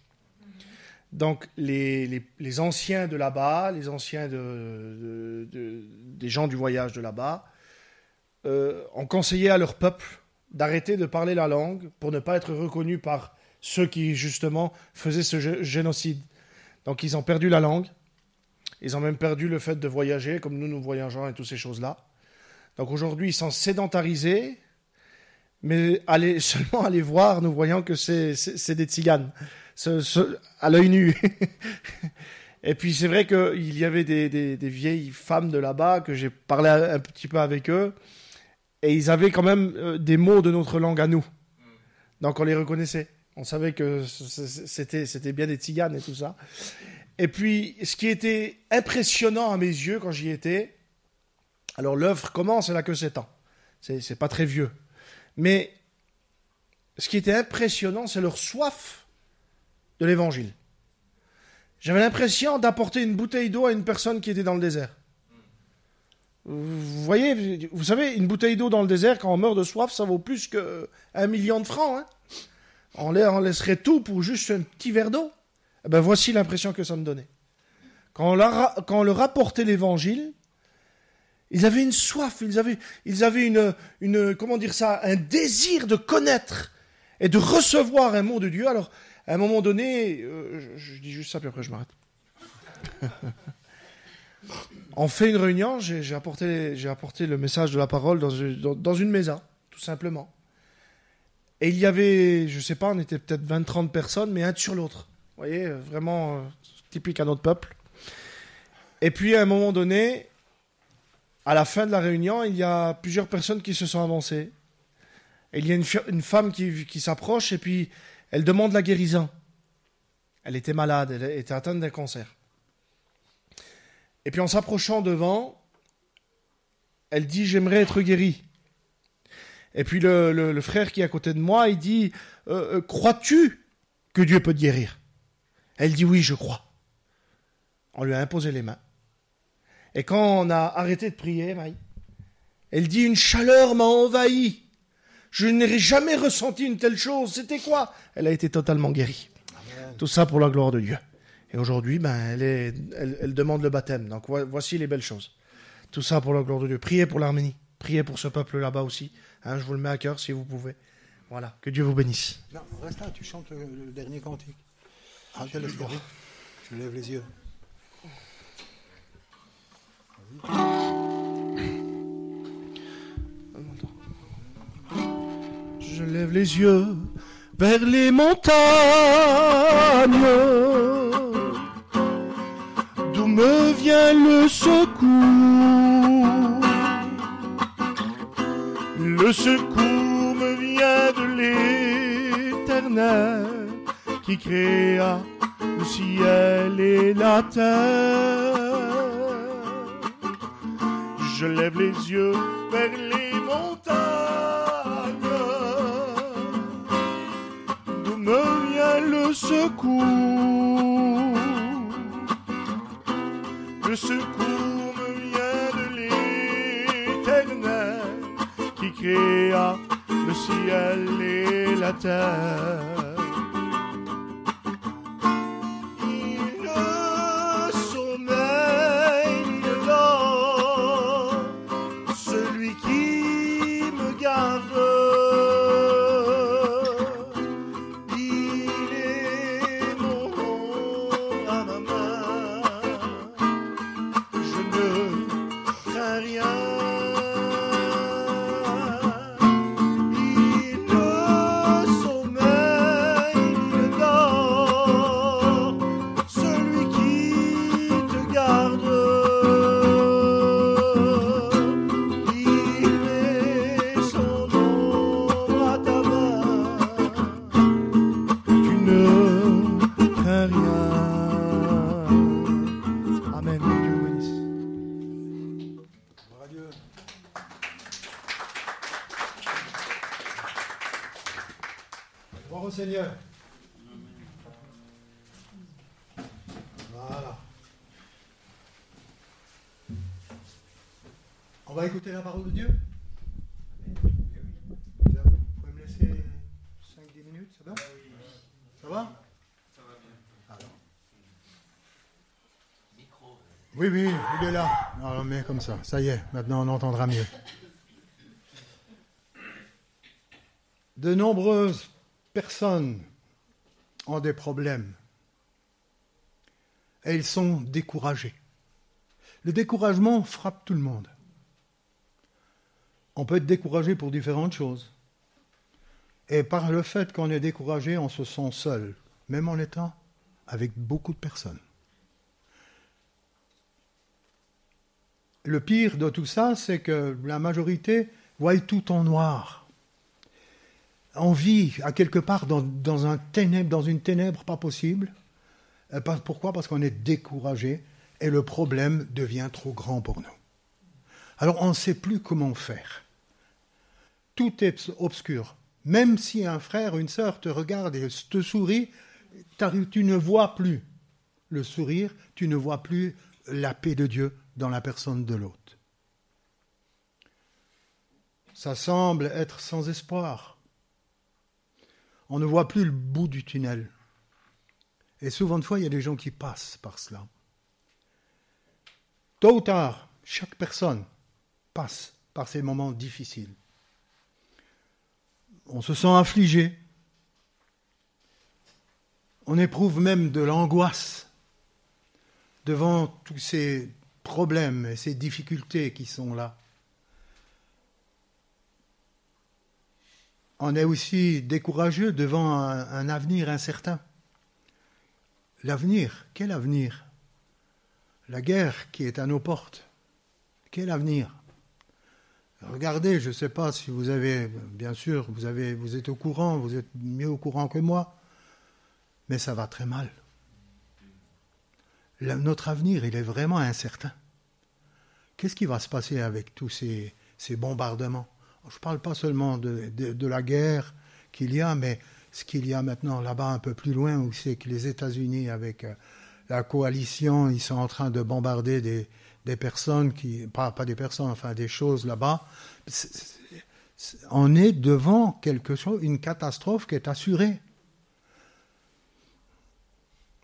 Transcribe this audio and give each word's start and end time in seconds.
Donc 1.13 1.49
les, 1.57 2.25
anciens 2.59 3.07
de 3.07 3.17
là-bas, 3.17 3.71
les 3.73 3.89
anciens 3.89 4.29
de, 4.29 4.37
de- 4.37 5.49
de- 5.51 5.85
des 6.19 6.29
gens 6.29 6.49
du 6.49 6.57
voyage 6.57 6.93
de 6.93 7.01
là-bas, 7.01 7.47
euh, 8.45 8.85
ont 8.95 9.07
conseillé 9.07 9.49
à 9.49 9.57
leur 9.59 9.75
peuple 9.75 10.21
d'arrêter 10.53 10.97
de 10.97 11.07
parler 11.07 11.35
la 11.35 11.49
langue 11.49 11.91
pour 12.01 12.11
ne 12.13 12.19
pas 12.19 12.37
être 12.37 12.53
reconnus 12.55 13.01
par 13.03 13.37
ceux 13.61 13.87
qui 13.87 14.15
justement 14.15 14.73
faisaient 14.95 15.23
ce 15.23 15.37
gé- 15.37 15.63
génocide. 15.63 16.21
Donc 16.85 17.03
ils 17.03 17.17
ont 17.17 17.23
perdu 17.23 17.49
la 17.49 17.61
langue, 17.61 17.87
ils 18.81 18.97
ont 18.97 19.01
même 19.01 19.17
perdu 19.17 19.49
le 19.49 19.59
fait 19.59 19.79
de 19.79 19.89
voyager, 19.89 20.39
comme 20.41 20.57
nous 20.59 20.69
nous 20.69 20.81
voyageons 20.81 21.29
et 21.29 21.35
toutes 21.35 21.47
ces 21.49 21.57
choses-là. 21.57 21.99
Donc 22.77 22.91
aujourd'hui 22.91 23.29
ils 23.31 23.33
sont 23.35 23.51
sédentarisés, 23.51 24.59
mais 25.63 26.01
allez, 26.07 26.41
seulement 26.53 26.85
aller 26.85 27.03
voir, 27.03 27.43
nous 27.43 27.53
voyons 27.53 27.83
que 27.83 27.95
c'est 27.95 28.75
des 28.75 28.85
tziganes, 28.85 29.33
à 30.61 30.71
l'œil 30.71 30.89
nu. 30.89 31.15
Et 32.65 32.75
puis 32.75 32.93
c'est 32.93 33.07
vrai 33.07 33.25
qu'il 33.27 33.79
y 33.79 33.85
avait 33.85 34.03
des, 34.03 34.29
des- 34.29 34.69
vieilles 34.69 35.11
femmes 35.11 35.49
de 35.49 35.59
là-bas 35.59 36.01
que 36.01 36.15
j'ai 36.15 36.29
parlé 36.29 36.69
un 36.69 36.99
petit 36.99 37.29
peu 37.29 37.39
avec 37.39 37.71
eux, 37.71 37.95
et 38.83 38.95
ils 38.95 39.11
avaient 39.11 39.31
quand 39.31 39.43
même 39.43 39.75
euh, 39.77 39.99
des 39.99 40.17
mots 40.17 40.43
de 40.43 40.51
notre 40.51 40.79
langue 40.79 41.01
à 41.01 41.07
nous. 41.07 41.25
Donc 42.21 42.41
on 42.41 42.45
les 42.45 42.55
reconnaissait. 42.55 43.09
On 43.37 43.45
savait 43.45 43.73
que 43.73 44.05
c'était 44.05 45.33
bien 45.33 45.47
des 45.47 45.57
tziganes 45.57 45.95
et 45.95 46.01
tout 46.01 46.15
ça. 46.15 46.37
Et 47.19 47.29
puis 47.29 47.77
ce 47.83 47.97
qui 47.97 48.09
était 48.09 48.59
impressionnant 48.71 49.53
à 49.53 49.57
mes 49.57 49.67
yeux 49.67 50.01
quand 50.01 50.11
j'y 50.11 50.31
étais, 50.31 50.77
alors 51.77 51.95
l'œuvre 51.95 52.33
commence, 52.33 52.69
elle 52.69 52.77
a 52.77 52.83
que 52.83 52.95
7 52.95 53.19
ans. 53.19 53.29
C'est 53.81 54.19
pas 54.19 54.29
très 54.29 54.45
vieux. 54.45 54.71
Mais 55.37 55.73
ce 56.99 57.09
qui 57.09 57.17
était 57.17 57.35
impressionnant, 57.35 58.09
c'est 58.09 58.21
leur 58.21 58.37
soif 58.37 59.07
de 60.01 60.07
l'évangile. 60.07 60.53
J'avais 61.81 62.01
l'impression 62.01 62.59
d'apporter 62.59 63.03
une 63.03 63.15
bouteille 63.15 63.51
d'eau 63.51 63.67
à 63.67 63.73
une 63.73 63.85
personne 63.85 64.21
qui 64.21 64.31
était 64.31 64.43
dans 64.43 64.55
le 64.55 64.61
désert. 64.61 64.91
Vous 66.51 67.05
voyez, 67.05 67.69
vous 67.73 67.85
savez, 67.85 68.15
une 68.15 68.27
bouteille 68.27 68.57
d'eau 68.57 68.71
dans 68.71 68.81
le 68.81 68.89
désert, 68.89 69.19
quand 69.19 69.31
on 69.33 69.37
meurt 69.37 69.55
de 69.57 69.65
soif, 69.65 69.93
ça 69.93 70.05
vaut 70.05 70.19
plus 70.19 70.49
qu'un 70.49 71.27
million 71.27 71.61
de 71.61 71.67
francs. 71.67 71.99
hein. 71.99 72.07
On, 72.95 73.13
la- 73.13 73.31
on 73.33 73.39
laisserait 73.41 73.77
tout 73.77 74.01
pour 74.01 74.23
juste 74.23 74.51
un 74.51 74.61
petit 74.61 74.91
verre 74.91 75.11
d'eau. 75.11 75.31
Eh 75.85 75.91
ben, 75.91 76.01
voici 76.01 76.33
l'impression 76.33 76.73
que 76.73 76.85
ça 76.85 76.97
me 76.97 77.05
donnait. 77.05 77.29
Quand 78.15 78.33
on, 78.33 78.35
leur 78.35 78.75
quand 78.87 79.07
apportait 79.21 79.65
l'évangile, 79.65 80.33
ils 81.51 81.67
avaient 81.67 81.83
une 81.83 81.93
soif, 81.93 82.39
ils 82.41 82.59
avaient, 82.59 82.79
ils 83.05 83.25
avaient 83.25 83.47
une, 83.47 83.75
une, 84.01 84.35
comment 84.35 84.57
dire 84.57 84.73
ça, 84.73 85.01
un 85.05 85.17
désir 85.17 85.87
de 85.87 85.97
connaître 85.97 86.73
et 87.21 87.29
de 87.29 87.37
recevoir 87.39 88.15
un 88.15 88.23
mot 88.23 88.41
de 88.41 88.49
Dieu. 88.49 88.67
Alors, 88.67 88.91
à 89.27 89.35
un 89.35 89.37
moment 89.37 89.61
donné, 89.61 90.23
euh, 90.23 90.77
je 90.77 90.95
dis 91.01 91.13
juste 91.13 91.31
ça, 91.31 91.41
puis 91.41 91.49
après 91.49 91.63
je 91.63 91.71
m'arrête. 91.71 91.89
On 95.01 95.07
fait 95.07 95.31
une 95.31 95.37
réunion, 95.37 95.79
j'ai 95.79 96.13
apporté, 96.13 96.75
le 96.75 97.37
message 97.39 97.71
de 97.71 97.79
la 97.79 97.87
parole 97.87 98.19
dans, 98.19 98.31
une- 98.31 98.61
dans, 98.61 98.75
tout 99.71 99.79
simplement. 99.79 100.35
Et 101.61 101.69
il 101.69 101.79
y 101.79 101.87
avait, 101.87 102.49
je 102.49 102.59
sais 102.59 102.75
pas, 102.75 102.89
on 102.89 102.99
était 102.99 103.21
peut-être 103.21 103.47
20-30 103.47 103.91
personnes, 103.91 104.33
mais 104.33 104.43
un 104.43 104.53
sur 104.57 104.75
l'autre. 104.75 105.07
Vous 105.37 105.45
voyez, 105.45 105.67
euh, 105.67 105.79
vraiment 105.79 106.39
euh, 106.39 106.41
typique 106.91 107.21
à 107.21 107.25
notre 107.25 107.43
peuple. 107.43 107.77
Et 109.01 109.13
puis 109.13 109.37
à 109.37 109.43
un 109.43 109.45
moment 109.45 109.71
donné, 109.71 110.27
à 111.47 111.55
la 111.55 111.65
fin 111.65 111.87
de 111.87 111.93
la 111.93 112.01
réunion, 112.01 112.43
il 112.43 112.57
y 112.57 112.65
a 112.65 112.95
plusieurs 112.95 113.29
personnes 113.29 113.63
qui 113.63 113.75
se 113.75 113.87
sont 113.87 114.03
avancées. 114.03 114.51
Il 115.53 115.65
y 115.65 115.71
a 115.71 115.77
une, 115.77 116.23
femme 116.23 116.51
qui 116.51 117.01
s'approche 117.01 117.53
et 117.53 117.59
puis 117.59 117.89
elle 118.33 118.43
demande 118.43 118.73
la 118.73 118.83
guérison. 118.83 119.29
Elle 120.43 120.57
était 120.57 120.75
malade, 120.75 121.13
elle 121.13 121.23
était 121.39 121.55
atteinte 121.55 121.79
d'un 121.79 121.91
cancer. 121.91 122.27
Et 124.29 124.31
puis 124.31 124.43
en 124.43 124.47
s'approchant 124.47 125.01
devant, 125.01 125.59
elle 127.09 127.27
dit 127.27 127.47
J'aimerais 127.47 127.77
être 127.77 128.03
guérie. 128.03 128.45
Et 129.75 129.85
puis 129.85 130.01
le, 130.01 130.33
le- 130.35 130.53
le 130.53 130.61
frère 130.61 130.93
qui 130.93 131.01
est 131.01 131.05
à 131.05 131.09
côté 131.09 131.33
de 131.33 131.41
moi, 131.41 131.71
il 131.71 131.79
dit 131.79 132.13
Euh, 132.47 132.75
euh, 132.77 132.81
Crois-tu 132.83 133.65
que 134.13 134.21
Dieu 134.21 134.39
peut 134.41 134.53
te 134.53 134.59
guérir? 134.61 134.99
Elle 135.79 135.95
dit 135.95 136.05
Oui, 136.05 136.21
je 136.21 136.35
crois. 136.35 136.67
On 137.95 138.05
lui 138.05 138.13
a 138.13 138.21
imposé 138.21 138.53
les 138.53 138.61
mains. 138.61 138.77
Et 139.95 140.05
quand 140.05 140.41
on 140.41 140.51
a 140.51 140.59
arrêté 140.77 141.09
de 141.09 141.15
prier, 141.17 141.57
elle 142.71 142.87
dit 142.87 143.05
Une 143.05 143.17
chaleur 143.17 143.75
m'a 143.75 143.85
envahi. 143.85 144.63
Je 145.31 145.47
n'ai 145.47 145.79
jamais 145.79 146.17
ressenti 146.17 146.65
une 146.67 146.77
telle 146.77 146.99
chose. 146.99 147.33
C'était 147.33 147.61
quoi? 147.61 147.95
Elle 148.15 148.27
a 148.27 148.31
été 148.31 148.51
totalement 148.51 148.91
guérie. 148.91 149.31
Tout 149.97 150.07
ça 150.07 150.27
pour 150.27 150.39
la 150.39 150.51
gloire 150.51 150.71
de 150.71 150.81
Dieu. 150.81 150.99
Et 151.53 151.57
aujourd'hui, 151.59 151.99
ben, 151.99 152.15
elle, 152.15 152.43
est, 152.43 152.75
elle, 152.97 153.17
elle 153.21 153.35
demande 153.35 153.63
le 153.63 153.71
baptême. 153.71 154.09
Donc 154.09 154.29
vo- 154.29 154.45
voici 154.47 154.77
les 154.79 154.87
belles 154.87 155.03
choses. 155.03 155.33
Tout 155.91 156.03
ça 156.03 156.21
pour 156.21 156.35
la 156.35 156.43
gloire 156.43 156.61
de 156.61 156.67
Dieu. 156.67 156.79
Priez 156.79 157.07
pour 157.07 157.19
l'Arménie. 157.21 157.57
Priez 157.79 158.03
pour 158.03 158.19
ce 158.19 158.29
peuple 158.29 158.59
là-bas 158.59 158.83
aussi. 158.83 159.11
Hein, 159.45 159.59
je 159.59 159.65
vous 159.65 159.73
le 159.73 159.79
mets 159.79 159.89
à 159.89 159.97
cœur 159.99 160.21
si 160.21 160.33
vous 160.33 160.45
pouvez. 160.45 160.75
Voilà. 161.31 161.57
Que 161.63 161.71
Dieu 161.71 161.85
vous 161.85 161.95
bénisse. 161.95 162.41
Non, 162.53 162.61
reste 162.83 163.01
là, 163.01 163.11
tu 163.15 163.25
chantes 163.25 163.49
le, 163.51 163.59
le 163.59 163.93
dernier 163.93 164.21
cantique. 164.21 164.57
Ah, 165.35 165.47
je 165.53 165.59
lève 166.77 166.95
les 166.95 167.11
yeux. 167.13 167.23
Je 175.81 176.05
lève 176.05 176.33
les 176.33 176.59
yeux 176.59 176.87
vers 177.59 177.83
les 177.85 178.11
montagnes, 178.11 178.53
me 183.39 183.73
vient 183.73 184.15
le 184.29 184.49
secours. 184.49 185.07
Le 189.21 189.33
secours 189.33 190.35
me 190.43 190.51
vient 190.67 191.13
de 191.19 191.25
l'éternel 192.59 193.47
qui 194.25 194.35
créa 194.39 195.13
le 195.79 195.85
ciel 195.85 196.81
et 196.81 197.15
la 197.15 197.43
terre. 197.43 198.77
Je 201.37 201.47
lève 201.47 201.79
les 201.79 201.97
yeux 202.11 202.39
vers 202.73 202.97
les 203.13 203.35
montagnes, 203.51 205.37
d'où 208.05 208.17
me 208.17 208.43
vient 208.71 209.01
le 209.15 209.25
secours. 209.33 210.88
Le 213.89 213.97
secours 213.97 214.95
me 214.99 215.09
vient 215.31 215.71
de 215.79 215.87
l'éternel 217.17 218.03
qui 218.77 218.93
créa 218.93 219.77
le 220.11 220.35
ciel 220.35 221.09
et 221.23 221.75
la 221.75 221.95
terre. 221.95 222.98
Écouter 292.09 292.13
la 292.13 292.23
parole 292.23 292.45
de 292.45 292.51
Dieu. 292.51 292.69
Vous 293.87 293.95
pouvez 293.95 295.73
me 295.73 295.81
laisser 295.81 296.25
5-10 296.83 297.25
minutes, 297.25 297.55
ça 297.59 297.71
va? 297.71 297.77
Ça 298.81 298.89
va? 298.89 299.23
Ça 299.77 299.83
va 299.83 299.95
bien. 300.01 300.57
Alors, 300.57 300.71
Oui, 303.77 303.89
oui, 303.89 304.11
il 304.41 304.49
est 304.49 304.53
là. 304.53 304.69
Alors, 305.03 305.25
mais 305.25 305.43
comme 305.45 305.61
ça, 305.61 305.79
ça 305.83 306.01
y 306.01 306.09
est, 306.09 306.23
maintenant 306.33 306.67
on 306.67 306.69
entendra 306.69 307.07
mieux. 307.07 307.27
De 310.97 311.15
nombreuses 311.15 311.91
personnes 312.33 313.01
ont 314.07 314.21
des 314.21 314.33
problèmes 314.33 314.95
et 317.05 317.15
ils 317.15 317.25
sont 317.25 317.61
découragés. 317.61 318.35
Le 319.45 319.53
découragement 319.53 320.25
frappe 320.25 320.65
tout 320.65 320.75
le 320.75 320.81
monde. 320.81 321.09
On 323.19 323.25
peut 323.25 323.35
être 323.35 323.47
découragé 323.47 323.97
pour 323.97 324.13
différentes 324.13 324.53
choses. 324.53 324.93
Et 326.29 326.45
par 326.45 326.71
le 326.71 326.83
fait 326.83 327.13
qu'on 327.13 327.33
est 327.33 327.41
découragé, 327.41 327.99
on 327.99 328.09
se 328.09 328.23
sent 328.23 328.51
seul, 328.53 328.95
même 329.29 329.49
en 329.49 329.59
étant 329.59 329.93
avec 330.47 330.71
beaucoup 330.77 331.13
de 331.13 331.19
personnes. 331.19 331.59
Le 335.45 335.59
pire 335.59 335.97
de 335.97 336.09
tout 336.11 336.27
ça, 336.27 336.55
c'est 336.55 336.79
que 336.79 337.19
la 337.25 337.41
majorité 337.41 338.09
voit 338.39 338.57
tout 338.59 338.93
en 338.93 339.03
noir. 339.03 339.67
On 341.17 341.33
vit 341.33 341.75
à 341.83 341.91
quelque 341.91 342.21
part 342.21 342.47
dans, 342.47 343.07
un 343.07 343.19
ténèbre, 343.19 343.69
dans 343.69 343.83
une 343.83 344.01
ténèbre 344.01 344.45
pas 344.45 344.59
possible. 344.59 345.13
Euh, 345.93 346.01
pourquoi? 346.01 346.53
Parce 346.53 346.69
qu'on 346.69 346.83
est 346.83 347.03
découragé 347.03 347.83
et 348.21 348.31
le 348.31 348.45
problème 348.45 349.09
devient 349.11 349.51
trop 349.53 349.73
grand 349.73 350.03
pour 350.03 350.21
nous. 350.21 350.37
Alors 351.39 351.61
on 351.63 351.71
ne 351.71 351.75
sait 351.75 351.95
plus 351.95 352.21
comment 352.21 352.55
faire. 352.55 353.03
Tout 354.39 354.63
est 354.63 354.93
obscur. 354.99 355.57
Même 355.85 356.17
si 356.17 356.47
un 356.47 356.61
frère 356.61 356.95
ou 356.95 357.01
une 357.01 357.09
sœur 357.09 357.41
te 357.41 357.49
regarde 357.49 357.97
et 357.97 358.07
te 358.31 358.41
sourit, 358.41 358.93
tu 359.91 360.05
ne 360.05 360.15
vois 360.15 360.55
plus 360.55 360.85
le 361.49 361.65
sourire, 361.65 362.15
tu 362.37 362.47
ne 362.47 362.55
vois 362.55 362.85
plus 362.85 363.17
la 363.49 363.75
paix 363.75 363.97
de 363.97 364.07
Dieu 364.07 364.39
dans 364.57 364.69
la 364.69 364.81
personne 364.81 365.25
de 365.25 365.35
l'autre. 365.35 365.77
Ça 368.55 368.77
semble 368.77 369.27
être 369.27 369.59
sans 369.59 369.89
espoir. 369.89 370.61
On 372.29 372.39
ne 372.39 372.45
voit 372.45 372.69
plus 372.69 372.85
le 372.85 372.93
bout 372.93 373.27
du 373.27 373.43
tunnel. 373.45 373.91
Et 375.21 375.31
souvent 375.31 375.59
de 375.59 375.65
fois, 375.65 375.81
il 375.81 375.83
y 375.83 375.87
a 375.87 375.91
des 375.91 376.01
gens 376.01 376.15
qui 376.15 376.31
passent 376.31 376.77
par 376.77 377.01
cela. 377.01 377.27
Tôt 379.41 379.57
ou 379.57 379.61
tard, 379.63 380.09
chaque 380.23 380.55
personne 380.55 381.05
passe 381.75 382.15
par 382.35 382.47
ces 382.47 382.63
moments 382.63 382.93
difficiles. 382.93 383.57
On 385.69 385.83
se 385.83 385.95
sent 385.95 386.09
affligé. 386.09 386.77
On 389.47 389.59
éprouve 389.59 390.01
même 390.01 390.31
de 390.31 390.41
l'angoisse 390.41 391.29
devant 392.65 393.07
tous 393.25 393.39
ces 393.39 393.89
problèmes 394.23 394.87
et 394.87 394.97
ces 394.97 395.15
difficultés 395.15 395.93
qui 395.93 396.05
sont 396.05 396.35
là. 396.35 396.57
On 400.59 400.75
est 400.75 400.85
aussi 400.85 401.41
décourageux 401.41 402.13
devant 402.13 402.59
un, 402.59 403.09
avenir 403.09 403.49
incertain. 403.49 404.01
L'avenir, 405.63 406.27
quel 406.35 406.51
avenir? 406.51 407.07
La 408.29 408.43
guerre 408.43 408.91
qui 408.91 409.05
est 409.05 409.19
à 409.19 409.27
nos 409.27 409.41
portes. 409.41 409.89
Quel 410.71 410.91
avenir? 410.91 411.38
Regardez, 412.63 413.21
je 413.21 413.29
ne 413.29 413.33
sais 413.33 413.49
pas 413.49 413.71
si 413.73 413.91
vous 413.91 414.09
avez, 414.09 414.49
bien 414.49 414.95
sûr, 414.95 415.27
vous, 415.29 415.45
avez, 415.45 415.75
vous 415.75 415.97
êtes 415.97 416.09
au 416.09 416.17
courant, 416.17 416.59
vous 416.59 416.75
êtes 416.75 416.89
mieux 416.95 417.29
au 417.29 417.37
courant 417.37 417.69
que 417.69 417.79
moi, 417.79 418.17
mais 419.29 419.39
ça 419.39 419.55
va 419.55 419.67
très 419.67 419.87
mal 419.87 420.11
notre 422.21 422.69
avenir, 422.69 423.05
il 423.05 423.17
est 423.17 423.23
vraiment 423.23 423.59
incertain. 423.59 424.13
Qu'est-ce 425.37 425.55
qui 425.55 425.67
va 425.67 425.79
se 425.79 425.89
passer 425.89 426.21
avec 426.21 426.55
tous 426.55 426.69
ces, 426.69 427.57
bombardements? 427.57 428.27
Je 428.69 428.75
ne 428.75 428.81
parle 428.81 429.01
pas 429.01 429.15
seulement 429.15 429.57
de, 429.57 430.27
la 430.27 430.43
guerre 430.43 430.95
qu'il 431.33 431.55
y 431.55 431.61
a, 431.61 431.75
mais 431.75 432.01
ce 432.33 432.45
qu'il 432.45 432.67
y 432.67 432.75
a 432.75 432.83
maintenant 432.83 433.21
là-bas 433.21 433.53
un 433.53 433.59
peu 433.59 433.75
plus 433.75 433.93
loin, 433.93 434.19
où 434.19 434.33
c'est 434.33 434.57
que 434.57 434.69
les 434.69 434.87
États-Unis, 434.87 435.49
avec 435.49 435.85
euh, 435.85 435.95
la 436.49 436.63
coalition, 436.63 437.49
ils 437.49 437.61
sont 437.61 437.77
en 437.77 437.87
train 437.87 438.11
de 438.11 438.23
bombarder 438.23 438.81
des, 438.81 439.09
personnes 439.57 440.13
qui, 440.13 440.47
pas, 440.47 440.71
pas 440.73 440.85
des 440.85 440.95
personnes, 440.95 441.31
enfin 441.31 441.55
des 441.55 441.69
choses 441.69 442.07
là-bas. 442.07 442.47
On 444.31 444.55
est 444.55 444.73
devant 444.73 445.33
quelque 445.33 445.75
chose, 445.75 446.01
une 446.03 446.21
catastrophe 446.21 446.87
qui 446.87 446.95
est 446.95 447.09
assurée. 447.09 447.61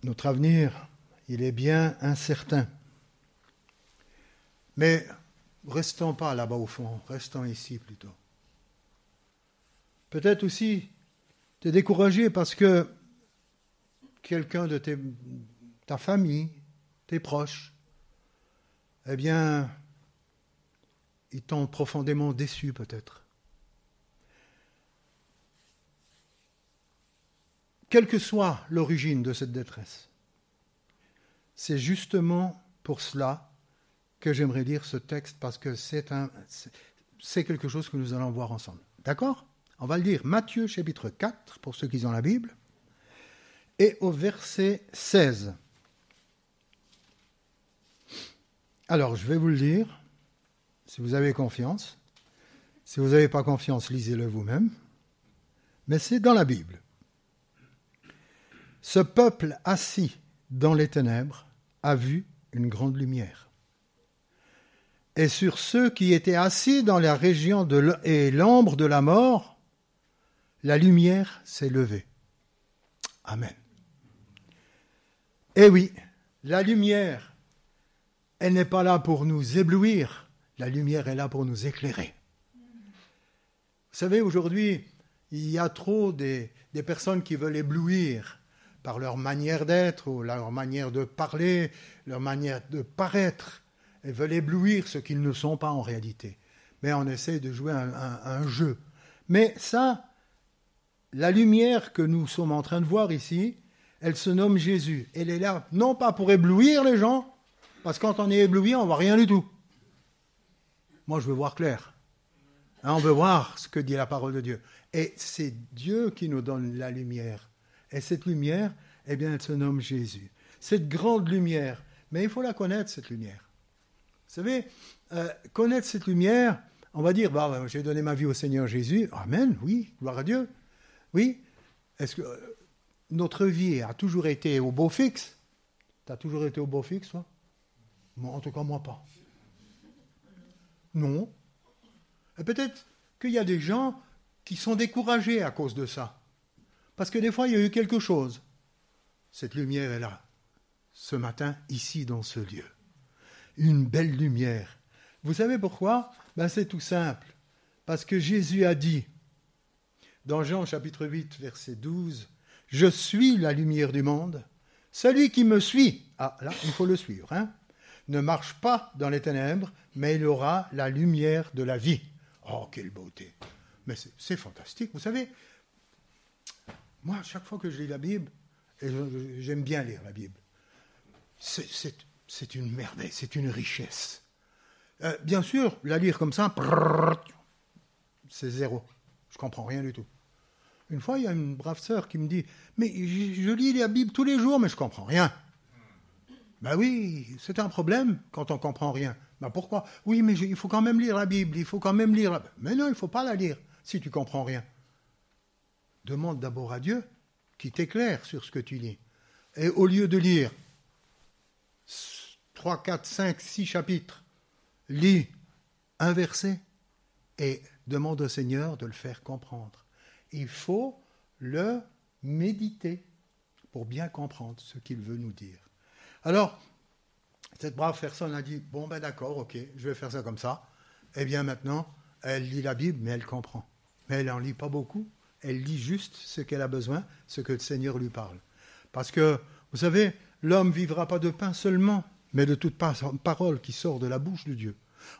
Notre 0.03 0.27
avenir, 0.27 0.89
il 1.29 1.43
est 1.43 1.53
bien 1.53 1.97
incertain. 2.01 2.67
Mais 4.77 5.07
restons 5.67 6.15
pas 6.15 6.35
là-bas 6.35 6.57
au 6.57 6.67
fond, 6.67 7.01
restons 7.09 7.45
ici 7.45 7.79
plutôt. 7.79 8.13
Peut-être 10.11 10.45
aussi 10.45 10.89
te 11.61 11.69
décourager 11.69 12.31
parce 12.31 12.55
que 12.55 12.89
quelqu'un 14.23 14.67
de 14.67 14.81
ta 15.87 15.99
famille, 15.99 16.51
tes 17.07 17.21
proches, 17.21 17.74
eh 19.07 19.17
bien, 19.17 19.71
ils 21.33 21.43
t'ont 21.43 21.67
profondément 21.67 22.33
déçu 22.33 22.73
peut-être. 22.73 23.25
Quelle 27.91 28.07
que 28.07 28.19
soit 28.19 28.65
l'origine 28.71 29.23
de 29.23 29.33
cette 29.33 29.53
détresse, 29.53 30.09
c'est 31.55 31.79
justement 31.79 32.63
pour 32.83 33.01
cela 33.01 33.53
que 34.21 34.33
j'aimerais 34.33 34.65
lire 34.65 34.85
ce 34.85 34.97
texte 34.97 35.37
parce 35.39 35.59
que 35.59 35.75
c'est 35.75 36.11
un, 36.11 36.31
c'est 37.21 37.45
quelque 37.45 37.69
chose 37.69 37.89
que 37.89 37.97
nous 37.97 38.15
allons 38.15 38.31
voir 38.31 38.53
ensemble. 38.53 38.81
D'accord? 39.05 39.47
On 39.79 39.87
va 39.87 39.99
le 39.99 40.05
lire 40.05 40.23
Matthieu 40.25 40.67
chapitre 40.67 41.11
4 41.11 41.59
pour 41.59 41.75
ceux 41.75 41.89
qui 41.89 42.05
ont 42.07 42.11
la 42.13 42.23
Bible 42.23 42.57
et 43.79 43.97
au 44.01 44.11
verset 44.11 44.87
16. 44.93 45.55
Alors, 48.89 49.17
je 49.17 49.27
vais 49.27 49.37
vous 49.37 49.49
le 49.49 49.55
lire, 49.55 50.01
si 50.87 51.01
vous 51.01 51.15
avez 51.15 51.33
confiance. 51.33 51.99
Si 52.85 53.01
vous 53.01 53.09
n'avez 53.09 53.29
pas 53.29 53.43
confiance, 53.43 53.91
lisez-le 53.91 54.27
vous-même. 54.27 54.71
Mais 55.89 55.99
c'est 55.99 56.21
dans 56.21 56.35
la 56.35 56.45
Bible. 56.45 56.83
Ce 58.83 59.01
peuple 59.01 59.59
assis 59.65 60.19
dans 60.51 60.75
les 60.75 60.89
ténèbres, 60.89 61.47
a 61.83 61.97
vu 61.97 62.27
une 62.53 62.69
grande 62.69 62.97
lumière. 62.97 63.51
Et 65.17 65.29
sur 65.29 65.59
ceux 65.59 65.91
qui 65.91 66.13
étaient 66.13 66.35
assis 66.35 66.83
dans 66.83 66.99
la 66.99 67.15
région 67.15 67.65
de 67.65 67.95
et 68.05 68.31
l'ombre 68.31 68.77
de 68.77 68.85
la 68.85 69.01
mort, 69.01 69.59
la 70.63 70.79
lumière 70.79 71.41
s'est 71.45 71.69
levée. 71.69 72.07
Amen. 73.25 73.55
Eh 75.57 75.69
oui, 75.69 75.93
la 76.43 76.63
lumière, 76.63 77.34
elle 78.45 78.53
n'est 78.53 78.67
pas 78.67 78.83
là 78.83 78.99
pour 78.99 79.25
nous 79.25 79.57
éblouir, 79.57 80.29
la 80.59 80.69
lumière 80.69 81.09
est 81.09 81.15
là 81.15 81.31
pour 81.31 81.47
nous 81.47 81.67
éclairer. 81.67 82.13
Vous 82.53 83.99
savez, 83.99 84.21
aujourd'hui, 84.21 84.85
il 85.31 85.49
y 85.49 85.57
a 85.59 85.71
trop 85.71 86.13
des, 86.13 86.51
des 86.75 86.83
personnes 86.83 87.23
qui 87.23 87.37
veulent 87.37 87.57
éblouir 87.57 88.39
par 88.83 88.99
leur 88.99 89.17
manière 89.17 89.65
d'être 89.65 90.09
ou 90.09 90.23
leur 90.23 90.53
manière 90.53 90.93
de 90.93 91.05
parler, 91.05 91.71
leur 92.07 92.21
manière 92.21 92.61
de 92.69 92.83
paraître, 92.83 93.63
et 94.05 94.13
veulent 94.13 94.35
éblouir 94.35 94.89
ce 94.89 94.99
qu'ils 94.99 95.23
ne 95.23 95.33
sont 95.33 95.57
pas 95.57 95.71
en 95.71 95.81
réalité. 95.81 96.37
Mais 96.83 96.93
on 96.93 97.07
essaie 97.07 97.41
de 97.41 97.51
jouer 97.51 97.73
un, 97.73 97.95
un 97.95 98.47
jeu. 98.47 98.77
Mais 99.27 99.55
ça, 99.57 100.05
la 101.15 101.31
lumière 101.31 101.95
que 101.95 102.03
nous 102.03 102.27
sommes 102.27 102.53
en 102.53 102.61
train 102.61 102.83
de 102.83 102.87
voir 102.87 103.11
ici, 103.11 103.57
elle 104.03 104.17
se 104.17 104.29
nomme 104.29 104.59
Jésus. 104.59 105.09
Elle 105.15 105.31
est 105.31 105.39
là, 105.39 105.67
non 105.73 105.95
pas 105.95 106.13
pour 106.13 106.31
éblouir 106.31 106.85
les 106.85 106.99
gens, 106.99 107.34
parce 107.85 107.99
que 107.99 108.07
quand 108.07 108.19
on 108.19 108.31
est 108.31 108.39
ébloui, 108.39 108.75
on 108.75 108.87
voit 108.87 108.97
rien 108.97 109.17
du 109.17 109.27
tout. 109.27 109.45
Moi, 111.07 111.21
je 111.21 111.27
veux 111.27 111.35
voir 111.35 111.55
clair. 111.55 111.95
Hein, 112.83 112.95
on 112.95 112.99
veut 112.99 113.11
voir 113.11 113.59
ce 113.59 113.69
que 113.69 113.79
dit 113.79 113.93
la 113.93 114.07
parole 114.07 114.33
de 114.33 114.41
Dieu. 114.41 114.61
Et 114.95 115.13
c'est 115.17 115.55
Dieu 115.75 116.09
qui 116.09 116.31
nous 116.31 116.41
donne 116.41 116.79
la 116.79 116.91
lumière. 116.91 117.51
Et 117.93 118.01
cette 118.01 118.25
lumière, 118.25 118.75
eh 119.07 119.17
bien, 119.17 119.35
elle 119.35 119.43
se 119.43 119.53
nomme 119.53 119.83
Jésus. 119.83 120.33
Cette 120.61 120.89
grande 120.89 121.29
lumière, 121.29 121.85
mais 122.11 122.23
il 122.23 122.31
faut 122.31 122.41
la 122.41 122.55
connaître, 122.55 122.89
cette 122.89 123.11
lumière. 123.11 123.51
Vous 124.29 124.35
savez, 124.35 124.65
euh, 125.13 125.29
connaître 125.53 125.87
cette 125.87 126.07
lumière, 126.07 126.63
on 126.95 127.03
va 127.03 127.13
dire, 127.13 127.31
bah, 127.31 127.67
j'ai 127.67 127.83
donné 127.83 128.01
ma 128.01 128.15
vie 128.15 128.25
au 128.25 128.33
Seigneur 128.33 128.67
Jésus. 128.67 129.11
Amen, 129.13 129.59
oui, 129.63 129.93
gloire 130.01 130.17
à 130.17 130.25
Dieu. 130.25 130.49
Oui. 131.13 131.45
Est-ce 131.99 132.17
que 132.17 132.23
euh, 132.23 132.57
notre 133.11 133.45
vie 133.45 133.83
a 133.83 133.93
toujours 133.93 134.27
été 134.27 134.59
au 134.59 134.73
beau 134.73 134.89
fixe? 134.89 135.37
Tu 136.07 136.13
as 136.13 136.17
toujours 136.17 136.47
été 136.47 136.61
au 136.61 136.67
beau 136.67 136.83
fixe, 136.83 137.11
toi? 137.11 137.27
En 138.23 138.41
tout 138.41 138.53
cas, 138.53 138.63
moi 138.63 138.83
pas. 138.83 139.05
Non. 140.95 141.33
Et 142.39 142.45
peut-être 142.45 142.87
qu'il 143.21 143.31
y 143.31 143.39
a 143.39 143.45
des 143.45 143.61
gens 143.61 144.01
qui 144.45 144.57
sont 144.57 144.77
découragés 144.77 145.43
à 145.43 145.51
cause 145.51 145.75
de 145.75 145.87
ça. 145.87 146.21
Parce 146.97 147.11
que 147.11 147.19
des 147.19 147.33
fois, 147.33 147.49
il 147.49 147.55
y 147.55 147.57
a 147.57 147.65
eu 147.65 147.71
quelque 147.71 147.99
chose. 147.99 148.41
Cette 149.33 149.55
lumière 149.55 149.91
est 149.91 149.99
là, 149.99 150.23
ce 150.93 151.17
matin, 151.17 151.57
ici, 151.69 152.05
dans 152.07 152.23
ce 152.23 152.41
lieu. 152.41 152.65
une 153.57 153.87
belle 153.87 154.17
lumière. 154.17 154.79
Vous 155.23 155.35
savez 155.35 155.59
pourquoi? 155.59 156.13
Ben, 156.37 156.49
C'est 156.49 156.67
tout 156.67 156.81
simple. 156.81 157.27
Parce 157.87 158.05
que 158.05 158.19
Jésus 158.19 158.65
a 158.65 158.75
dit, 158.75 159.05
dans 160.25 160.43
Jean 160.43 160.65
chapitre 160.67 161.07
8, 161.07 161.39
verset 161.41 161.75
12, 161.77 162.29
Je 162.69 162.87
suis 162.87 163.37
la 163.37 163.53
lumière 163.53 163.93
du 163.93 164.03
monde. 164.03 164.45
Celui 164.91 165.31
qui 165.31 165.45
me 165.45 165.61
suit, 165.61 166.07
ah 166.19 166.37
là, 166.41 166.53
il 166.65 166.71
faut 166.71 166.87
le 166.87 166.97
suivre, 166.97 167.33
hein, 167.33 167.53
ne 168.09 168.21
marche 168.21 168.55
pas 168.55 168.93
dans 168.97 169.09
les 169.09 169.21
ténèbres, 169.21 169.73
mais 169.95 170.17
il 170.17 170.25
aura 170.27 170.69
la 170.73 170.89
lumière 170.89 171.51
de 171.55 171.63
la 171.63 171.79
vie. 171.79 172.03
Oh, 172.51 172.69
quelle 172.71 172.91
beauté 172.91 173.35
Mais 173.87 173.95
c'est 174.19 174.37
fantastique, 174.37 174.91
vous 174.93 175.01
savez. 175.01 175.29
Moi, 177.03 177.23
chaque 177.23 177.45
fois 177.45 177.59
que 177.59 177.71
je 177.71 177.83
lis 177.83 177.89
la 177.89 177.99
Bible, 177.99 178.31
et 178.81 178.89
j'aime 179.41 179.63
bien 179.63 179.83
lire 179.83 180.03
la 180.05 180.13
Bible, 180.13 180.39
c'est 181.39 182.55
une 182.55 182.71
merveille, 182.71 183.13
c'est 183.13 183.37
une 183.37 183.49
richesse. 183.49 184.23
Euh, 185.03 185.17
bien 185.23 185.43
sûr, 185.43 185.77
la 185.85 185.99
lire 185.99 186.19
comme 186.19 186.33
ça, 186.33 186.55
c'est 188.31 188.51
zéro. 188.51 188.83
Je 189.31 189.39
comprends 189.39 189.65
rien 189.65 189.83
du 189.83 189.93
tout. 189.93 190.07
Une 190.91 191.01
fois, 191.01 191.19
il 191.19 191.25
y 191.25 191.27
a 191.27 191.33
une 191.33 191.57
brave 191.57 191.79
sœur 191.79 192.09
qui 192.09 192.19
me 192.19 192.29
dit 192.29 192.45
Mais 192.77 192.89
je, 192.89 193.51
lis 193.53 193.73
la 193.73 193.89
Bible 193.89 194.13
tous 194.13 194.25
les 194.25 194.39
jours, 194.39 194.61
mais 194.61 194.69
je 194.69 194.77
comprends 194.77 195.05
rien. 195.05 195.33
Ben 196.65 196.79
oui, 196.79 197.37
c'est 197.39 197.59
un 197.59 197.69
problème 197.69 198.19
quand 198.33 198.51
on 198.51 198.57
comprend 198.57 198.91
rien. 198.91 199.15
Ben 199.43 199.51
pourquoi? 199.51 199.85
Oui, 200.07 200.23
mais 200.23 200.33
il 200.33 200.57
faut 200.57 200.67
quand 200.67 200.81
même 200.81 200.99
lire 200.99 201.15
la 201.15 201.27
Bible, 201.27 201.59
il 201.59 201.67
faut 201.67 201.79
quand 201.79 201.93
même 201.93 202.15
lire 202.15 202.41
Mais 202.57 202.75
non, 202.75 202.87
il 202.87 202.93
ne 202.93 202.95
faut 202.95 203.07
pas 203.07 203.23
la 203.23 203.35
lire 203.35 203.59
si 203.83 204.01
tu 204.01 204.09
comprends 204.09 204.45
rien. 204.45 204.65
Demande 206.07 206.41
d'abord 206.41 206.73
à 206.73 206.81
Dieu 206.81 207.05
qui 207.59 207.71
t'éclaire 207.71 208.25
sur 208.25 208.47
ce 208.47 208.51
que 208.51 208.61
tu 208.61 208.79
lis. 208.79 208.97
Et 209.57 209.69
au 209.69 209.87
lieu 209.87 210.09
de 210.09 210.17
lire 210.17 210.51
3, 212.55 212.83
4, 212.83 213.05
5, 213.05 213.41
6 213.43 213.67
chapitres, 213.67 214.25
lis 214.89 215.29
un 215.99 216.15
verset 216.15 216.63
et 217.37 217.61
demande 217.87 218.23
au 218.23 218.29
Seigneur 218.29 218.79
de 218.79 218.87
le 218.87 218.93
faire 218.93 219.23
comprendre. 219.23 219.85
Il 220.33 220.49
faut 220.49 220.99
le 221.41 221.83
méditer 222.23 223.05
pour 223.71 223.85
bien 223.85 224.09
comprendre 224.09 224.63
ce 224.63 224.79
qu'il 224.79 225.03
veut 225.03 225.19
nous 225.19 225.33
dire. 225.33 225.59
Alors, 226.27 226.59
cette 227.61 227.77
brave 227.77 228.01
personne 228.01 228.35
a 228.35 228.41
dit, 228.41 228.59
bon 228.59 228.89
ben 228.89 228.99
d'accord, 228.99 229.37
ok, 229.37 229.59
je 229.77 229.89
vais 229.89 229.95
faire 229.95 230.11
ça 230.11 230.23
comme 230.23 230.39
ça. 230.39 230.67
Eh 231.17 231.27
bien 231.27 231.43
maintenant, 231.43 231.87
elle 232.23 232.49
lit 232.49 232.63
la 232.63 232.75
Bible, 232.75 232.99
mais 233.03 233.11
elle 233.11 233.27
comprend. 233.27 233.69
Mais 234.09 234.17
elle 234.17 234.27
n'en 234.27 234.39
lit 234.39 234.55
pas 234.55 234.71
beaucoup, 234.71 235.07
elle 235.43 235.63
lit 235.63 235.79
juste 235.79 236.17
ce 236.17 236.41
qu'elle 236.41 236.63
a 236.63 236.69
besoin, 236.69 237.05
ce 237.27 237.43
que 237.43 237.53
le 237.53 237.59
Seigneur 237.59 237.99
lui 237.99 238.09
parle. 238.09 238.39
Parce 238.91 239.11
que, 239.11 239.39
vous 239.73 239.79
savez, 239.79 240.15
l'homme 240.41 240.71
vivra 240.71 241.07
pas 241.07 241.19
de 241.19 241.31
pain 241.31 241.53
seulement, 241.53 242.05
mais 242.33 242.47
de 242.47 242.55
toute 242.55 242.79
parole 242.79 243.61
qui 243.61 243.73
sort 243.73 243.99
de 243.99 244.07
la 244.07 244.19
bouche 244.19 244.47
de 244.47 244.55
Dieu. 244.55 244.77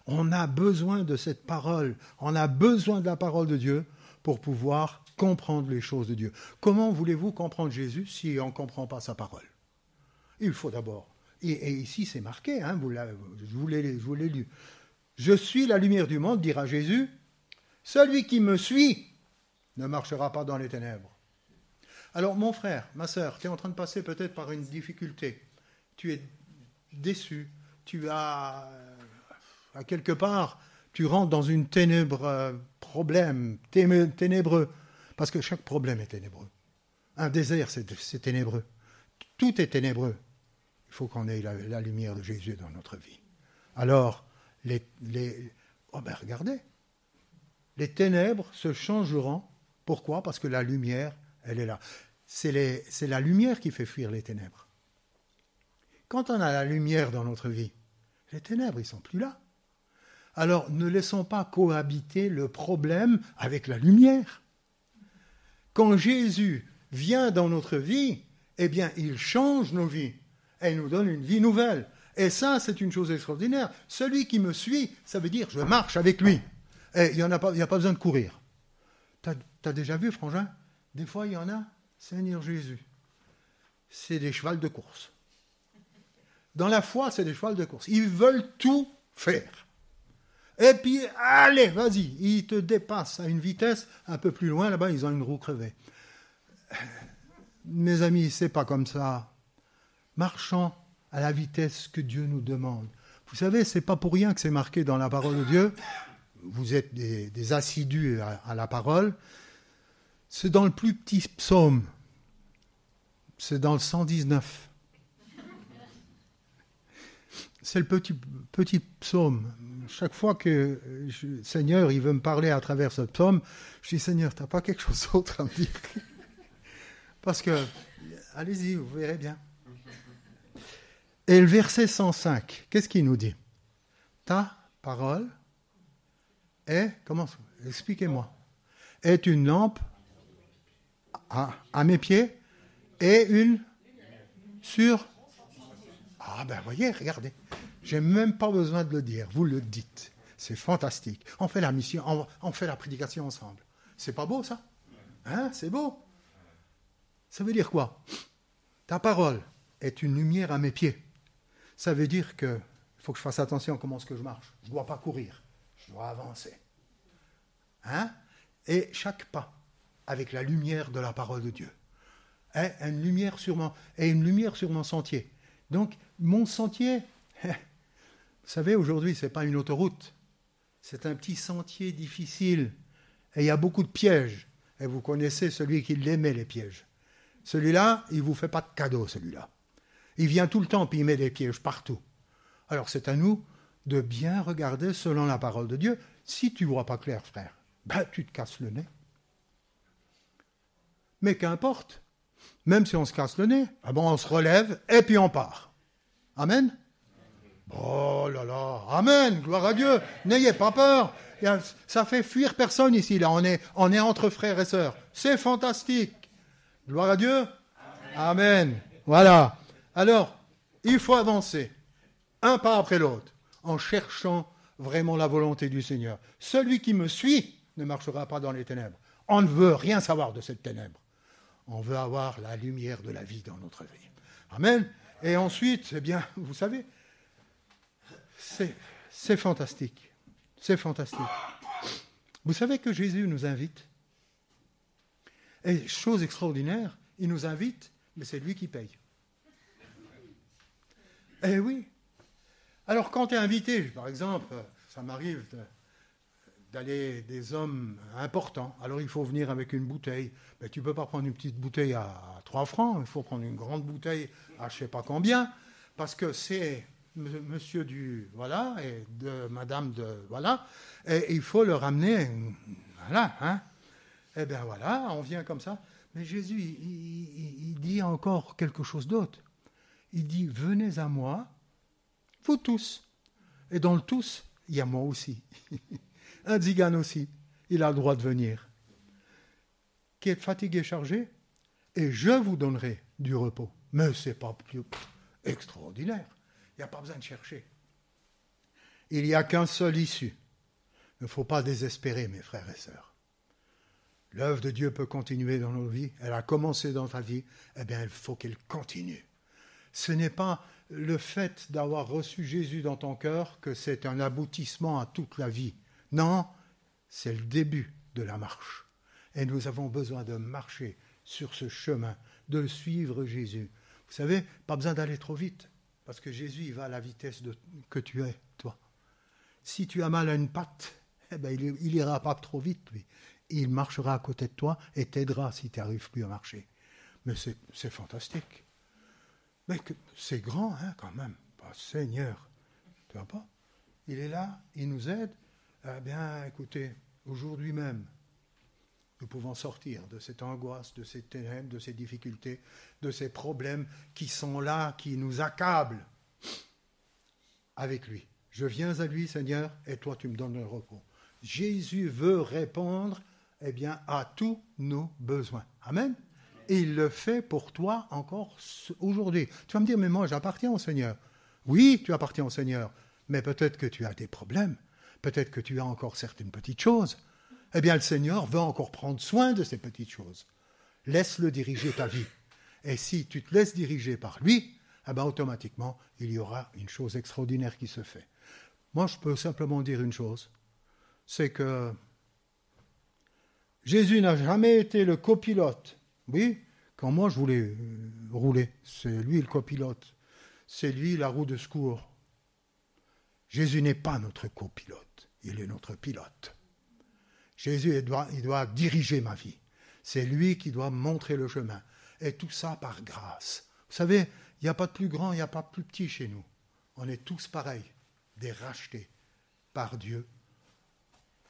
On 0.07 0.33
a 0.33 0.47
besoin 0.47 1.05
de 1.05 1.17
cette 1.17 1.45
parole, 1.45 1.97
on 2.19 2.35
a 2.35 2.49
besoin 2.49 3.01
de 3.01 3.07
la 3.07 3.17
parole 3.17 3.47
de 3.47 3.59
Dieu 3.59 3.85
pour 4.23 4.41
pouvoir 4.41 5.05
comprendre 5.19 5.69
les 5.69 5.83
choses 5.83 6.09
de 6.09 6.15
Dieu. 6.15 6.33
Comment 6.61 6.91
voulez-vous 6.93 7.33
comprendre 7.33 7.71
Jésus 7.71 8.07
si 8.07 8.39
on 8.41 8.47
ne 8.47 8.53
comprend 8.53 8.87
pas 8.87 9.01
sa 9.01 9.15
parole? 9.15 9.45
Il 10.41 10.53
faut 10.53 10.71
d'abord, 10.71 11.15
et, 11.43 11.73
ici 11.73 12.07
c'est 12.07 12.21
marqué, 12.21 12.63
hein, 12.63 12.79
je 12.79 13.57
vous 13.57 13.67
l'ai 13.67 14.29
lu, 14.29 14.49
Je 15.17 15.33
suis 15.33 15.67
la 15.67 15.79
lumière 15.79 16.07
du 16.07 16.19
monde, 16.19 16.41
dira 16.41 16.67
Jésus, 16.67 17.09
celui 17.83 18.27
qui 18.27 18.41
me 18.41 18.57
suit 18.57 19.07
ne 19.77 19.87
marchera 19.87 20.33
pas 20.33 20.45
dans 20.45 20.57
les 20.57 20.69
ténèbres. 20.69 21.11
Alors 22.15 22.37
mon 22.37 22.53
frère, 22.53 22.89
ma 22.95 23.07
soeur, 23.07 23.39
tu 23.39 23.47
es 23.47 23.51
en 23.51 23.57
train 23.57 23.69
de 23.69 23.75
passer 23.75 24.03
peut-être 24.03 24.35
par 24.35 24.53
une 24.53 24.63
difficulté. 24.63 25.43
Tu 25.97 26.13
es 26.13 26.23
déçu, 26.93 27.49
tu 27.85 28.09
as, 28.09 28.71
à 29.75 29.85
quelque 29.85 30.13
part, 30.13 30.61
tu 30.93 31.07
rentres 31.07 31.31
dans 31.31 31.43
une 31.43 31.67
ténèbre 31.67 32.25
euh, 32.25 32.53
problème, 32.81 33.59
ténébreux, 33.71 34.73
parce 35.17 35.31
que 35.31 35.41
chaque 35.41 35.63
problème 35.63 36.01
est 36.01 36.07
ténébreux. 36.07 36.49
Un 37.17 37.29
désert, 37.29 37.69
c'est 37.71 38.19
ténébreux. 38.21 38.65
Tout 39.37 39.61
est 39.61 39.69
ténébreux. 39.69 40.17
Il 40.89 40.95
faut 40.95 41.09
qu'on 41.09 41.29
ait 41.29 41.43
la, 41.43 41.81
lumière 41.81 42.15
de 42.15 42.23
Jésus 42.23 42.57
dans 42.57 42.71
notre 42.71 42.97
vie. 42.97 43.21
Alors, 43.75 44.25
les, 44.65 44.83
oh 45.93 46.01
ben 46.01 46.15
regardez, 46.15 46.61
les 47.77 47.93
ténèbres 47.93 48.49
se 48.53 48.73
changeront. 48.73 49.43
Pourquoi? 49.85 50.23
Parce 50.23 50.39
que 50.39 50.47
la 50.47 50.63
lumière, 50.63 51.17
elle 51.43 51.59
est 51.59 51.67
là. 51.67 51.81
C'est 52.27 52.53
la 53.07 53.21
lumière 53.21 53.61
qui 53.61 53.71
fait 53.71 53.87
fuir 53.87 54.11
les 54.11 54.23
ténèbres. 54.23 54.69
Quand 56.09 56.31
on 56.31 56.41
a 56.41 56.53
la 56.53 56.65
lumière 56.65 57.11
dans 57.11 57.25
notre 57.25 57.49
vie, 57.49 57.73
les 58.33 58.41
ténèbres, 58.41 58.81
ils 58.81 58.87
sont 58.87 59.01
plus 59.01 59.19
là. 59.19 59.41
Alors 60.35 60.71
ne 60.71 60.87
laissons 60.87 61.25
pas 61.25 61.45
cohabiter 61.45 62.29
le 62.29 62.49
problème 62.49 63.21
avec 63.37 63.67
la 63.67 63.79
lumière. 63.79 64.43
Quand 65.73 65.97
Jésus 65.97 66.69
vient 66.93 67.31
dans 67.31 67.49
notre 67.49 67.77
vie, 67.77 68.25
eh 68.59 68.69
bien, 68.69 68.91
il 68.97 69.19
change 69.19 69.73
nos 69.73 69.87
vies 69.87 70.13
et 70.61 70.75
nous 70.75 70.89
donne 70.89 71.09
une 71.09 71.25
vie 71.25 71.41
nouvelle. 71.41 71.89
Et 72.17 72.31
ça, 72.31 72.61
c'est 72.61 72.81
une 72.81 72.93
chose 72.93 73.11
extraordinaire. 73.11 73.71
Celui 73.89 74.27
qui 74.27 74.39
me 74.39 74.53
suit, 74.53 74.95
ça 75.05 75.19
veut 75.19 75.31
dire 75.31 75.49
je 75.51 75.61
marche 75.61 75.97
avec 75.97 76.21
lui. 76.21 76.41
Et 76.95 77.11
il 77.11 77.17
n'y 77.17 77.23
a, 77.23 77.39
pas, 77.39 77.61
a 77.61 77.67
pas 77.67 77.77
besoin 77.77 77.93
de 77.93 77.99
courir. 77.99 78.41
Tu 79.23 79.73
déjà 79.73 79.97
vu, 79.97 80.13
Frangin? 80.13 80.49
Des 80.95 81.07
fois, 81.07 81.27
il 81.27 81.33
y 81.33 81.37
en 81.37 81.49
a, 81.49 81.65
Seigneur 81.99 82.43
Jésus. 82.43 82.79
C'est 83.91 84.19
des 84.19 84.33
chevals 84.33 84.61
de 84.61 84.69
course. 84.69 85.11
Dans 86.55 86.69
la 86.69 86.83
foi, 86.83 87.11
c'est 87.11 87.25
des 87.25 87.35
chevals 87.35 87.57
de 87.57 87.65
course. 87.65 87.89
Ils 87.89 88.09
veulent 88.09 88.47
tout 88.59 88.89
faire. 89.15 89.67
Et 90.59 90.75
puis, 90.75 91.01
allez, 91.19 91.69
vas-y, 91.69 92.15
ils 92.21 92.47
te 92.47 92.55
dépassent 92.55 93.19
à 93.19 93.27
une 93.27 93.41
vitesse 93.41 93.89
un 94.07 94.19
peu 94.19 94.31
plus 94.31 94.49
loin, 94.49 94.71
là-bas, 94.71 94.91
ils 94.91 95.05
ont 95.05 95.11
une 95.11 95.23
roue 95.23 95.39
crevée. 95.39 95.75
Mes 97.65 98.03
amis, 98.03 98.31
c'est 98.31 98.49
pas 98.49 98.65
comme 98.65 98.87
ça. 98.87 99.33
Marchons 100.17 100.73
à 101.13 101.21
la 101.21 101.33
vitesse 101.33 101.89
que 101.89 102.01
Dieu 102.01 102.27
nous 102.27 102.41
demande. 102.41 102.87
Vous 103.29 103.37
savez, 103.37 103.65
c'est 103.65 103.81
pas 103.81 103.97
pour 103.97 104.13
rien 104.13 104.35
que 104.35 104.41
c'est 104.41 104.51
marqué 104.51 104.85
dans 104.85 104.99
la 104.99 105.09
parole 105.09 105.39
de 105.39 105.45
Dieu. 105.45 105.75
Vous 106.43 106.75
êtes 106.75 106.95
des, 106.95 107.53
assidus 107.53 108.21
à 108.21 108.55
la 108.55 108.67
parole. 108.67 109.15
C'est 110.29 110.51
dans 110.51 110.65
le 110.65 110.71
plus 110.71 110.95
petit 110.95 111.21
psaume. 111.37 111.85
C'est 113.39 113.59
dans 113.59 113.73
le 113.73 113.79
119. 113.79 114.69
C'est 117.63 117.79
le 117.79 117.87
petit, 117.87 118.81
psaume. 119.01 119.51
Chaque 119.89 120.13
fois 120.13 120.35
que 120.35 121.09
Seigneur 121.43 121.91
il 121.93 122.01
veut 122.01 122.13
me 122.13 122.21
parler 122.21 122.51
à 122.51 122.61
travers 122.61 122.93
ce 122.93 123.03
psaume, 123.03 123.41
je 123.83 123.91
dis 123.91 123.99
Seigneur, 123.99 124.35
tu 124.35 124.43
n'as 124.43 124.49
pas 124.49 124.61
quelque 124.61 124.83
chose 124.83 125.09
d'autre 125.13 125.41
à 125.41 125.45
me 125.45 125.49
dire? 125.49 125.69
Parce 127.25 127.41
que, 127.41 127.65
allez-y, 128.35 128.75
vous 128.75 128.87
verrez 128.87 129.17
bien. 129.17 129.39
Et 131.27 131.41
le 131.41 131.47
verset 131.47 131.87
105, 131.87 132.67
qu'est-ce 132.69 132.87
qu'il 132.87 133.03
nous 133.07 133.17
dit? 133.17 133.35
Ta 134.27 134.55
parole 134.83 135.27
est, 136.67 136.91
comment, 137.07 137.27
expliquez-moi, 137.67 138.31
est 139.03 139.25
une 139.25 139.47
lampe 139.47 139.79
à, 141.31 141.83
mes 141.83 141.97
pieds 141.97 142.39
et 143.01 143.25
une 143.25 143.59
sur 144.61 145.09
ah 146.21 146.45
ben 146.45 146.61
voyez, 146.63 146.91
regardez. 146.91 147.33
J'ai 147.83 148.01
même 148.01 148.37
pas 148.37 148.51
besoin 148.51 148.85
de 148.85 148.91
le 148.91 149.03
dire, 149.03 149.29
vous 149.33 149.45
le 149.45 149.61
dites. 149.63 150.13
C'est 150.37 150.57
fantastique. 150.57 151.25
On 151.39 151.49
fait 151.49 151.61
la 151.61 151.73
mission, 151.73 152.27
on, 152.43 152.53
fait 152.53 152.67
la 152.67 152.77
prédication 152.77 153.27
ensemble. 153.27 153.61
C'est 153.97 154.15
pas 154.15 154.27
beau 154.27 154.43
ça? 154.43 154.61
Hein? 155.27 155.51
C'est 155.53 155.71
beau. 155.71 156.04
Ça 157.35 157.43
veut 157.43 157.53
dire 157.53 157.69
quoi? 157.69 158.01
Ta 158.87 159.01
parole 159.01 159.43
est 159.81 160.03
une 160.03 160.15
lumière 160.15 160.53
à 160.53 160.59
mes 160.59 160.71
pieds. 160.71 161.03
Ça 161.77 161.93
veut 161.93 162.07
dire 162.07 162.37
que 162.37 162.61
faut 162.99 163.13
que 163.13 163.19
je 163.19 163.25
fasse 163.25 163.41
attention 163.41 163.75
à 163.75 163.77
comment 163.77 163.97
est-ce 163.97 164.07
que 164.07 164.15
je 164.15 164.23
marche. 164.23 164.55
Je 164.63 164.69
ne 164.69 164.71
dois 164.71 164.87
pas 164.87 164.99
courir, 164.99 165.43
je 165.75 165.91
dois 165.91 166.11
avancer. 166.11 166.57
Hein? 167.83 168.09
Et 168.69 168.89
chaque 168.93 169.25
pas 169.33 169.53
avec 170.07 170.31
la 170.31 170.45
lumière 170.45 170.93
de 170.93 171.01
la 171.01 171.13
parole 171.13 171.43
de 171.43 171.51
Dieu. 171.51 171.69
est 172.55 172.77
une 172.83 173.03
lumière 173.03 173.41
sur 173.41 173.75
et 173.99 174.09
une 174.11 174.23
lumière 174.23 174.55
sur 174.55 174.71
mon 174.71 174.85
sentier. 174.85 175.29
Donc, 175.71 175.97
mon 176.21 176.47
sentier, 176.47 177.03
vous 177.43 177.51
savez, 178.45 178.77
aujourd'hui, 178.77 179.17
ce 179.17 179.27
n'est 179.27 179.33
pas 179.33 179.45
une 179.45 179.57
autoroute. 179.57 180.15
C'est 180.81 181.05
un 181.05 181.17
petit 181.17 181.35
sentier 181.35 181.91
difficile. 181.91 182.71
Et 183.35 183.41
il 183.41 183.47
y 183.47 183.51
a 183.51 183.57
beaucoup 183.57 183.83
de 183.83 183.89
pièges. 183.89 184.47
Et 184.79 184.87
vous 184.87 185.01
connaissez 185.01 185.51
celui 185.51 185.83
qui 185.83 185.97
l'aimait, 185.97 186.33
les 186.33 186.45
pièges. 186.45 186.87
Celui-là, 187.45 188.05
il 188.11 188.19
ne 188.19 188.23
vous 188.23 188.35
fait 188.35 188.49
pas 188.49 188.63
de 188.63 188.67
cadeau, 188.75 189.07
celui-là. 189.07 189.49
Il 190.17 190.29
vient 190.29 190.47
tout 190.47 190.61
le 190.61 190.67
temps, 190.67 190.87
puis 190.87 191.01
il 191.01 191.05
met 191.05 191.17
des 191.17 191.31
pièges 191.31 191.61
partout. 191.61 192.01
Alors 192.69 192.89
c'est 192.89 193.09
à 193.09 193.15
nous 193.15 193.45
de 193.87 194.01
bien 194.01 194.41
regarder 194.41 194.95
selon 194.95 195.27
la 195.27 195.39
parole 195.39 195.69
de 195.69 195.77
Dieu. 195.77 195.99
Si 196.25 196.55
tu 196.55 196.65
ne 196.65 196.71
vois 196.71 196.87
pas 196.87 196.99
clair, 196.99 197.25
frère, 197.25 197.55
ben, 197.85 198.05
tu 198.11 198.25
te 198.25 198.33
casses 198.33 198.61
le 198.61 198.71
nez. 198.71 198.87
Mais 201.21 201.37
qu'importe, 201.37 202.03
même 202.67 202.87
si 202.87 202.97
on 202.97 203.05
se 203.05 203.13
casse 203.13 203.39
le 203.39 203.47
nez, 203.47 203.67
ah 203.83 203.93
bon, 203.93 204.09
on 204.09 204.17
se 204.17 204.27
relève 204.27 204.81
et 204.89 205.03
puis 205.03 205.19
on 205.19 205.29
part. 205.29 205.73
Amen? 206.37 206.77
Oh 207.71 208.29
là 208.33 208.45
là, 208.45 208.83
Amen, 208.91 209.41
gloire 209.41 209.65
à 209.65 209.75
Dieu, 209.75 210.01
n'ayez 210.25 210.53
pas 210.53 210.71
peur. 210.71 211.15
Ça 211.87 212.05
fait 212.05 212.23
fuir 212.23 212.55
personne 212.55 212.95
ici, 212.95 213.19
là, 213.19 213.31
on 213.31 213.43
est, 213.45 213.61
on 213.75 213.93
est 213.93 214.01
entre 214.01 214.31
frères 214.31 214.61
et 214.61 214.65
sœurs. 214.65 214.97
C'est 215.13 215.37
fantastique. 215.37 216.24
Gloire 216.87 217.11
à 217.11 217.17
Dieu. 217.17 217.47
Amen. 218.15 218.79
Voilà. 219.07 219.57
Alors, 219.95 220.39
il 220.83 220.99
faut 220.99 221.15
avancer, 221.15 221.73
un 222.43 222.59
pas 222.59 222.77
après 222.77 222.99
l'autre, 222.99 223.33
en 223.63 223.79
cherchant 223.79 224.53
vraiment 224.79 225.17
la 225.17 225.27
volonté 225.27 225.71
du 225.71 225.81
Seigneur. 225.81 226.19
Celui 226.39 226.81
qui 226.81 226.93
me 226.93 227.09
suit 227.09 227.59
ne 227.79 227.85
marchera 227.85 228.27
pas 228.27 228.39
dans 228.39 228.53
les 228.53 228.65
ténèbres. 228.65 228.99
On 229.29 229.41
ne 229.41 229.47
veut 229.47 229.75
rien 229.75 230.01
savoir 230.01 230.33
de 230.35 230.43
cette 230.43 230.63
ténèbre. 230.63 231.01
On 231.67 231.81
veut 231.81 231.97
avoir 231.97 232.39
la 232.41 232.57
lumière 232.57 233.01
de 233.03 233.11
la 233.11 233.25
vie 233.25 233.43
dans 233.43 233.57
notre 233.57 233.85
vie. 233.85 234.11
Amen. 234.51 234.87
Et 235.23 235.37
ensuite, 235.37 235.95
eh 235.97 236.01
bien, 236.01 236.23
vous 236.37 236.55
savez, 236.55 236.85
c'est 238.37 239.37
fantastique. 239.39 240.13
C'est 240.61 240.77
fantastique. 240.77 241.19
Vous 242.45 242.53
savez 242.53 242.79
que 242.79 242.93
Jésus 242.93 243.27
nous 243.27 243.47
invite. 243.47 243.87
Et 245.65 245.89
chose 245.89 246.23
extraordinaire, 246.23 246.99
il 247.19 247.29
nous 247.29 247.47
invite, 247.47 247.93
mais 248.17 248.25
c'est 248.25 248.39
lui 248.39 248.55
qui 248.55 248.69
paye. 248.69 248.91
Eh 251.43 251.59
oui. 251.59 251.87
Alors 252.87 253.11
quand 253.11 253.29
tu 253.29 253.35
es 253.35 253.39
invité, 253.39 253.83
par 253.83 254.09
exemple, 254.09 254.55
ça 254.89 255.03
m'arrive 255.03 255.45
d'aller 256.73 257.23
des 257.23 257.55
hommes 257.55 257.99
importants, 258.17 258.77
alors 258.83 259.01
il 259.01 259.09
faut 259.09 259.25
venir 259.25 259.49
avec 259.49 259.73
une 259.73 259.87
bouteille. 259.87 260.33
Mais 260.61 260.69
tu 260.69 260.81
ne 260.81 260.85
peux 260.85 260.95
pas 260.95 261.07
prendre 261.07 261.27
une 261.27 261.33
petite 261.33 261.57
bouteille 261.57 261.95
à 261.95 262.43
3 262.45 262.67
francs, 262.67 262.97
il 263.01 263.07
faut 263.07 263.23
prendre 263.23 263.45
une 263.45 263.57
grande 263.57 263.85
bouteille 263.85 264.29
à 264.59 264.69
je 264.69 264.75
ne 264.75 264.79
sais 264.81 264.89
pas 264.89 265.03
combien, 265.03 265.53
parce 265.97 266.15
que 266.15 266.33
c'est 266.33 266.87
monsieur 267.17 267.85
du 267.85 268.29
voilà 268.35 268.77
et 268.83 269.05
de 269.09 269.47
madame 269.47 269.93
de 269.93 270.27
voilà 270.29 270.67
et 271.07 271.33
il 271.33 271.43
faut 271.43 271.63
le 271.63 271.77
ramener 271.77 272.29
voilà 273.07 273.37
hein 273.41 273.63
eh 274.37 274.47
bien 274.47 274.65
voilà 274.65 275.09
on 275.11 275.23
vient 275.23 275.45
comme 275.45 275.61
ça. 275.61 275.83
Mais 276.15 276.25
Jésus 276.25 276.61
il, 276.61 277.75
dit 277.81 278.03
encore 278.03 278.57
quelque 278.57 278.83
chose 278.83 279.07
d'autre. 279.07 279.41
Il 280.13 280.27
dit 280.27 280.47
venez 280.47 280.99
à 280.99 281.09
moi 281.09 281.49
vous 282.45 282.57
tous. 282.57 283.09
Et 283.71 283.81
dans 283.81 283.95
le 283.95 284.01
tous 284.01 284.45
il 284.69 284.77
y 284.77 284.81
a 284.81 284.87
moi 284.87 285.03
aussi. 285.03 285.43
Un 286.47 286.61
zigane 286.61 286.97
aussi 286.97 287.29
il 287.71 287.83
a 287.83 287.89
le 287.89 287.97
droit 287.97 288.17
de 288.17 288.23
venir. 288.23 288.69
Qui 290.21 290.31
est 290.31 290.41
fatigué 290.41 290.83
chargé 290.83 291.29
et 291.97 292.11
je 292.11 292.31
vous 292.31 292.57
donnerai 292.57 293.03
du 293.19 293.35
repos. 293.35 293.71
Mais 293.93 294.13
c'est 294.15 294.39
pas 294.39 294.53
plus 294.53 294.83
extraordinaire. 295.45 296.27
Il 296.77 296.81
n'y 296.81 296.85
a 296.85 296.89
pas 296.89 297.01
besoin 297.01 297.17
de 297.17 297.23
chercher. 297.23 297.65
Il 299.11 299.25
n'y 299.25 299.35
a 299.35 299.45
qu'un 299.45 299.67
seul 299.67 299.97
issue. 299.97 300.35
Il 301.21 301.25
ne 301.25 301.29
faut 301.29 301.45
pas 301.45 301.63
désespérer, 301.63 302.27
mes 302.27 302.43
frères 302.43 302.69
et 302.69 302.77
sœurs. 302.77 303.14
L'œuvre 304.35 304.61
de 304.61 304.73
Dieu 304.73 304.91
peut 304.91 305.07
continuer 305.07 305.61
dans 305.61 305.71
nos 305.71 305.87
vies. 305.87 306.11
Elle 306.21 306.33
a 306.33 306.43
commencé 306.43 306.93
dans 306.93 307.07
ta 307.07 307.21
vie. 307.21 307.45
Eh 307.77 307.85
bien, 307.85 308.03
il 308.03 308.09
faut 308.09 308.35
qu'elle 308.35 308.59
continue. 308.67 309.25
Ce 309.93 310.11
n'est 310.11 310.31
pas 310.31 310.67
le 310.91 311.19
fait 311.19 311.71
d'avoir 311.71 312.09
reçu 312.09 312.45
Jésus 312.45 312.83
dans 312.83 312.97
ton 312.97 313.15
cœur 313.15 313.61
que 313.61 313.75
c'est 313.75 314.07
un 314.07 314.19
aboutissement 314.19 314.99
à 314.99 315.07
toute 315.07 315.39
la 315.39 315.49
vie. 315.49 315.75
Non, 316.11 316.47
c'est 317.09 317.33
le 317.33 317.45
début 317.45 317.95
de 318.17 318.23
la 318.23 318.37
marche. 318.37 318.87
Et 319.37 319.47
nous 319.47 319.69
avons 319.69 319.87
besoin 319.87 320.25
de 320.25 320.37
marcher 320.37 320.99
sur 321.23 321.55
ce 321.55 321.69
chemin, 321.69 322.17
de 322.49 322.67
suivre 322.67 323.25
Jésus. 323.25 323.71
Vous 324.09 324.15
savez, 324.15 324.45
pas 324.67 324.77
besoin 324.77 324.95
d'aller 324.95 325.19
trop 325.19 325.35
vite. 325.35 325.71
Parce 326.05 326.21
que 326.21 326.33
Jésus, 326.33 326.65
il 326.65 326.75
va 326.75 326.85
à 326.85 326.89
la 326.89 327.01
vitesse 327.01 327.43
que 327.89 328.01
tu 328.01 328.23
es, 328.23 328.35
toi. 328.59 328.77
Si 329.63 329.87
tu 329.87 330.03
as 330.03 330.11
mal 330.11 330.29
à 330.29 330.35
une 330.35 330.51
patte, 330.51 330.95
eh 331.31 331.39
ben, 331.39 331.59
il 331.81 331.95
n'ira 331.95 332.21
pas 332.21 332.35
trop 332.35 332.61
vite, 332.61 332.91
lui. 332.93 333.07
Il 333.57 333.69
marchera 333.69 334.15
à 334.15 334.19
côté 334.19 334.49
de 334.49 334.53
toi 334.53 334.77
et 334.97 335.07
t'aidera 335.07 335.53
si 335.53 335.71
tu 335.71 335.79
n'arrives 335.79 336.11
plus 336.11 336.25
à 336.25 336.27
marcher. 336.27 336.67
Mais 337.25 337.35
c'est 337.37 337.91
fantastique. 337.91 338.65
Mais 339.69 339.79
c'est 340.17 340.41
grand, 340.41 340.75
hein, 340.75 340.93
quand 340.97 341.13
même. 341.13 341.37
Pas 341.57 341.73
Seigneur. 341.73 342.51
Tu 343.09 343.17
vois 343.17 343.29
pas? 343.29 343.47
Il 344.09 344.19
est 344.19 344.29
là, 344.29 344.61
il 344.75 344.89
nous 344.89 345.09
aide. 345.09 345.31
Eh 345.85 346.01
bien, 346.01 346.45
écoutez, 346.47 346.97
aujourd'hui 347.27 347.73
même, 347.73 348.05
nous 349.21 349.29
pouvons 349.29 349.55
sortir 349.55 350.05
de 350.09 350.19
cette 350.19 350.43
angoisse, 350.43 350.93
de 350.93 351.05
ces 351.05 351.23
ténèbres, 351.23 351.69
de 351.69 351.79
ces 351.79 351.93
difficultés, 351.93 352.61
de 353.03 353.13
ces 353.13 353.29
problèmes 353.29 353.87
qui 354.15 354.27
sont 354.27 354.61
là, 354.61 354.97
qui 354.99 355.17
nous 355.17 355.41
accablent 355.41 356.05
avec 357.77 358.09
lui. 358.09 358.27
Je 358.51 358.67
viens 358.67 358.99
à 358.99 359.07
lui, 359.07 359.29
Seigneur, 359.29 359.71
et 359.87 359.97
toi 359.97 360.17
tu 360.17 360.27
me 360.27 360.37
donnes 360.37 360.59
le 360.59 360.67
repos. 360.67 361.03
Jésus 361.41 362.09
veut 362.09 362.41
répondre 362.41 363.23
eh 363.65 363.73
bien, 363.73 364.01
à 364.07 364.33
tous 364.37 364.63
nos 364.79 365.11
besoins. 365.19 365.65
Amen. 365.83 366.15
Et 366.69 366.81
il 366.81 366.95
le 366.95 367.09
fait 367.09 367.43
pour 367.43 367.73
toi 367.73 368.07
encore 368.11 368.57
aujourd'hui. 369.01 369.49
Tu 369.67 369.75
vas 369.75 369.81
me 369.81 369.87
dire, 369.87 369.99
mais 369.99 370.09
moi 370.09 370.27
j'appartiens 370.27 370.71
au 370.71 370.79
Seigneur. 370.79 371.17
Oui, 371.67 372.03
tu 372.05 372.13
appartiens 372.13 372.45
au 372.45 372.51
Seigneur, 372.51 372.93
mais 373.29 373.43
peut-être 373.43 373.77
que 373.77 373.87
tu 373.87 374.05
as 374.05 374.15
des 374.15 374.27
problèmes, 374.27 374.77
peut-être 375.23 375.51
que 375.51 375.61
tu 375.61 375.81
as 375.81 375.85
encore 375.85 376.17
certaines 376.17 376.51
petites 376.51 376.81
choses 376.81 377.17
eh 377.75 377.81
bien 377.81 377.95
le 377.95 378.01
Seigneur 378.01 378.47
veut 378.47 378.61
encore 378.61 378.93
prendre 378.93 379.21
soin 379.21 379.53
de 379.53 379.65
ces 379.65 379.79
petites 379.79 380.11
choses. 380.11 380.47
Laisse-le 381.07 381.51
diriger 381.51 381.91
ta 381.91 382.07
vie. 382.07 382.25
Et 382.85 382.97
si 382.97 383.27
tu 383.27 383.43
te 383.43 383.53
laisses 383.53 383.75
diriger 383.75 384.17
par 384.17 384.39
lui, 384.43 384.79
eh 385.09 385.13
bien, 385.13 385.25
automatiquement, 385.25 385.99
il 386.21 386.31
y 386.31 386.39
aura 386.39 386.71
une 386.75 386.89
chose 386.89 387.17
extraordinaire 387.17 387.77
qui 387.77 387.89
se 387.89 388.03
fait. 388.03 388.27
Moi, 388.95 389.07
je 389.07 389.19
peux 389.19 389.35
simplement 389.35 389.83
dire 389.83 390.01
une 390.01 390.13
chose, 390.13 390.51
c'est 391.27 391.51
que 391.51 391.93
Jésus 393.85 394.21
n'a 394.21 394.37
jamais 394.37 394.79
été 394.81 395.05
le 395.05 395.17
copilote. 395.17 395.99
Oui, 396.29 396.59
quand 396.97 397.11
moi 397.11 397.29
je 397.29 397.39
voulais 397.39 397.61
euh, 397.61 398.11
rouler, 398.33 398.71
c'est 398.83 399.23
lui 399.23 399.41
le 399.41 399.47
copilote. 399.47 400.15
C'est 400.67 400.93
lui 400.93 401.17
la 401.17 401.29
roue 401.29 401.45
de 401.45 401.57
secours. 401.57 402.11
Jésus 403.49 403.83
n'est 403.83 403.95
pas 403.95 404.19
notre 404.19 404.49
copilote, 404.49 405.29
il 405.43 405.61
est 405.61 405.67
notre 405.67 405.95
pilote. 405.95 406.57
Jésus, 407.57 407.95
il 407.95 408.03
doit, 408.03 408.27
il 408.33 408.43
doit 408.43 408.67
diriger 408.67 409.21
ma 409.21 409.35
vie. 409.35 409.59
C'est 410.03 410.25
lui 410.25 410.59
qui 410.59 410.73
doit 410.73 410.91
montrer 410.91 411.37
le 411.37 411.47
chemin. 411.47 411.83
Et 412.21 412.33
tout 412.33 412.51
ça 412.51 412.77
par 412.77 413.03
grâce. 413.03 413.69
Vous 413.89 413.95
savez, 413.95 414.27
il 414.61 414.65
n'y 414.65 414.69
a 414.69 414.75
pas 414.75 414.87
de 414.87 414.93
plus 414.93 415.09
grand, 415.09 415.33
il 415.33 415.37
n'y 415.37 415.43
a 415.43 415.47
pas 415.47 415.63
de 415.63 415.69
plus 415.69 415.85
petit 415.85 416.09
chez 416.09 416.27
nous. 416.27 416.45
On 416.97 417.09
est 417.09 417.25
tous 417.25 417.49
pareils, 417.49 417.93
des 418.37 418.53
rachetés 418.53 419.09
par 419.73 419.99
Dieu. 419.99 420.27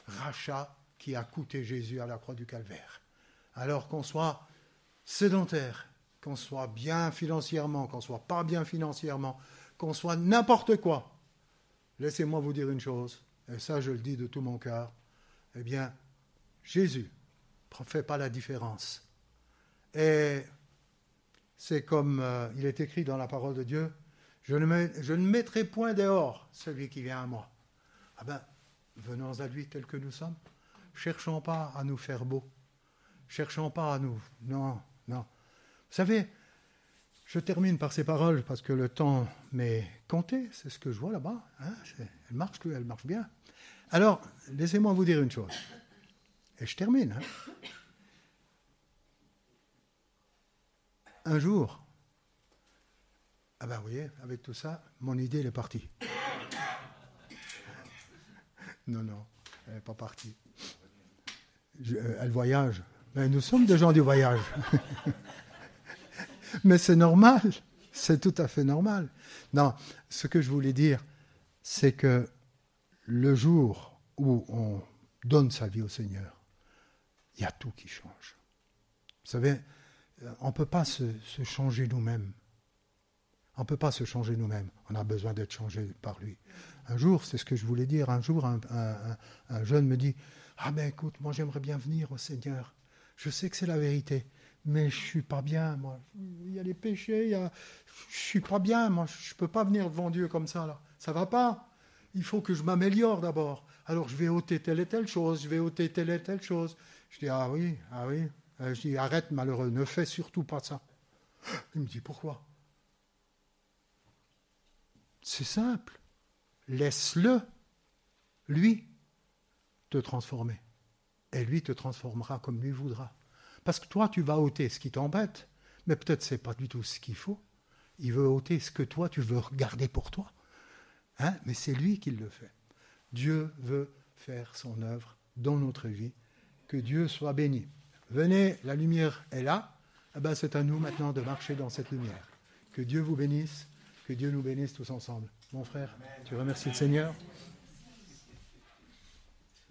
Rachat 0.07 0.77
qui 1.05 1.15
a 1.15 1.23
coûté 1.23 1.63
Jésus 1.65 2.01
à 2.01 2.07
la 2.07 2.17
croix 2.17 2.35
du 2.35 2.47
calvaire. 2.47 3.03
Alors 3.57 3.89
qu'on 3.89 4.03
soit 4.03 4.49
sédentaire, 5.05 5.87
qu'on 6.23 6.35
soit 6.35 6.67
bien 6.67 7.11
financièrement, 7.11 7.87
qu'on 7.87 8.01
soit 8.01 8.27
pas 8.27 8.43
bien 8.43 8.65
financièrement, 8.65 9.39
qu'on 9.77 9.93
soit 9.93 10.17
n'importe 10.17 10.79
quoi. 10.79 11.15
Laissez-moi 11.99 12.41
vous 12.41 12.55
dire 12.55 12.71
une 12.71 12.81
chose, 12.81 13.23
et 13.53 13.59
ça 13.59 13.83
je 13.83 13.91
le 13.91 13.99
dis 13.99 14.17
de 14.17 14.27
tout 14.27 14.41
mon 14.41 14.57
cœur, 14.57 14.95
eh 15.55 15.63
bien, 15.63 15.93
Jésus 16.63 17.11
ne 17.79 17.85
fait 17.85 18.03
pas 18.03 18.17
la 18.17 18.31
différence. 18.31 19.07
Et 19.93 20.41
c'est 21.59 21.85
comme 21.85 22.21
euh, 22.21 22.49
il 22.57 22.65
est 22.65 22.81
écrit 22.81 23.05
dans 23.05 23.19
la 23.19 23.29
parole 23.29 23.53
de 23.53 23.63
Dieu, 23.63 23.93
je 24.43 24.57
ne, 24.57 24.89
je 25.03 25.13
ne 25.13 25.27
mettrai 25.27 25.65
point 25.65 25.93
dehors 25.93 26.49
celui 26.51 26.89
qui 26.89 27.03
vient 27.03 27.25
à 27.25 27.27
moi. 27.27 27.51
Ah 28.17 28.25
ben, 28.25 28.41
venons 28.97 29.39
à 29.41 29.47
lui 29.49 29.69
tel 29.69 29.85
que 29.85 29.99
nous 29.99 30.11
sommes. 30.11 30.37
Cherchons 30.95 31.41
pas 31.41 31.73
à 31.77 31.85
nous 31.85 31.97
faire 31.97 32.25
beaux. 32.25 32.49
Cherchons 33.29 33.71
pas 33.71 33.95
à 33.95 33.99
nous. 33.99 34.21
Non, 34.43 34.81
non. 35.09 35.21
Vous 35.21 35.97
savez, 35.97 36.29
je 37.27 37.39
termine 37.41 37.79
par 37.79 37.93
ces 37.93 38.05
paroles 38.05 38.43
parce 38.43 38.63
que 38.63 38.73
le 38.73 38.89
temps 38.89 39.29
m'est 39.53 39.91
compté. 40.09 40.49
C'est 40.53 40.71
ce 40.71 40.79
que 40.79 40.93
je 40.93 41.01
vois 41.01 41.13
là-bas. 41.13 41.45
Hein. 41.61 41.75
elle 41.99 42.37
marche, 42.37 42.59
elle 42.65 42.85
marche 42.85 43.07
bien. 43.07 43.29
Alors, 43.91 44.21
laissez-moi 44.53 44.93
vous 44.93 45.05
dire 45.05 45.23
une 45.23 45.31
chose. 45.31 45.53
Et 46.59 46.67
je 46.67 46.77
termine. 46.77 47.13
Hein. 47.13 47.61
Un 51.27 51.39
jour, 51.39 51.83
ah 53.61 53.67
ben 53.67 53.77
vous 53.77 53.83
voyez, 53.85 54.11
avec 54.23 54.43
tout 54.43 54.53
ça, 54.53 54.85
mon 55.01 55.17
idée 55.17 55.41
elle 55.41 55.47
est 55.47 55.51
partie. 55.51 55.89
Non, 58.87 59.03
non, 59.03 59.25
elle 59.67 59.77
n'est 59.77 59.81
pas 59.81 59.95
partie. 59.95 60.37
Euh, 61.81 62.19
elle 62.21 62.31
voyage. 62.31 62.83
Mais 63.15 63.29
nous 63.29 63.41
sommes 63.41 63.67
des 63.67 63.79
gens 63.79 63.93
du 63.93 64.01
voyage. 64.01 64.41
Mais 66.65 66.79
c'est 66.79 66.97
normal, 66.97 67.41
c'est 67.93 68.21
tout 68.21 68.35
à 68.41 68.49
fait 68.49 68.65
normal. 68.65 69.09
Non, 69.53 69.75
ce 70.09 70.27
que 70.27 70.41
je 70.41 70.51
voulais 70.51 70.73
dire, 70.73 71.05
c'est 71.63 71.93
que 71.93 72.29
le 73.07 73.35
jour 73.35 74.01
où 74.17 74.45
on 74.49 74.81
donne 75.25 75.51
sa 75.51 75.67
vie 75.67 75.83
au 75.83 75.89
Seigneur, 75.89 76.41
il 77.37 77.43
y 77.43 77.45
a 77.45 77.51
tout 77.51 77.73
qui 77.73 77.89
change. 77.89 78.37
Vous 79.25 79.31
savez, 79.31 79.61
on 80.41 80.49
ne 80.49 80.53
peut 80.53 80.67
pas 80.67 80.85
se, 80.85 81.05
changer 81.43 81.89
nous-mêmes. 81.89 82.33
On 83.57 83.63
ne 83.63 83.67
peut 83.67 83.77
pas 83.77 83.91
se 83.91 84.05
changer 84.05 84.37
nous-mêmes. 84.37 84.71
On 84.91 84.95
a 84.95 85.03
besoin 85.03 85.33
d'être 85.33 85.53
changé 85.53 85.93
par 86.03 86.21
lui. 86.21 86.39
Un 86.87 86.97
jour, 86.97 87.25
c'est 87.25 87.39
ce 87.39 87.45
que 87.45 87.57
je 87.57 87.67
voulais 87.67 87.87
dire, 87.87 88.11
un 88.11 88.21
jour, 88.21 88.47
un 88.47 89.65
jeune 89.65 89.87
me 89.87 89.97
dit 89.97 90.15
Ah 90.57 90.73
ben 90.73 90.89
écoute, 90.89 91.15
moi 91.21 91.33
j'aimerais 91.33 91.61
bien 91.61 91.77
venir 91.77 92.13
au 92.13 92.19
Seigneur. 92.19 92.75
Je 93.17 93.31
sais 93.31 93.51
que 93.51 93.57
c'est 93.57 93.67
la 93.67 93.79
vérité, 93.79 94.27
mais 94.65 94.91
je 94.91 94.97
suis 94.97 95.23
pas 95.23 95.43
bien, 95.43 95.77
moi. 95.77 96.01
Il 96.17 96.53
y 96.53 96.59
a 96.59 96.63
les 96.63 96.75
péchés, 96.75 97.25
il 97.25 97.31
y 97.31 97.35
a... 97.35 97.53
je 98.09 98.17
suis 98.17 98.41
pas 98.41 98.59
bien, 98.59 98.91
moi. 98.91 99.07
Je 99.07 99.35
peux 99.35 99.49
pas 99.49 99.65
venir 99.65 99.91
devant 99.91 100.11
Dieu 100.11 100.29
comme 100.29 100.47
ça, 100.47 100.67
là. 100.67 100.81
Ça 100.99 101.13
va 101.13 101.27
pas. 101.27 101.71
Il 102.15 102.23
faut 102.25 102.41
que 102.41 102.55
je 102.55 102.63
m'améliore 102.63 103.21
d'abord. 103.21 103.67
Alors 103.87 104.09
je 104.09 104.17
vais 104.17 104.29
ôter 104.29 104.61
telle 104.61 104.81
et 104.81 104.87
telle 104.87 105.07
chose, 105.07 105.43
je 105.43 105.49
vais 105.49 105.59
ôter 105.59 105.93
telle 105.93 106.11
et 106.11 106.23
telle 106.23 106.43
chose. 106.43 106.77
Je 107.11 107.19
dis, 107.19 107.29
ah 107.29 107.51
oui, 107.51 107.77
ah 107.93 108.07
oui. 108.07 108.29
Euh, 108.61 108.75
je 108.75 108.81
dis, 108.83 108.97
arrête 108.97 109.31
malheureux, 109.31 109.71
ne 109.71 109.85
fais 109.85 110.07
surtout 110.07 110.45
pas 110.45 110.61
ça. 110.61 110.81
Il 111.75 111.83
me 111.83 111.87
dit, 111.87 112.01
pourquoi? 112.01 112.47
C'est 115.23 115.45
simple. 115.45 116.01
Laisse-le, 116.69 117.41
lui, 118.49 118.89
te 119.95 119.99
transformer. 119.99 120.61
Et 121.33 121.45
lui 121.45 121.63
te 121.63 121.71
transformera 121.71 122.41
comme 122.41 122.61
lui 122.61 122.73
voudra. 122.73 123.13
Parce 123.63 123.79
que 123.79 123.87
toi, 123.87 124.09
tu 124.09 124.23
vas 124.23 124.39
ôter 124.39 124.69
ce 124.69 124.81
qui 124.81 124.91
t'embête, 124.91 125.49
mais 125.87 125.95
peut-être 125.95 126.23
ce 126.23 126.35
n'est 126.35 126.39
pas 126.39 126.55
du 126.55 126.69
tout 126.69 126.83
ce 126.83 126.99
qu'il 126.99 127.15
faut. 127.15 127.41
Il 128.01 128.13
veut 128.13 128.27
ôter 128.27 128.59
ce 128.59 128.73
que 128.73 128.83
toi, 128.83 129.09
tu 129.09 129.21
veux 129.21 129.39
regarder 129.39 129.87
pour 129.87 130.11
toi. 130.11 130.33
Hein? 131.21 131.35
Mais 131.47 131.55
c'est 131.55 131.75
lui 131.75 132.01
qui 132.01 132.11
le 132.11 132.29
fait. 132.29 132.51
Dieu 133.13 133.53
veut 133.59 133.95
faire 134.17 134.57
son 134.57 134.83
œuvre 134.83 135.17
dans 135.37 135.57
notre 135.57 135.87
vie. 135.87 136.13
Que 136.67 136.77
Dieu 136.77 137.07
soit 137.07 137.33
béni. 137.33 137.69
Venez, 138.11 138.59
la 138.65 138.75
lumière 138.75 139.25
est 139.31 139.43
là. 139.43 139.77
Eh 140.17 140.21
ben, 140.21 140.35
c'est 140.35 140.57
à 140.57 140.65
nous 140.65 140.81
maintenant 140.81 141.13
de 141.13 141.21
marcher 141.21 141.55
dans 141.55 141.71
cette 141.71 141.93
lumière. 141.93 142.29
Que 142.73 142.83
Dieu 142.83 143.01
vous 143.01 143.15
bénisse, 143.15 143.69
que 144.09 144.13
Dieu 144.13 144.33
nous 144.33 144.43
bénisse 144.43 144.73
tous 144.73 144.91
ensemble. 144.91 145.31
Mon 145.53 145.63
frère, 145.63 145.97
tu 146.25 146.35
remercies 146.35 146.71
le 146.71 146.75
Seigneur 146.75 147.15